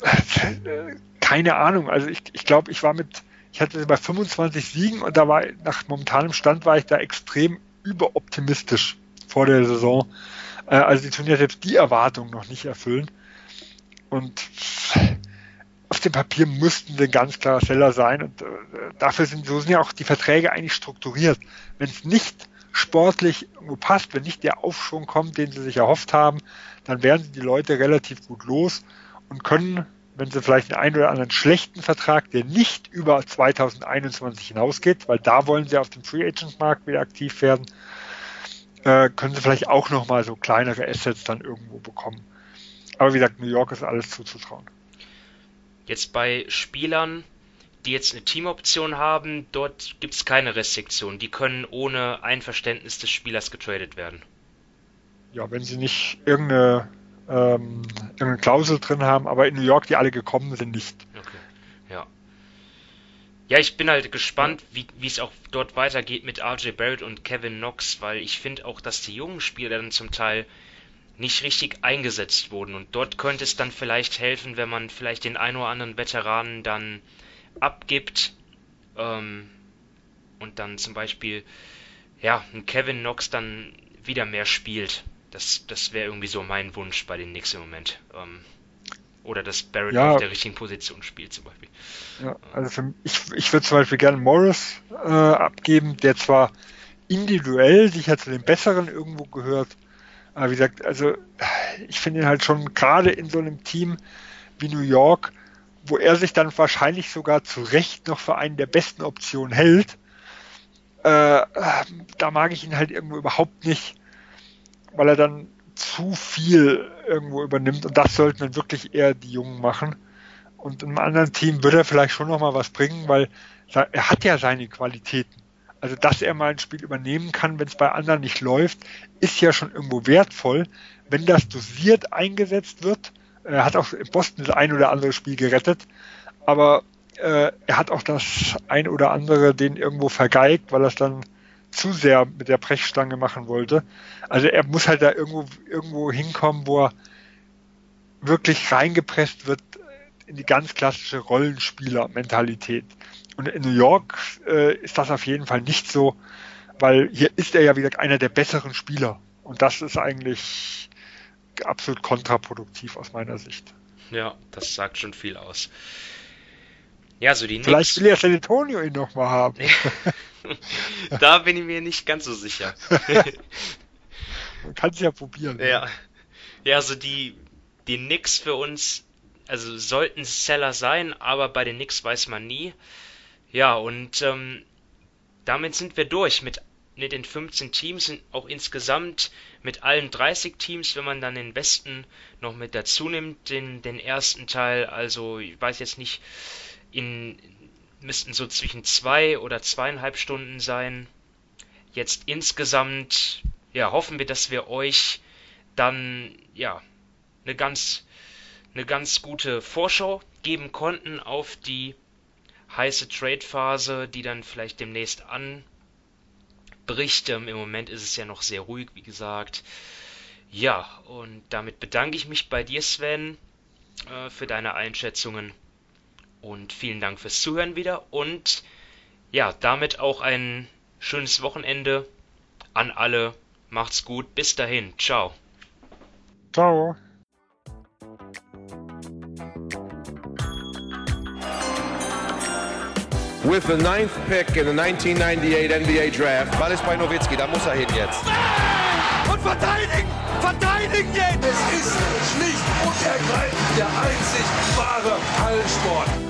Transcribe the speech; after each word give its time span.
keine 1.20 1.56
Ahnung. 1.56 1.90
Also 1.90 2.08
ich, 2.08 2.22
ich 2.32 2.44
glaube, 2.44 2.70
ich 2.70 2.82
war 2.82 2.94
mit, 2.94 3.22
ich 3.52 3.60
hatte 3.60 3.84
bei 3.86 3.96
25 3.96 4.66
Siegen 4.66 5.02
und 5.02 5.16
da 5.16 5.28
war 5.28 5.44
nach 5.64 5.86
momentanem 5.88 6.32
Stand 6.32 6.64
war 6.64 6.78
ich 6.78 6.86
da 6.86 6.96
extrem 6.96 7.58
überoptimistisch 7.84 8.96
vor 9.28 9.46
der 9.46 9.64
Saison. 9.64 10.08
Äh, 10.66 10.76
also 10.76 11.08
die 11.08 11.30
ja 11.30 11.36
selbst 11.36 11.62
die 11.64 11.76
Erwartungen 11.76 12.30
noch 12.30 12.48
nicht 12.48 12.64
erfüllen. 12.64 13.10
Und 14.08 14.42
auf 15.88 16.00
dem 16.00 16.12
Papier 16.12 16.46
müssten 16.46 16.96
sie 16.96 17.04
ein 17.04 17.10
ganz 17.10 17.38
klarer 17.38 17.60
Seller 17.60 17.92
sein. 17.92 18.22
Und 18.22 18.42
äh, 18.42 18.46
dafür 18.98 19.26
sind, 19.26 19.46
so 19.46 19.60
sind 19.60 19.70
ja 19.70 19.80
auch 19.80 19.92
die 19.92 20.04
Verträge 20.04 20.52
eigentlich 20.52 20.74
strukturiert. 20.74 21.38
Wenn 21.78 21.90
es 21.90 22.04
nicht 22.04 22.48
sportlich 22.72 23.48
irgendwo 23.54 23.76
passt, 23.76 24.14
wenn 24.14 24.22
nicht 24.22 24.44
der 24.44 24.64
Aufschwung 24.64 25.04
kommt, 25.04 25.36
den 25.36 25.52
sie 25.52 25.62
sich 25.62 25.76
erhofft 25.76 26.14
haben, 26.14 26.38
dann 26.84 27.02
werden 27.02 27.22
sie 27.22 27.32
die 27.32 27.40
Leute 27.40 27.78
relativ 27.78 28.26
gut 28.26 28.44
los 28.44 28.82
und 29.28 29.44
können, 29.44 29.86
wenn 30.14 30.30
sie 30.30 30.42
vielleicht 30.42 30.74
einen 30.74 30.96
oder 30.96 31.10
anderen 31.10 31.30
schlechten 31.30 31.82
Vertrag, 31.82 32.30
der 32.30 32.44
nicht 32.44 32.88
über 32.88 33.24
2021 33.24 34.48
hinausgeht, 34.48 35.08
weil 35.08 35.18
da 35.18 35.46
wollen 35.46 35.66
sie 35.66 35.78
auf 35.78 35.90
dem 35.90 36.04
Free 36.04 36.26
Agent 36.26 36.60
Markt 36.60 36.86
wieder 36.86 37.00
aktiv 37.00 37.40
werden, 37.42 37.66
äh, 38.84 39.08
können 39.10 39.34
sie 39.34 39.40
vielleicht 39.40 39.68
auch 39.68 39.90
nochmal 39.90 40.24
so 40.24 40.36
kleinere 40.36 40.86
Assets 40.86 41.24
dann 41.24 41.40
irgendwo 41.40 41.78
bekommen. 41.78 42.20
Aber 42.98 43.14
wie 43.14 43.18
gesagt, 43.18 43.40
New 43.40 43.46
York 43.46 43.72
ist 43.72 43.82
alles 43.82 44.10
zuzutrauen. 44.10 44.64
Jetzt 45.86 46.12
bei 46.12 46.44
Spielern, 46.48 47.24
die 47.84 47.92
jetzt 47.92 48.12
eine 48.12 48.24
Teamoption 48.24 48.96
haben, 48.96 49.46
dort 49.50 49.96
gibt 50.00 50.14
es 50.14 50.24
keine 50.24 50.54
Restriktion. 50.54 51.18
Die 51.18 51.28
können 51.28 51.64
ohne 51.64 52.22
Einverständnis 52.22 52.98
des 52.98 53.10
Spielers 53.10 53.50
getradet 53.50 53.96
werden. 53.96 54.22
Ja, 55.32 55.50
wenn 55.50 55.64
sie 55.64 55.78
nicht 55.78 56.18
irgendeine, 56.26 56.88
ähm, 57.28 57.82
irgendeine 58.12 58.38
Klausel 58.38 58.78
drin 58.78 59.02
haben, 59.02 59.26
aber 59.26 59.46
in 59.46 59.54
New 59.54 59.62
York, 59.62 59.86
die 59.86 59.96
alle 59.96 60.10
gekommen 60.10 60.54
sind, 60.56 60.74
nicht. 60.74 60.96
Okay, 61.18 61.38
ja. 61.90 62.06
Ja, 63.48 63.58
ich 63.58 63.76
bin 63.76 63.90
halt 63.90 64.10
gespannt, 64.12 64.62
wie 64.72 65.06
es 65.06 65.20
auch 65.20 65.32
dort 65.50 65.76
weitergeht 65.76 66.24
mit 66.24 66.40
RJ 66.40 66.72
Barrett 66.72 67.02
und 67.02 67.24
Kevin 67.24 67.58
Knox, 67.58 68.00
weil 68.00 68.18
ich 68.18 68.38
finde 68.38 68.64
auch, 68.64 68.80
dass 68.80 69.02
die 69.02 69.14
jungen 69.14 69.40
Spieler 69.40 69.76
dann 69.76 69.90
zum 69.90 70.10
Teil 70.10 70.46
nicht 71.18 71.42
richtig 71.42 71.78
eingesetzt 71.82 72.50
wurden. 72.50 72.74
Und 72.74 72.94
dort 72.94 73.18
könnte 73.18 73.44
es 73.44 73.56
dann 73.56 73.70
vielleicht 73.70 74.18
helfen, 74.18 74.56
wenn 74.56 74.68
man 74.68 74.90
vielleicht 74.90 75.24
den 75.24 75.36
ein 75.36 75.56
oder 75.56 75.66
anderen 75.66 75.96
Veteranen 75.96 76.62
dann 76.62 77.00
abgibt 77.60 78.32
ähm, 78.96 79.50
und 80.38 80.58
dann 80.58 80.78
zum 80.78 80.94
Beispiel 80.94 81.44
ja, 82.20 82.44
ein 82.54 82.66
Kevin 82.66 83.00
Knox 83.00 83.30
dann 83.30 83.72
wieder 84.04 84.24
mehr 84.24 84.46
spielt. 84.46 85.04
Das, 85.32 85.64
das 85.66 85.92
wäre 85.92 86.06
irgendwie 86.06 86.28
so 86.28 86.42
mein 86.42 86.76
Wunsch 86.76 87.06
bei 87.06 87.16
den 87.16 87.30
Knicks 87.30 87.54
im 87.54 87.60
Moment. 87.60 87.98
Ähm, 88.14 88.40
oder 89.24 89.42
dass 89.42 89.62
Barrett 89.62 89.94
ja. 89.94 90.12
auf 90.12 90.18
der 90.18 90.30
richtigen 90.30 90.54
Position 90.54 91.02
spielt 91.02 91.32
zum 91.32 91.44
Beispiel. 91.44 91.68
Ja, 92.22 92.36
also 92.52 92.70
für, 92.70 92.94
ich, 93.04 93.32
ich 93.34 93.52
würde 93.52 93.66
zum 93.66 93.78
Beispiel 93.78 93.98
gerne 93.98 94.16
Morris 94.16 94.80
äh, 94.90 95.08
abgeben, 95.08 95.96
der 95.96 96.16
zwar 96.16 96.52
individuell 97.08 97.90
sicher 97.90 98.18
zu 98.18 98.30
den 98.30 98.42
Besseren 98.42 98.88
irgendwo 98.88 99.24
gehört, 99.24 99.76
aber 100.34 100.46
wie 100.46 100.56
gesagt, 100.56 100.84
also 100.84 101.14
ich 101.88 102.00
finde 102.00 102.20
ihn 102.20 102.26
halt 102.26 102.44
schon 102.44 102.74
gerade 102.74 103.10
in 103.10 103.28
so 103.28 103.38
einem 103.38 103.62
Team 103.64 103.98
wie 104.58 104.68
New 104.68 104.80
York, 104.80 105.32
wo 105.84 105.98
er 105.98 106.16
sich 106.16 106.32
dann 106.32 106.56
wahrscheinlich 106.56 107.10
sogar 107.10 107.44
zu 107.44 107.62
Recht 107.62 108.08
noch 108.08 108.18
für 108.18 108.36
einen 108.36 108.56
der 108.56 108.66
besten 108.66 109.02
Optionen 109.02 109.52
hält, 109.52 109.98
äh, 111.04 111.42
da 112.18 112.30
mag 112.30 112.52
ich 112.52 112.64
ihn 112.64 112.76
halt 112.76 112.90
irgendwo 112.90 113.16
überhaupt 113.16 113.64
nicht, 113.64 113.96
weil 114.96 115.08
er 115.08 115.16
dann 115.16 115.46
zu 115.74 116.14
viel 116.14 116.90
irgendwo 117.06 117.42
übernimmt 117.42 117.86
und 117.86 117.96
das 117.96 118.14
sollten 118.14 118.40
dann 118.40 118.56
wirklich 118.56 118.94
eher 118.94 119.14
die 119.14 119.30
Jungen 119.30 119.60
machen. 119.60 119.96
Und 120.56 120.84
einem 120.84 120.98
anderen 120.98 121.32
Team 121.32 121.64
würde 121.64 121.78
er 121.78 121.84
vielleicht 121.84 122.14
schon 122.14 122.28
noch 122.28 122.40
mal 122.40 122.54
was 122.54 122.70
bringen, 122.70 123.08
weil 123.08 123.28
er 123.72 124.10
hat 124.10 124.24
ja 124.24 124.38
seine 124.38 124.68
Qualitäten. 124.68 125.42
Also, 125.80 125.96
dass 125.96 126.22
er 126.22 126.34
mal 126.34 126.52
ein 126.52 126.58
Spiel 126.60 126.84
übernehmen 126.84 127.32
kann, 127.32 127.58
wenn 127.58 127.66
es 127.66 127.74
bei 127.74 127.90
anderen 127.90 128.20
nicht 128.20 128.40
läuft, 128.40 128.78
ist 129.18 129.40
ja 129.40 129.52
schon 129.52 129.72
irgendwo 129.72 130.06
wertvoll. 130.06 130.68
Wenn 131.10 131.26
das 131.26 131.48
dosiert 131.48 132.12
eingesetzt 132.12 132.84
wird, 132.84 133.12
er 133.42 133.64
hat 133.64 133.74
auch 133.74 133.92
in 133.92 134.08
Boston 134.12 134.44
das 134.44 134.54
ein 134.54 134.72
oder 134.72 134.92
andere 134.92 135.12
Spiel 135.12 135.34
gerettet, 135.34 135.88
aber 136.46 136.84
äh, 137.16 137.50
er 137.66 137.76
hat 137.76 137.90
auch 137.90 138.02
das 138.02 138.56
ein 138.68 138.86
oder 138.86 139.10
andere 139.10 139.54
den 139.54 139.76
irgendwo 139.76 140.08
vergeigt, 140.08 140.70
weil 140.70 140.82
er 140.82 140.88
es 140.88 140.94
dann 140.94 141.24
zu 141.72 141.92
sehr 141.92 142.26
mit 142.26 142.48
der 142.48 142.58
Brechstange 142.58 143.16
machen 143.16 143.48
wollte. 143.48 143.82
Also 144.28 144.46
er 144.46 144.64
muss 144.66 144.88
halt 144.88 145.02
da 145.02 145.12
irgendwo, 145.12 145.46
irgendwo 145.68 146.12
hinkommen, 146.12 146.66
wo 146.66 146.84
er 146.84 146.92
wirklich 148.20 148.70
reingepresst 148.70 149.46
wird 149.46 149.60
in 150.26 150.36
die 150.36 150.44
ganz 150.44 150.74
klassische 150.74 151.18
Rollenspieler-Mentalität. 151.18 152.84
Und 153.36 153.48
in 153.48 153.62
New 153.62 153.74
York 153.74 154.18
äh, 154.46 154.74
ist 154.76 154.98
das 154.98 155.10
auf 155.10 155.26
jeden 155.26 155.46
Fall 155.46 155.62
nicht 155.62 155.90
so, 155.90 156.16
weil 156.78 157.08
hier 157.12 157.30
ist 157.36 157.54
er 157.54 157.62
ja 157.62 157.76
wieder 157.76 157.98
einer 157.98 158.18
der 158.18 158.28
besseren 158.28 158.74
Spieler. 158.74 159.20
Und 159.42 159.62
das 159.62 159.82
ist 159.82 159.96
eigentlich 159.96 160.88
absolut 161.64 162.02
kontraproduktiv 162.02 162.96
aus 162.96 163.12
meiner 163.12 163.38
Sicht. 163.38 163.74
Ja, 164.10 164.34
das 164.50 164.74
sagt 164.74 164.98
schon 164.98 165.14
viel 165.14 165.36
aus. 165.36 165.70
Ja, 167.22 167.36
so 167.36 167.46
die 167.46 167.62
Vielleicht 167.62 167.92
Knicks. 167.92 168.00
will 168.00 168.08
ja 168.08 168.16
San 168.16 168.34
Antonio 168.34 168.82
ihn 168.82 168.94
nochmal 168.94 169.28
haben. 169.28 169.56
da 171.20 171.38
bin 171.38 171.56
ich 171.56 171.62
mir 171.62 171.80
nicht 171.80 172.04
ganz 172.04 172.24
so 172.24 172.34
sicher. 172.34 172.74
Man 174.64 174.74
kann 174.74 174.90
es 174.90 174.98
ja 174.98 175.12
probieren. 175.12 175.60
Ja. 175.60 175.88
Ja, 176.64 176.76
also 176.76 176.96
die, 176.96 177.36
die 177.86 177.96
Knicks 177.96 178.38
für 178.38 178.56
uns, 178.56 179.04
also 179.46 179.78
sollten 179.78 180.24
Seller 180.24 180.72
sein, 180.72 181.12
aber 181.12 181.48
bei 181.48 181.62
den 181.62 181.76
Knicks 181.76 182.02
weiß 182.02 182.26
man 182.26 182.48
nie. 182.48 182.74
Ja, 183.52 183.74
und 183.74 184.20
ähm, 184.22 184.64
damit 185.44 185.76
sind 185.76 185.96
wir 185.96 186.06
durch 186.06 186.42
mit, 186.42 186.60
mit 186.96 187.12
den 187.12 187.24
15 187.24 187.70
Teams 187.70 188.08
und 188.08 188.20
auch 188.32 188.46
insgesamt 188.46 189.30
mit 189.62 189.84
allen 189.84 190.10
30 190.10 190.58
Teams, 190.58 190.96
wenn 190.96 191.04
man 191.04 191.20
dann 191.20 191.36
den 191.36 191.54
Westen 191.54 192.04
noch 192.40 192.56
mit 192.56 192.74
dazu 192.74 193.08
nimmt, 193.08 193.48
den, 193.48 193.80
den 193.80 194.00
ersten 194.00 194.48
Teil. 194.48 194.86
Also 194.86 195.38
ich 195.38 195.60
weiß 195.60 195.78
jetzt 195.78 195.98
nicht, 195.98 196.20
in 196.92 197.38
müssten 198.02 198.32
so 198.32 198.46
zwischen 198.46 198.84
zwei 198.84 199.38
oder 199.38 199.62
zweieinhalb 199.62 200.16
Stunden 200.16 200.60
sein. 200.60 201.06
Jetzt 201.92 202.24
insgesamt, 202.26 203.42
ja, 203.72 203.92
hoffen 203.92 204.18
wir, 204.18 204.26
dass 204.26 204.50
wir 204.50 204.68
euch 204.68 205.20
dann, 205.76 206.36
ja, 206.54 206.82
eine 207.44 207.54
ganz, 207.54 208.04
eine 208.74 208.84
ganz 208.84 209.22
gute 209.22 209.62
Vorschau 209.62 210.20
geben 210.42 210.72
konnten 210.72 211.20
auf 211.20 211.56
die 211.56 211.94
heiße 212.76 213.08
Trade-Phase, 213.08 214.08
die 214.08 214.22
dann 214.22 214.42
vielleicht 214.42 214.80
demnächst 214.80 215.24
anbricht. 215.26 215.64
Ähm, 217.28 217.48
Im 217.48 217.56
Moment 217.56 217.90
ist 217.90 218.02
es 218.02 218.16
ja 218.16 218.24
noch 218.24 218.42
sehr 218.42 218.62
ruhig, 218.62 218.88
wie 218.94 219.02
gesagt. 219.02 219.62
Ja, 220.50 221.00
und 221.06 221.42
damit 221.50 221.80
bedanke 221.80 222.16
ich 222.16 222.28
mich 222.28 222.48
bei 222.48 222.62
dir, 222.62 222.82
Sven, 222.82 223.36
äh, 224.10 224.30
für 224.30 224.46
deine 224.46 224.74
Einschätzungen. 224.74 225.52
Und 226.42 226.72
vielen 226.72 227.00
Dank 227.00 227.18
fürs 227.18 227.40
Zuhören 227.40 227.76
wieder. 227.76 228.04
Und 228.10 228.62
ja, 229.30 229.54
damit 229.60 229.98
auch 230.00 230.20
ein 230.20 230.68
schönes 230.98 231.40
Wochenende 231.42 232.06
an 232.74 232.90
alle. 232.90 233.34
Macht's 233.70 234.04
gut. 234.04 234.34
Bis 234.34 234.54
dahin. 234.54 234.92
Ciao. 234.98 235.32
Ciao. 236.52 236.96
with 243.44 243.64
the 243.66 243.76
ninth 243.76 244.12
pick 244.28 244.56
in 244.56 244.64
the 244.64 244.72
1998 244.72 245.70
NBA 245.70 246.10
Draft. 246.16 246.58
Ball 246.58 246.72
ist 246.72 246.84
bei 246.86 246.96
Nowitzki, 246.96 247.36
da 247.36 247.46
muss 247.46 247.66
er 247.66 247.74
hin 247.74 247.88
jetzt. 247.94 248.22
Und 249.30 249.40
verteidigen! 249.40 250.08
Verteidigen 250.40 251.14
jetzt! 251.14 251.44
Es 251.44 251.80
ist 251.80 251.92
schlicht 252.32 252.64
und 252.86 252.96
ergreifend 253.04 253.78
der 253.78 253.86
einzig 253.86 254.46
wahre 254.76 255.18
Hallensport. 255.44 256.21